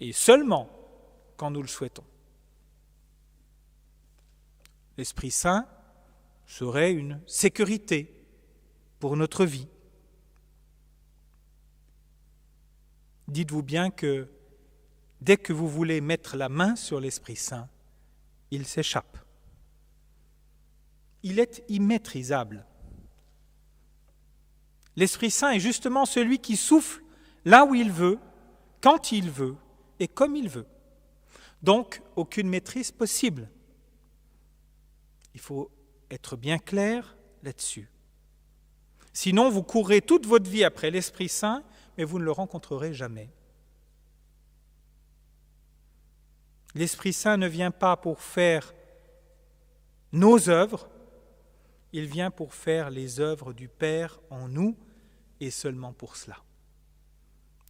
et 0.00 0.12
seulement 0.12 0.68
quand 1.36 1.50
nous 1.50 1.62
le 1.62 1.68
souhaitons 1.68 2.04
l'Esprit 4.98 5.30
Saint 5.30 5.66
serait 6.44 6.92
une 6.92 7.22
sécurité 7.26 8.12
pour 8.98 9.16
notre 9.16 9.46
vie. 9.46 9.68
Dites-vous 13.28 13.62
bien 13.62 13.90
que 13.90 14.28
dès 15.20 15.36
que 15.36 15.52
vous 15.52 15.68
voulez 15.68 16.00
mettre 16.00 16.36
la 16.36 16.48
main 16.48 16.74
sur 16.74 17.00
l'Esprit 17.00 17.36
Saint, 17.36 17.68
il 18.50 18.66
s'échappe. 18.66 19.18
Il 21.22 21.38
est 21.38 21.62
immaîtrisable. 21.68 22.66
L'Esprit 24.96 25.30
Saint 25.30 25.50
est 25.50 25.60
justement 25.60 26.06
celui 26.06 26.40
qui 26.40 26.56
souffle 26.56 27.02
là 27.44 27.64
où 27.64 27.74
il 27.74 27.90
veut, 27.90 28.18
quand 28.80 29.12
il 29.12 29.30
veut 29.30 29.56
et 29.98 30.08
comme 30.08 30.36
il 30.36 30.48
veut. 30.48 30.66
Donc, 31.62 32.02
aucune 32.16 32.48
maîtrise 32.48 32.92
possible. 32.92 33.48
Il 35.34 35.40
faut 35.40 35.70
être 36.10 36.36
bien 36.36 36.58
clair 36.58 37.16
là-dessus. 37.42 37.90
Sinon, 39.12 39.50
vous 39.50 39.62
courrez 39.62 40.00
toute 40.00 40.26
votre 40.26 40.48
vie 40.48 40.64
après 40.64 40.90
l'Esprit 40.90 41.28
Saint, 41.28 41.64
mais 41.96 42.04
vous 42.04 42.18
ne 42.18 42.24
le 42.24 42.30
rencontrerez 42.30 42.94
jamais. 42.94 43.30
L'Esprit 46.74 47.12
Saint 47.12 47.36
ne 47.36 47.48
vient 47.48 47.72
pas 47.72 47.96
pour 47.96 48.20
faire 48.20 48.72
nos 50.12 50.48
œuvres, 50.48 50.88
il 51.92 52.06
vient 52.06 52.30
pour 52.30 52.54
faire 52.54 52.90
les 52.90 53.20
œuvres 53.20 53.52
du 53.52 53.68
Père 53.68 54.20
en 54.30 54.48
nous 54.48 54.76
et 55.40 55.50
seulement 55.50 55.92
pour 55.92 56.16
cela. 56.16 56.36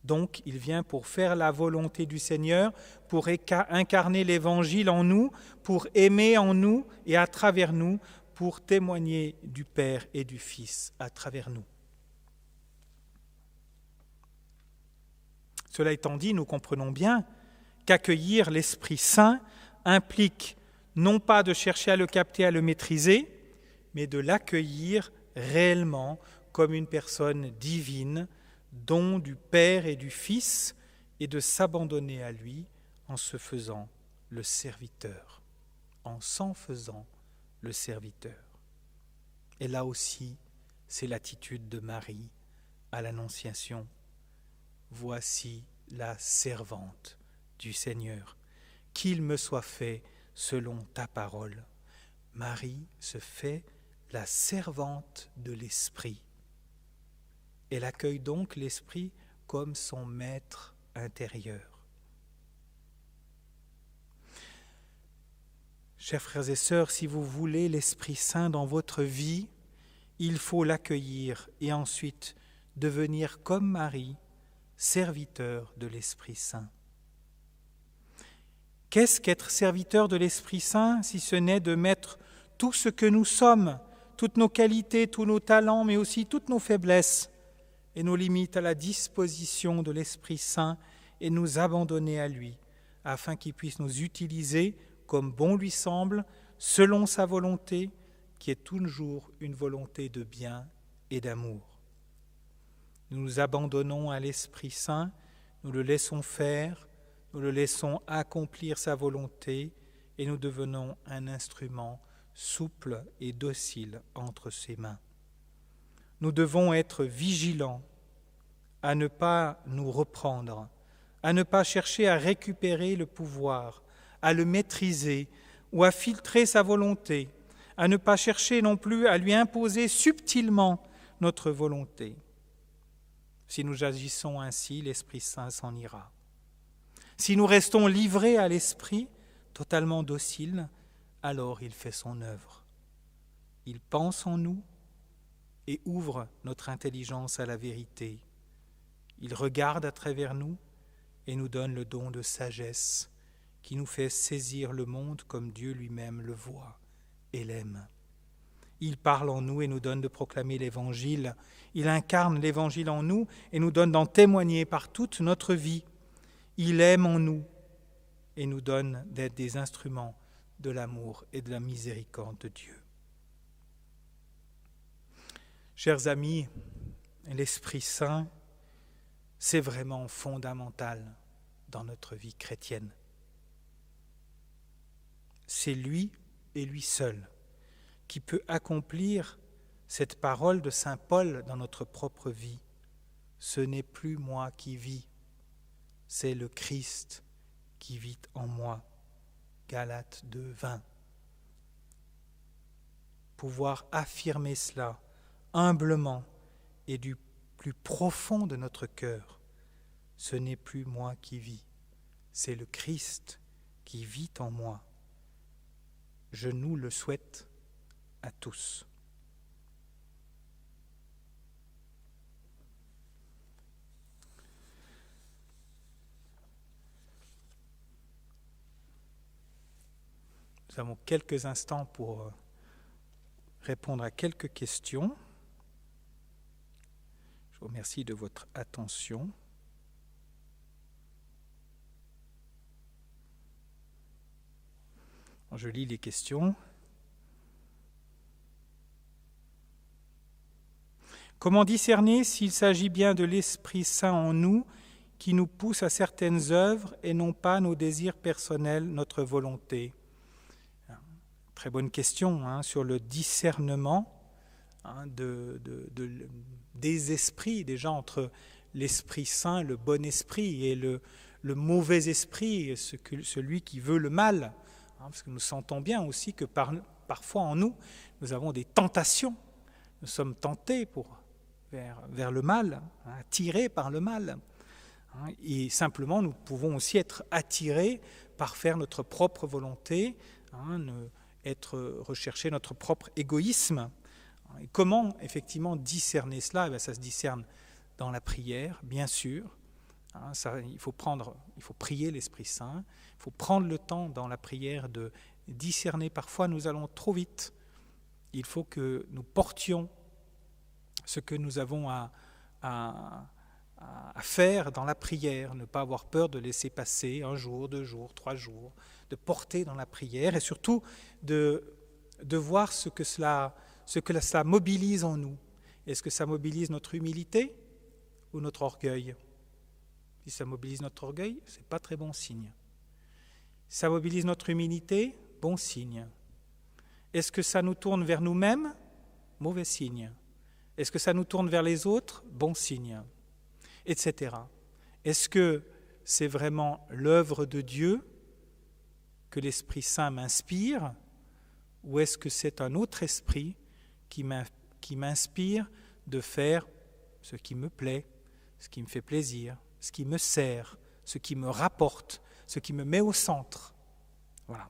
Donc 0.05 0.43
il 0.47 0.59
vient 0.59 0.83
pour 0.83 1.07
faire 1.07 1.37
la 1.37 1.51
volonté 1.51 2.07
du 2.07 2.19
Seigneur, 2.19 2.73
pour 3.09 3.29
incarner 3.29 4.25
l'Évangile 4.25 4.91
en 4.91 5.05
nous, 5.05 5.31
pour 5.63 5.87
aimer 5.95 6.39
en 6.39 6.55
nous 6.55 6.87
et 7.07 7.17
à 7.17 7.27
travers 7.27 7.73
nous, 7.73 7.99
pour 8.35 8.61
témoigner 8.61 9.37
du 9.43 9.65
Père 9.65 10.07
et 10.15 10.25
du 10.25 10.39
Fils 10.39 10.93
à 10.99 11.11
travers 11.11 11.51
nous. 11.51 11.65
Cela 15.71 15.93
étant 15.93 16.17
dit, 16.17 16.35
nous 16.35 16.45
comprenons 16.45 16.91
bien 16.91 17.25
qu'accueillir 17.87 18.51
l'Esprit 18.51 18.97
Saint 18.97 19.41
implique 19.85 20.57
non 20.97 21.21
pas 21.21 21.43
de 21.43 21.55
chercher 21.55 21.93
à 21.93 21.97
le 21.97 22.07
capter, 22.07 22.45
à 22.45 22.51
le 22.51 22.63
maîtriser, 22.63 23.29
mais 23.95 24.07
de 24.07 24.19
l'accueillir 24.19 25.13
réellement 25.37 26.19
comme 26.53 26.75
une 26.75 26.87
personne 26.87 27.51
divine, 27.61 28.27
don 28.73 29.19
du 29.19 29.37
Père 29.37 29.87
et 29.87 29.97
du 29.97 30.11
Fils, 30.11 30.75
et 31.21 31.27
de 31.27 31.41
s'abandonner 31.41 32.23
à 32.23 32.33
lui 32.33 32.67
en 33.09 33.17
se 33.17 33.37
faisant 33.39 33.89
le 34.31 34.43
serviteur, 34.43 35.43
en 36.05 36.21
s'en 36.21 36.55
faisant 36.55 37.07
le 37.61 37.73
serviteur. 37.73 38.45
Et 39.61 39.69
là 39.69 39.85
aussi, 39.85 40.39
c'est 40.87 41.07
l'attitude 41.07 41.69
de 41.69 41.81
Marie 41.81 42.31
à 42.93 43.03
l'Annonciation. 43.03 43.87
Voici 44.91 45.65
la 45.91 46.17
servante 46.19 47.19
du 47.59 47.73
Seigneur, 47.73 48.37
qu'il 48.95 49.23
me 49.23 49.37
soit 49.37 49.63
fait 49.63 50.03
selon 50.35 50.85
ta 50.95 51.09
parole. 51.09 51.65
Marie 52.35 52.87
se 53.01 53.19
fait 53.19 53.65
la 54.13 54.25
servante 54.25 55.31
de 55.37 55.53
l'Esprit. 55.53 56.23
Elle 57.71 57.85
accueille 57.85 58.21
donc 58.21 58.57
l'Esprit 58.57 59.13
comme 59.47 59.75
son 59.75 60.07
maître 60.07 60.75
intérieur. 60.95 61.81
Chers 65.99 66.23
frères 66.23 66.49
et 66.49 66.57
sœurs, 66.57 66.91
si 66.91 67.07
vous 67.07 67.23
voulez 67.23 67.69
l'Esprit 67.69 68.15
Saint 68.15 68.51
dans 68.51 68.65
votre 68.65 69.03
vie, 69.03 69.49
il 70.19 70.39
faut 70.39 70.65
l'accueillir 70.65 71.51
et 71.61 71.73
ensuite 71.73 72.35
devenir 72.77 73.43
comme 73.43 73.67
Marie, 73.67 74.17
serviteur 74.77 75.75
de 75.77 75.87
l'Esprit 75.87 76.37
Saint. 76.37 76.69
Qu'est-ce 78.91 79.21
qu'être 79.21 79.51
serviteur 79.51 80.09
de 80.09 80.17
l'Esprit 80.17 80.61
Saint 80.61 81.03
si 81.03 81.21
ce 81.21 81.37
n'est 81.37 81.61
de 81.61 81.75
mettre 81.75 82.19
tout 82.57 82.73
ce 82.73 82.89
que 82.89 83.07
nous 83.07 83.27
sommes, 83.27 83.79
toutes 84.17 84.39
nos 84.39 84.49
qualités, 84.49 85.09
tous 85.09 85.27
nos 85.27 85.41
talents, 85.41 85.85
mais 85.85 85.97
aussi 85.97 86.25
toutes 86.25 86.49
nos 86.49 86.59
faiblesses 86.59 87.31
et 87.95 88.03
nos 88.03 88.17
limites 88.17 88.57
à 88.57 88.61
la 88.61 88.75
disposition 88.75 89.83
de 89.83 89.91
l'Esprit 89.91 90.39
Saint 90.39 90.79
et 91.21 91.31
nous 91.31 91.59
abandonner 91.59 92.21
à 92.21 92.29
lui, 92.29 92.59
afin 93.05 93.37
qu'il 93.37 93.55
puisse 93.55 93.79
nous 93.79 94.03
utiliser 94.03 94.77
comme 95.07 95.33
bon 95.33 95.57
lui 95.57 95.71
semble, 95.71 96.25
selon 96.59 97.07
sa 97.07 97.27
volonté, 97.27 97.91
qui 98.39 98.51
est 98.51 98.65
toujours 98.65 99.33
une 99.41 99.55
volonté 99.55 100.09
de 100.09 100.23
bien 100.23 100.69
et 101.11 101.21
d'amour. 101.21 101.81
Nous 103.11 103.19
nous 103.19 103.41
abandonnons 103.41 104.11
à 104.11 104.21
l'Esprit 104.21 104.71
Saint, 104.71 105.13
nous 105.65 105.73
le 105.73 105.83
laissons 105.83 106.23
faire, 106.23 106.89
nous 107.33 107.41
le 107.41 107.51
laissons 107.51 108.01
accomplir 108.07 108.79
sa 108.79 108.95
volonté 108.95 109.73
et 110.19 110.27
nous 110.27 110.37
devenons 110.37 110.97
un 111.07 111.27
instrument 111.27 112.01
souple 112.35 113.05
et 113.21 113.33
docile 113.33 114.03
entre 114.15 114.51
ses 114.51 114.77
mains. 114.77 114.99
Nous 116.21 116.33
devons 116.33 116.73
être 116.73 117.05
vigilants 117.05 117.83
à 118.83 118.95
ne 118.95 119.07
pas 119.07 119.61
nous 119.67 119.91
reprendre, 119.91 120.69
à 121.23 121.33
ne 121.33 121.43
pas 121.43 121.65
chercher 121.65 122.09
à 122.09 122.17
récupérer 122.17 122.97
le 122.97 123.07
pouvoir, 123.07 123.83
à 124.23 124.33
le 124.33 124.45
maîtriser 124.45 125.29
ou 125.73 125.85
à 125.85 125.91
filtrer 125.91 126.47
sa 126.47 126.63
volonté, 126.63 127.29
à 127.77 127.89
ne 127.89 127.97
pas 127.97 128.17
chercher 128.17 128.63
non 128.63 128.77
plus 128.77 129.07
à 129.07 129.19
lui 129.19 129.35
imposer 129.35 129.89
subtilement 129.89 130.83
notre 131.21 131.51
volonté. 131.51 132.17
Si 133.47 133.65
nous 133.65 133.85
agissons 133.85 134.41
ainsi, 134.41 134.83
l'Esprit 134.83 135.21
Saint 135.21 135.51
s'en 135.51 135.75
ira. 135.75 136.11
Si 137.17 137.37
nous 137.37 137.47
restons 137.47 137.87
livrés 137.87 138.37
à 138.37 138.49
l'Esprit, 138.49 139.09
totalement 139.55 140.03
dociles, 140.03 140.69
alors 141.23 141.63
il 141.63 141.73
fait 141.73 141.93
son 141.93 142.21
œuvre. 142.21 142.63
Il 143.67 143.81
pense 143.81 144.27
en 144.27 144.39
nous 144.39 144.63
et 145.69 145.83
ouvre 145.85 146.27
notre 146.45 146.71
intelligence 146.71 147.41
à 147.41 147.47
la 147.47 147.59
vérité. 147.59 148.19
Il 149.21 149.35
regarde 149.35 149.85
à 149.85 149.93
travers 149.93 150.33
nous 150.33 150.57
et 151.27 151.37
nous 151.37 151.51
donne 151.51 151.75
le 151.75 151.85
don 151.85 152.11
de 152.11 152.23
sagesse 152.23 153.11
qui 153.61 153.77
nous 153.77 153.85
fait 153.85 154.09
saisir 154.09 154.73
le 154.73 154.87
monde 154.87 155.21
comme 155.29 155.53
Dieu 155.53 155.73
lui-même 155.73 156.23
le 156.23 156.33
voit 156.33 156.79
et 157.35 157.45
l'aime. 157.45 157.87
Il 158.81 158.97
parle 158.97 159.29
en 159.29 159.43
nous 159.43 159.61
et 159.61 159.67
nous 159.67 159.79
donne 159.79 160.01
de 160.01 160.09
proclamer 160.09 160.57
l'Évangile. 160.57 161.37
Il 161.75 161.87
incarne 161.87 162.41
l'Évangile 162.41 162.89
en 162.89 163.03
nous 163.03 163.27
et 163.53 163.59
nous 163.59 163.71
donne 163.71 163.93
d'en 163.93 164.07
témoigner 164.07 164.65
par 164.65 164.89
toute 164.91 165.21
notre 165.21 165.53
vie. 165.53 165.85
Il 166.57 166.81
aime 166.81 167.05
en 167.05 167.19
nous 167.19 167.45
et 168.39 168.47
nous 168.47 168.63
donne 168.63 169.05
d'être 169.11 169.35
des 169.35 169.59
instruments 169.59 170.19
de 170.61 170.71
l'amour 170.71 171.27
et 171.35 171.43
de 171.43 171.51
la 171.51 171.61
miséricorde 171.61 172.39
de 172.39 172.49
Dieu. 172.49 172.78
Chers 175.81 176.09
amis, 176.09 176.49
l'Esprit 177.27 177.81
Saint, 177.81 178.29
c'est 179.39 179.61
vraiment 179.61 180.09
fondamental 180.09 181.15
dans 181.69 181.85
notre 181.85 182.17
vie 182.17 182.35
chrétienne. 182.35 182.91
C'est 185.47 185.77
lui 185.77 186.11
et 186.57 186.67
lui 186.67 186.83
seul 186.83 187.31
qui 188.09 188.19
peut 188.19 188.43
accomplir 188.49 189.39
cette 189.87 190.21
parole 190.21 190.63
de 190.63 190.71
Saint 190.71 190.97
Paul 190.97 191.45
dans 191.47 191.57
notre 191.57 191.85
propre 191.85 192.29
vie. 192.29 192.59
Ce 193.39 193.61
n'est 193.61 193.85
plus 193.85 194.17
moi 194.17 194.51
qui 194.51 194.77
vis, 194.77 195.07
c'est 196.09 196.35
le 196.35 196.49
Christ 196.49 197.23
qui 197.79 197.99
vit 197.99 198.19
en 198.35 198.49
moi. 198.49 198.85
Galates 199.69 200.25
2, 200.25 200.41
20. 200.55 200.83
Pouvoir 203.37 203.87
affirmer 203.93 204.57
cela 204.57 205.01
humblement 205.53 206.25
et 206.87 206.99
du 206.99 207.17
plus 207.57 207.75
profond 207.75 208.47
de 208.47 208.57
notre 208.57 208.87
cœur. 208.87 209.41
Ce 210.17 210.37
n'est 210.37 210.57
plus 210.57 210.85
moi 210.85 211.15
qui 211.23 211.39
vis, 211.39 211.65
c'est 212.33 212.55
le 212.55 212.67
Christ 212.67 213.41
qui 213.85 214.05
vit 214.05 214.31
en 214.39 214.51
moi. 214.51 214.83
Je 216.33 216.49
nous 216.49 216.77
le 216.77 216.91
souhaite 216.91 217.49
à 218.23 218.31
tous. 218.31 218.85
Nous 230.71 230.81
avons 230.81 230.99
quelques 231.07 231.45
instants 231.45 231.87
pour 231.87 232.23
euh, 232.23 232.31
répondre 233.63 234.05
à 234.05 234.11
quelques 234.11 234.53
questions. 234.53 235.17
Je 237.59 237.65
vous 237.65 237.71
remercie 237.71 238.05
de 238.05 238.15
votre 238.15 238.47
attention. 238.55 239.29
Je 245.57 245.69
lis 245.69 245.85
les 245.85 245.99
questions. 245.99 246.55
Comment 251.41 251.65
discerner 251.65 252.23
s'il 252.23 252.53
s'agit 252.53 252.91
bien 252.91 253.13
de 253.15 253.25
l'Esprit 253.25 253.83
Saint 253.83 254.13
en 254.13 254.33
nous 254.33 254.65
qui 255.19 255.35
nous 255.35 255.49
pousse 255.49 255.83
à 255.83 255.91
certaines 255.91 256.53
œuvres 256.53 256.95
et 257.03 257.13
non 257.13 257.33
pas 257.33 257.59
nos 257.59 257.75
désirs 257.75 258.15
personnels, 258.15 258.85
notre 258.85 259.25
volonté? 259.25 259.93
Très 261.57 261.71
bonne 261.71 261.91
question 261.91 262.47
hein, 262.47 262.63
sur 262.63 262.85
le 262.85 263.01
discernement 263.01 264.18
hein, 264.85 265.07
de, 265.07 265.61
des 266.75 267.13
esprits, 267.13 267.65
déjà 267.65 267.91
entre 267.91 268.31
l'Esprit 268.75 269.27
Saint, 269.27 269.63
le 269.63 269.77
bon 269.77 270.05
esprit, 270.05 270.67
et 270.67 270.75
le, 270.75 271.01
mauvais 271.43 272.09
esprit, 272.09 272.77
celui 272.77 273.63
qui 273.63 273.81
veut 273.81 273.99
le 273.99 274.11
mal. 274.11 274.53
Hein, 275.01 275.05
parce 275.05 275.23
que 275.23 275.31
nous 275.31 275.39
sentons 275.39 275.81
bien 275.81 276.03
aussi 276.03 276.35
que 276.35 276.45
parfois 276.45 277.43
en 277.43 277.57
nous, 277.57 277.75
nous 278.21 278.33
avons 278.33 278.53
des 278.53 278.65
tentations. 278.65 279.35
Nous 280.03 280.09
sommes 280.09 280.35
tentés 280.35 280.87
pour, 280.87 281.19
vers, 281.73 282.01
vers 282.11 282.31
le 282.31 282.43
mal, 282.43 282.83
attirés 283.19 283.69
par 283.69 283.91
le 283.91 284.01
mal. 284.01 284.39
Et 285.43 285.69
simplement, 285.71 286.23
nous 286.23 286.33
pouvons 286.33 286.77
aussi 286.77 286.99
être 286.99 287.25
attirés 287.31 288.01
par 288.37 288.57
faire 288.57 288.77
notre 288.77 289.03
propre 289.03 289.47
volonté, 289.47 290.17
être 291.45 291.79
rechercher 292.01 292.51
notre 292.51 292.75
propre 292.75 293.11
égoïsme. 293.17 293.91
Comment 294.73 295.17
effectivement 295.21 295.77
discerner 295.77 296.41
cela? 296.41 296.69
Eh 296.73 296.79
Ça 296.79 296.95
se 296.95 297.01
discerne 297.01 297.45
dans 297.97 298.11
la 298.11 298.21
prière, 298.21 298.81
bien 298.83 299.07
sûr. 299.07 299.57
Hein, 300.15 300.35
ça, 300.35 300.61
il, 300.61 300.79
faut 300.79 300.93
prendre, 300.93 301.37
il 301.57 301.63
faut 301.63 301.75
prier 301.75 302.11
l'Esprit 302.11 302.45
Saint, 302.45 302.85
il 303.17 303.23
faut 303.23 303.31
prendre 303.31 303.67
le 303.67 303.79
temps 303.79 304.09
dans 304.09 304.29
la 304.29 304.37
prière 304.37 304.89
de 304.89 305.13
discerner. 305.47 306.11
Parfois, 306.11 306.49
nous 306.49 306.67
allons 306.67 306.89
trop 306.89 307.13
vite. 307.13 307.53
Il 308.33 308.45
faut 308.45 308.65
que 308.65 309.07
nous 309.11 309.23
portions 309.23 309.89
ce 311.05 311.21
que 311.21 311.35
nous 311.35 311.59
avons 311.59 311.89
à, 311.89 312.11
faire 314.21 314.73
dans 314.73 314.85
la 314.85 314.97
prière, 314.97 315.55
ne 315.55 315.65
pas 315.65 315.81
avoir 315.81 316.05
peur 316.05 316.29
de 316.29 316.39
laisser 316.39 316.69
passer 316.69 317.23
un 317.23 317.37
jour, 317.37 317.69
deux 317.69 317.85
jours, 317.85 318.13
trois 318.13 318.35
jours, 318.35 318.73
de 319.09 319.17
porter 319.17 319.65
dans 319.65 319.77
la 319.77 319.87
prière 319.87 320.35
et 320.35 320.41
surtout 320.41 320.83
de 321.23 321.63
voir 322.33 322.73
ce 322.73 322.89
que, 322.89 323.05
cela, 323.05 323.55
ce 323.89 324.01
que 324.01 324.21
cela 324.21 324.45
mobilise 324.45 325.03
en 325.03 325.17
nous. 325.17 325.39
Est-ce 325.87 326.03
que 326.03 326.11
ça 326.11 326.27
mobilise 326.27 326.69
notre 326.69 326.95
humilité 326.95 327.57
ou 328.35 328.41
notre 328.43 328.61
orgueil? 328.61 329.17
Si 330.25 330.31
ça 330.31 330.45
mobilise 330.45 330.83
notre 330.83 331.05
orgueil, 331.05 331.41
ce 331.47 331.57
n'est 331.57 331.65
pas 331.65 331.79
très 331.79 331.97
bon 331.97 332.13
signe. 332.13 332.53
Si 333.71 333.79
ça 333.79 333.89
mobilise 333.89 334.27
notre 334.27 334.51
humilité, 334.51 335.17
bon 335.41 335.57
signe. 335.57 336.07
Est-ce 337.15 337.33
que 337.33 337.41
ça 337.41 337.63
nous 337.63 337.75
tourne 337.75 338.05
vers 338.05 338.21
nous-mêmes? 338.21 338.75
Mauvais 339.41 339.65
signe. 339.65 340.13
Est-ce 340.77 340.93
que 340.93 340.99
ça 340.99 341.15
nous 341.15 341.25
tourne 341.25 341.49
vers 341.49 341.63
les 341.63 341.87
autres? 341.87 342.23
Bon 342.31 342.53
signe. 342.53 343.01
Etc. 343.87 344.37
Est-ce 345.03 345.31
que 345.31 345.63
c'est 346.05 346.29
vraiment 346.29 346.87
l'œuvre 346.91 347.47
de 347.47 347.63
Dieu 347.63 348.03
que 349.31 349.41
l'Esprit 349.41 349.81
Saint 349.81 350.11
m'inspire? 350.11 350.93
Ou 351.85 352.01
est-ce 352.01 352.19
que 352.19 352.29
c'est 352.29 352.61
un 352.61 352.75
autre 352.75 353.03
esprit 353.03 353.57
qui 354.09 354.97
m'inspire 354.97 355.71
de 356.07 356.21
faire 356.21 356.67
ce 357.23 357.37
qui 357.37 357.55
me 357.55 357.69
plaît, 357.69 358.07
ce 358.59 358.69
qui 358.69 358.83
me 358.83 358.87
fait 358.87 359.03
plaisir, 359.03 359.57
ce 359.81 359.93
qui 359.93 360.05
me 360.05 360.19
sert, 360.19 360.79
ce 361.05 361.19
qui 361.19 361.37
me 361.37 361.49
rapporte, 361.49 362.23
ce 362.47 362.59
qui 362.59 362.73
me 362.73 362.85
met 362.85 363.01
au 363.01 363.13
centre. 363.13 363.75
Voilà. 364.47 364.69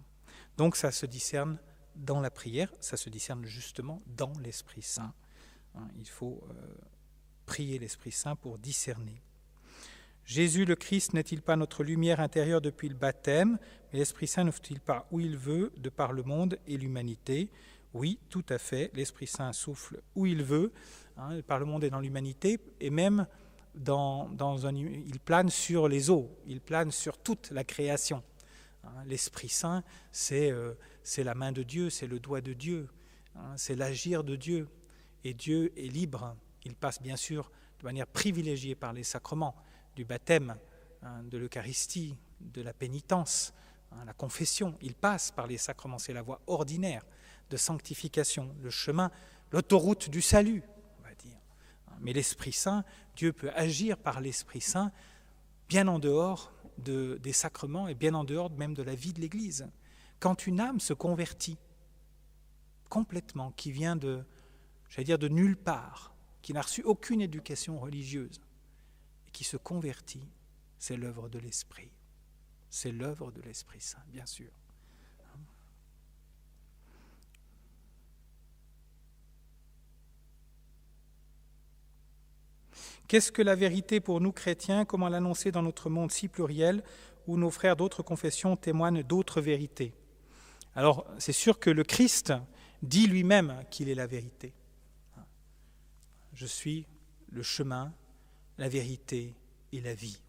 Donc 0.57 0.77
ça 0.77 0.91
se 0.91 1.07
discerne 1.07 1.59
dans 1.95 2.21
la 2.21 2.31
prière, 2.31 2.73
ça 2.81 2.97
se 2.97 3.11
discerne 3.11 3.45
justement 3.45 4.03
dans 4.07 4.33
l'Esprit 4.41 4.83
Saint. 4.83 5.15
Hein, 5.75 5.89
il 5.97 6.09
faut 6.09 6.43
euh, 6.51 6.75
prier 7.47 7.79
l'Esprit 7.79 8.13
Saint 8.13 8.37
pour 8.37 8.59
discerner. 8.59 9.23
Jésus 10.25 10.65
le 10.65 10.77
Christ 10.77 11.15
n'est-il 11.15 11.41
pas 11.41 11.57
notre 11.57 11.83
lumière 11.83 12.21
intérieure 12.21 12.61
depuis 12.61 12.89
le 12.89 12.95
baptême? 12.95 13.59
Mais 13.93 13.99
l'Esprit 13.99 14.27
Saint 14.27 14.45
ne 14.45 14.51
fait-il 14.51 14.81
pas 14.81 15.07
où 15.11 15.21
il 15.21 15.37
veut 15.39 15.73
de 15.77 15.89
par 15.89 16.13
le 16.13 16.23
monde 16.23 16.59
et 16.67 16.77
l'humanité? 16.77 17.51
Oui, 17.95 18.19
tout 18.29 18.45
à 18.49 18.59
fait. 18.59 18.91
L'Esprit 18.95 19.27
Saint 19.27 19.53
souffle 19.53 20.01
où 20.15 20.27
il 20.27 20.43
veut, 20.43 20.73
hein, 21.17 21.41
par 21.47 21.59
le 21.59 21.65
monde 21.65 21.85
et 21.85 21.91
dans 21.91 22.01
l'humanité, 22.01 22.61
et 22.81 22.91
même 22.91 23.27
dans, 23.75 24.67
un, 24.67 24.75
il 24.75 25.21
plane 25.21 25.49
sur 25.49 25.89
les 25.89 26.11
eaux, 26.11 26.31
il 26.47 26.61
plane 26.61 26.91
sur 26.91 27.19
toute 27.19 27.51
la 27.51 27.65
création. 27.65 28.23
Hein, 28.85 29.05
L'Esprit 29.07 29.49
Saint, 29.49 29.83
euh, 30.33 30.75
c'est 31.03 31.25
la 31.25 31.35
main 31.35 31.53
de 31.53 31.63
Dieu, 31.63 31.89
c'est 31.89 32.07
le 32.07 32.19
doigt 32.19 32.41
de 32.41 32.53
Dieu, 32.53 32.89
hein, 33.37 33.55
c'est 33.57 33.77
l'agir 33.77 34.23
de 34.25 34.37
Dieu. 34.37 34.69
Et 35.25 35.35
Dieu 35.35 35.73
est 35.77 35.89
libre. 35.89 36.37
Il 36.65 36.75
passe 36.75 37.03
bien 37.03 37.17
sûr 37.17 37.51
de 37.81 37.85
manière 37.85 38.07
privilégiée 38.07 38.75
par 38.75 38.93
les 38.93 39.03
sacrements 39.03 39.57
du 39.97 40.05
baptême, 40.05 40.57
de 41.25 41.39
l'Eucharistie, 41.39 42.17
de 42.41 42.63
la 42.63 42.73
pénitence, 42.73 43.53
la 44.07 44.13
confession. 44.13 44.75
Il 44.81 44.95
passe 44.95 45.33
par 45.33 45.47
les 45.47 45.59
sacrements, 45.59 45.99
c'est 45.99 46.13
la 46.13 46.23
voie 46.23 46.41
ordinaire 46.47 47.05
de 47.51 47.57
sanctification, 47.57 48.55
le 48.63 48.71
chemin, 48.71 49.11
l'autoroute 49.53 50.11
du 50.11 50.23
salut, 50.23 50.63
on 50.99 51.03
va 51.09 51.15
dire. 51.15 51.39
Mais 52.01 52.13
l'Esprit 52.13 52.53
Saint, 52.53 52.85
Dieu 53.17 53.33
peut 53.33 53.51
agir 53.55 53.97
par 53.97 54.21
l'Esprit 54.21 54.61
Saint 54.61 54.93
bien 55.69 55.89
en 55.89 55.99
dehors 55.99 56.53
de, 56.79 57.19
des 57.23 57.33
sacrements 57.33 57.89
et 57.89 57.95
bien 57.95 58.15
en 58.15 58.25
dehors 58.25 58.51
même 58.51 58.75
de 58.75 58.83
la 58.83 58.95
vie 58.95 59.13
de 59.13 59.21
l'Église. 59.21 59.69
Quand 60.21 60.47
une 60.47 60.61
âme 60.61 60.81
se 60.81 60.93
convertit 60.93 61.59
complètement, 62.89 63.53
qui 63.53 63.71
vient 63.71 63.97
de, 63.97 64.25
j'allais 64.89 65.05
dire, 65.05 65.19
de 65.19 65.29
nulle 65.29 65.57
part, 65.57 66.15
qui 66.43 66.53
n'a 66.53 66.63
reçu 66.63 66.83
aucune 66.83 67.21
éducation 67.21 67.79
religieuse, 67.79 68.41
qui 69.33 69.45
se 69.45 69.57
convertit, 69.57 70.27
c'est 70.79 70.97
l'œuvre 70.97 71.29
de 71.29 71.39
l'Esprit. 71.39 71.91
C'est 72.71 72.93
l'œuvre 72.93 73.31
de 73.31 73.43
l'Esprit 73.43 73.81
Saint, 73.81 74.03
bien 74.09 74.27
sûr. 74.27 74.51
Qu'est-ce 83.09 83.33
que 83.33 83.41
la 83.41 83.55
vérité 83.55 84.01
pour 84.01 84.21
nous 84.21 84.33
chrétiens? 84.33 84.85
Comment 84.85 85.09
l'annoncer 85.09 85.51
dans 85.51 85.63
notre 85.63 85.89
monde 85.89 86.13
si 86.13 86.29
pluriel 86.29 86.85
où 87.27 87.39
nos 87.39 87.51
frères 87.51 87.75
d'autres 87.75 88.03
confessions 88.03 88.55
témoignent 88.55 89.03
d'autres 89.03 89.41
vérités? 89.41 89.95
Alors, 90.75 91.07
c'est 91.19 91.33
sûr 91.33 91.59
que 91.59 91.71
le 91.71 91.85
Christ 91.85 92.35
dit 92.83 93.07
lui-même 93.07 93.65
qu'il 93.71 93.89
est 93.89 93.95
la 93.95 94.07
vérité. 94.07 94.53
Je 96.35 96.45
suis 96.45 96.87
le 97.31 97.43
chemin, 97.43 97.95
la 98.59 98.69
vérité 98.69 99.35
et 99.73 99.81
la 99.81 99.95
vie. 99.95 100.21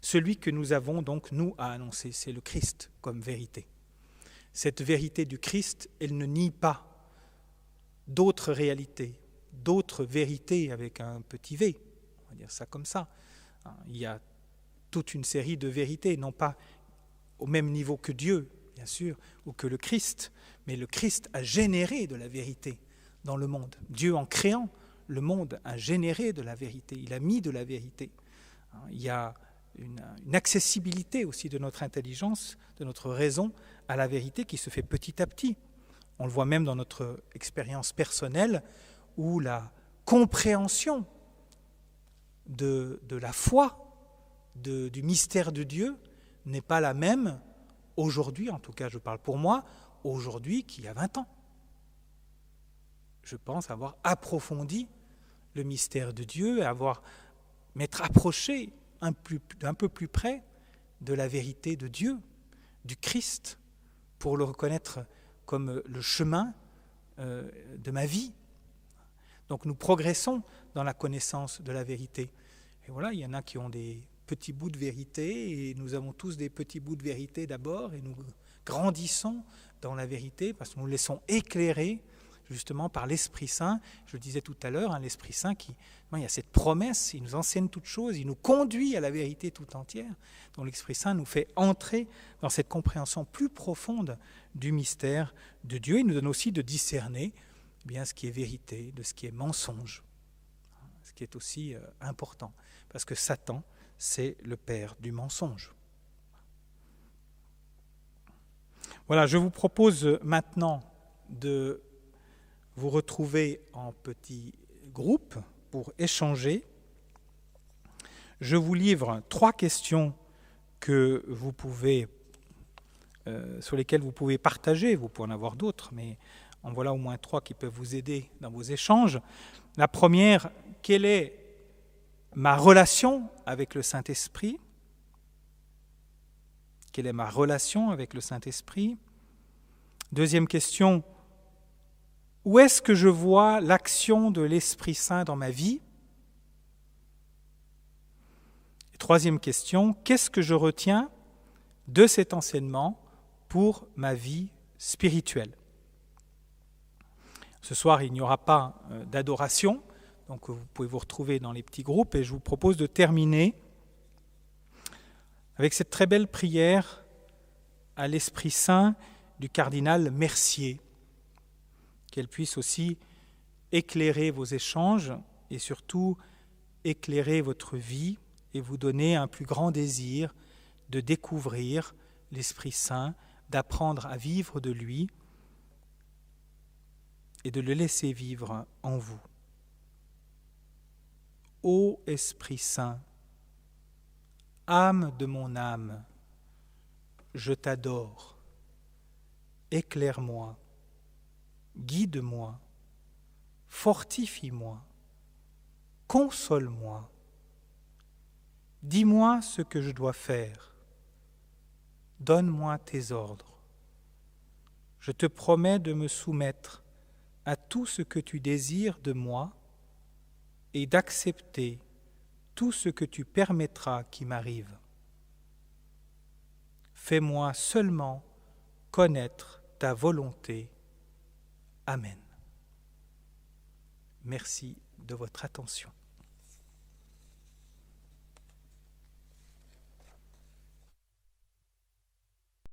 Celui 0.00 0.38
que 0.38 0.50
nous 0.50 0.72
avons 0.72 1.02
donc, 1.02 1.30
nous, 1.32 1.54
à 1.58 1.70
annoncer, 1.70 2.12
c'est 2.12 2.32
le 2.32 2.40
Christ 2.40 2.90
comme 3.02 3.20
vérité. 3.20 3.66
Cette 4.54 4.80
vérité 4.80 5.26
du 5.26 5.38
Christ, 5.38 5.90
elle 6.00 6.16
ne 6.16 6.24
nie 6.24 6.50
pas 6.50 6.86
d'autres 8.08 8.54
réalités, 8.54 9.20
d'autres 9.52 10.04
vérités 10.04 10.72
avec 10.72 11.00
un 11.00 11.20
petit 11.20 11.56
v, 11.56 11.76
dire 12.40 12.50
ça 12.50 12.66
comme 12.66 12.84
ça. 12.84 13.08
Il 13.88 13.96
y 13.96 14.06
a 14.06 14.20
toute 14.90 15.14
une 15.14 15.24
série 15.24 15.56
de 15.56 15.68
vérités, 15.68 16.16
non 16.16 16.32
pas 16.32 16.56
au 17.38 17.46
même 17.46 17.70
niveau 17.70 17.96
que 17.96 18.12
Dieu, 18.12 18.50
bien 18.74 18.86
sûr, 18.86 19.16
ou 19.46 19.52
que 19.52 19.66
le 19.66 19.76
Christ, 19.76 20.32
mais 20.66 20.76
le 20.76 20.86
Christ 20.86 21.28
a 21.32 21.42
généré 21.42 22.06
de 22.06 22.16
la 22.16 22.28
vérité 22.28 22.78
dans 23.24 23.36
le 23.36 23.46
monde. 23.46 23.76
Dieu, 23.88 24.14
en 24.16 24.26
créant 24.26 24.68
le 25.06 25.20
monde 25.20 25.60
a 25.64 25.76
généré 25.76 26.32
de 26.32 26.42
la 26.42 26.54
vérité, 26.54 26.96
il 26.96 27.12
a 27.12 27.20
mis 27.20 27.40
de 27.40 27.50
la 27.50 27.64
vérité. 27.64 28.10
Hein, 28.72 28.80
il 28.90 29.02
y 29.02 29.08
a 29.08 29.34
une, 29.78 30.00
accessibilité 30.34 31.24
aussi 31.24 31.48
de 31.48 31.58
notre 31.58 31.82
intelligence, 31.82 32.56
de 32.78 32.84
notre 32.84 33.10
raison 33.10 33.52
à 33.88 33.96
la 33.96 34.06
vérité 34.06 34.44
qui 34.44 34.56
se 34.56 34.70
fait 34.70 34.82
petit 34.82 35.20
à 35.20 35.26
petit. 35.26 35.56
On 36.18 36.24
le 36.24 36.30
voit 36.30 36.44
même 36.44 36.64
dans 36.64 36.76
notre 36.76 37.22
expérience 37.34 37.92
personnelle 37.92 38.62
où 39.16 39.40
la 39.40 39.72
compréhension 40.04 41.04
de, 42.50 43.00
la 43.10 43.32
foi, 43.32 43.94
du 44.56 45.02
mystère 45.02 45.52
de 45.52 45.62
Dieu, 45.62 45.96
n'est 46.46 46.60
pas 46.60 46.80
la 46.80 46.94
même 46.94 47.40
aujourd'hui, 47.96 48.50
en 48.50 48.58
tout 48.58 48.72
cas 48.72 48.88
je 48.88 48.98
parle 48.98 49.18
pour 49.18 49.38
moi, 49.38 49.64
aujourd'hui 50.04 50.64
qu'il 50.64 50.84
y 50.84 50.88
a 50.88 50.92
20 50.92 51.18
ans. 51.18 51.26
Je 53.22 53.36
pense 53.36 53.70
avoir 53.70 53.96
approfondi 54.02 54.88
le 55.54 55.62
mystère 55.62 56.12
de 56.12 56.24
Dieu 56.24 56.64
avoir 56.66 57.02
m'être 57.74 58.02
approché 58.02 58.72
un, 59.00 59.12
peu 59.12 59.88
plus 59.88 60.08
près 60.08 60.42
de 61.00 61.14
la 61.14 61.28
vérité 61.28 61.76
de 61.76 61.88
Dieu, 61.88 62.18
du 62.84 62.96
Christ, 62.96 63.58
pour 64.18 64.36
le 64.36 64.44
reconnaître 64.44 65.00
comme 65.46 65.82
le 65.84 66.00
chemin 66.00 66.52
euh, 67.18 67.48
de 67.78 67.90
ma 67.90 68.06
vie. 68.06 68.32
Donc 69.48 69.64
nous 69.64 69.74
progressons 69.74 70.42
dans 70.74 70.84
la 70.84 70.94
connaissance 70.94 71.60
de 71.62 71.72
la 71.72 71.84
vérité. 71.84 72.30
Voilà, 72.90 73.12
il 73.12 73.20
y 73.20 73.26
en 73.26 73.32
a 73.34 73.42
qui 73.42 73.58
ont 73.58 73.68
des 73.68 74.02
petits 74.26 74.52
bouts 74.52 74.70
de 74.70 74.78
vérité, 74.78 75.70
et 75.70 75.74
nous 75.74 75.94
avons 75.94 76.12
tous 76.12 76.36
des 76.36 76.48
petits 76.48 76.80
bouts 76.80 76.96
de 76.96 77.02
vérité 77.02 77.46
d'abord, 77.46 77.94
et 77.94 78.00
nous 78.00 78.14
grandissons 78.64 79.44
dans 79.80 79.94
la 79.94 80.06
vérité 80.06 80.52
parce 80.52 80.74
que 80.74 80.80
nous 80.80 80.86
laissons 80.86 81.20
éclairer 81.28 82.02
justement 82.50 82.88
par 82.88 83.06
l'Esprit 83.06 83.48
Saint. 83.48 83.80
Je 84.06 84.16
le 84.16 84.20
disais 84.20 84.40
tout 84.40 84.56
à 84.62 84.70
l'heure, 84.70 84.92
hein, 84.92 84.98
l'Esprit 84.98 85.32
Saint 85.32 85.54
qui, 85.54 85.74
il 86.12 86.20
y 86.20 86.24
a 86.24 86.28
cette 86.28 86.50
promesse, 86.50 87.14
il 87.14 87.22
nous 87.22 87.34
enseigne 87.34 87.68
toutes 87.68 87.86
choses, 87.86 88.18
il 88.18 88.26
nous 88.26 88.34
conduit 88.34 88.96
à 88.96 89.00
la 89.00 89.10
vérité 89.10 89.50
tout 89.50 89.76
entière. 89.76 90.12
Donc 90.54 90.66
l'Esprit 90.66 90.94
Saint 90.94 91.14
nous 91.14 91.24
fait 91.24 91.48
entrer 91.56 92.08
dans 92.42 92.48
cette 92.48 92.68
compréhension 92.68 93.24
plus 93.24 93.48
profonde 93.48 94.18
du 94.54 94.72
mystère 94.72 95.34
de 95.64 95.78
Dieu. 95.78 96.00
Il 96.00 96.06
nous 96.06 96.14
donne 96.14 96.26
aussi 96.26 96.50
de 96.50 96.62
discerner 96.62 97.32
eh 97.84 97.88
bien 97.88 98.04
ce 98.04 98.14
qui 98.14 98.26
est 98.26 98.32
vérité, 98.32 98.92
de 98.92 99.02
ce 99.02 99.14
qui 99.14 99.26
est 99.26 99.32
mensonge, 99.32 100.02
ce 101.02 101.12
qui 101.12 101.22
est 101.22 101.36
aussi 101.36 101.74
euh, 101.74 101.80
important, 102.00 102.52
parce 102.90 103.04
que 103.04 103.14
Satan, 103.14 103.62
c'est 103.98 104.36
le 104.42 104.56
père 104.56 104.96
du 105.00 105.12
mensonge. 105.12 105.72
Voilà, 109.06 109.26
je 109.26 109.36
vous 109.36 109.50
propose 109.50 110.18
maintenant 110.22 110.82
de 111.28 111.82
vous 112.76 112.90
retrouvez 112.90 113.60
en 113.72 113.92
petits 113.92 114.54
groupes 114.92 115.36
pour 115.70 115.92
échanger. 115.98 116.64
Je 118.40 118.56
vous 118.56 118.74
livre 118.74 119.22
trois 119.28 119.52
questions 119.52 120.14
que 120.78 121.24
vous 121.28 121.52
pouvez, 121.52 122.08
euh, 123.26 123.60
sur 123.60 123.76
lesquelles 123.76 124.00
vous 124.00 124.12
pouvez 124.12 124.38
partager. 124.38 124.96
Vous 124.96 125.08
pouvez 125.08 125.28
en 125.28 125.32
avoir 125.32 125.56
d'autres, 125.56 125.90
mais 125.92 126.16
En 126.62 126.72
voilà 126.72 126.92
au 126.92 126.98
moins 126.98 127.16
trois 127.16 127.40
qui 127.40 127.54
peuvent 127.54 127.72
vous 127.72 127.94
aider 127.94 128.30
dans 128.40 128.50
vos 128.50 128.62
échanges. 128.62 129.18
La 129.78 129.88
première, 129.88 130.50
quelle 130.82 131.06
est 131.06 131.39
ma 132.34 132.56
relation 132.56 133.28
avec 133.46 133.74
le 133.74 133.82
Saint-Esprit 133.82 134.58
Quelle 136.92 137.06
est 137.06 137.12
ma 137.12 137.28
relation 137.28 137.90
avec 137.90 138.14
le 138.14 138.20
Saint-Esprit? 138.20 138.96
Deuxième 140.12 140.48
question, 140.48 141.04
où 142.44 142.58
est-ce 142.58 142.82
que 142.82 142.94
je 142.94 143.08
vois 143.08 143.60
l'action 143.60 144.30
de 144.30 144.42
l'Esprit 144.42 144.94
Saint 144.94 145.24
dans 145.24 145.36
ma 145.36 145.50
vie? 145.50 145.80
Troisième 148.98 149.38
question, 149.38 149.94
qu'est-ce 150.04 150.30
que 150.30 150.42
je 150.42 150.54
retiens 150.54 151.10
de 151.88 152.06
cet 152.06 152.34
enseignement 152.34 153.00
pour 153.48 153.86
ma 153.96 154.14
vie 154.14 154.50
spirituelle? 154.78 155.56
Ce 157.62 157.74
soir, 157.74 158.02
il 158.02 158.12
n'y 158.12 158.20
aura 158.20 158.38
pas 158.38 158.82
euh, 158.90 159.04
d'adoration, 159.04 159.82
donc 160.30 160.48
vous 160.48 160.64
pouvez 160.74 160.86
vous 160.86 161.00
retrouver 161.00 161.40
dans 161.40 161.50
les 161.50 161.64
petits 161.64 161.82
groupes 161.82 162.14
et 162.14 162.22
je 162.22 162.30
vous 162.30 162.38
propose 162.38 162.76
de 162.76 162.86
terminer 162.86 163.52
avec 165.56 165.74
cette 165.74 165.90
très 165.90 166.06
belle 166.06 166.28
prière 166.28 167.04
à 167.96 168.06
l'Esprit 168.06 168.52
Saint 168.52 168.94
du 169.40 169.50
cardinal 169.50 170.12
Mercier, 170.12 170.80
qu'elle 172.12 172.28
puisse 172.28 172.58
aussi 172.58 172.96
éclairer 173.72 174.30
vos 174.30 174.44
échanges 174.44 175.12
et 175.50 175.58
surtout 175.58 176.16
éclairer 176.84 177.40
votre 177.40 177.76
vie 177.76 178.16
et 178.54 178.60
vous 178.60 178.76
donner 178.76 179.16
un 179.16 179.26
plus 179.26 179.46
grand 179.46 179.72
désir 179.72 180.32
de 180.90 181.00
découvrir 181.00 181.92
l'Esprit 182.30 182.70
Saint, 182.70 183.16
d'apprendre 183.48 184.06
à 184.06 184.16
vivre 184.16 184.60
de 184.60 184.70
lui 184.70 185.08
et 187.42 187.50
de 187.50 187.60
le 187.60 187.74
laisser 187.74 188.12
vivre 188.12 188.64
en 188.84 188.96
vous. 188.96 189.20
Ô 191.62 192.00
Esprit 192.06 192.58
Saint, 192.58 193.00
âme 194.66 195.14
de 195.18 195.26
mon 195.26 195.56
âme, 195.56 196.04
je 197.34 197.52
t'adore, 197.52 198.38
éclaire-moi, 199.70 200.56
guide-moi, 201.76 202.58
fortifie-moi, 203.68 204.82
console-moi 206.06 207.10
Dis-moi 208.82 209.42
ce 209.42 209.60
que 209.60 209.82
je 209.82 209.90
dois 209.90 210.14
faire. 210.14 210.74
Donne-moi 212.18 212.78
tes 212.78 213.12
ordres. 213.12 213.60
Je 215.00 215.12
te 215.12 215.26
promets 215.26 215.78
de 215.78 215.92
me 215.92 216.08
soumettre 216.08 216.82
à 217.44 217.56
tout 217.56 217.84
ce 217.84 218.00
que 218.02 218.18
tu 218.18 218.40
désires 218.40 218.98
de 219.00 219.12
moi 219.12 219.52
et 220.74 220.86
d'accepter 220.86 221.80
tout 222.54 222.72
ce 222.72 222.88
que 222.88 223.04
tu 223.04 223.24
permettras 223.24 224.04
qui 224.04 224.24
m'arrive. 224.24 224.78
Fais-moi 226.94 227.54
seulement 227.54 228.24
connaître 228.90 229.62
ta 229.78 229.94
volonté. 229.94 230.70
Amen. 231.86 232.18
Merci 234.24 234.76
de 234.98 235.14
votre 235.14 235.44
attention. 235.44 235.90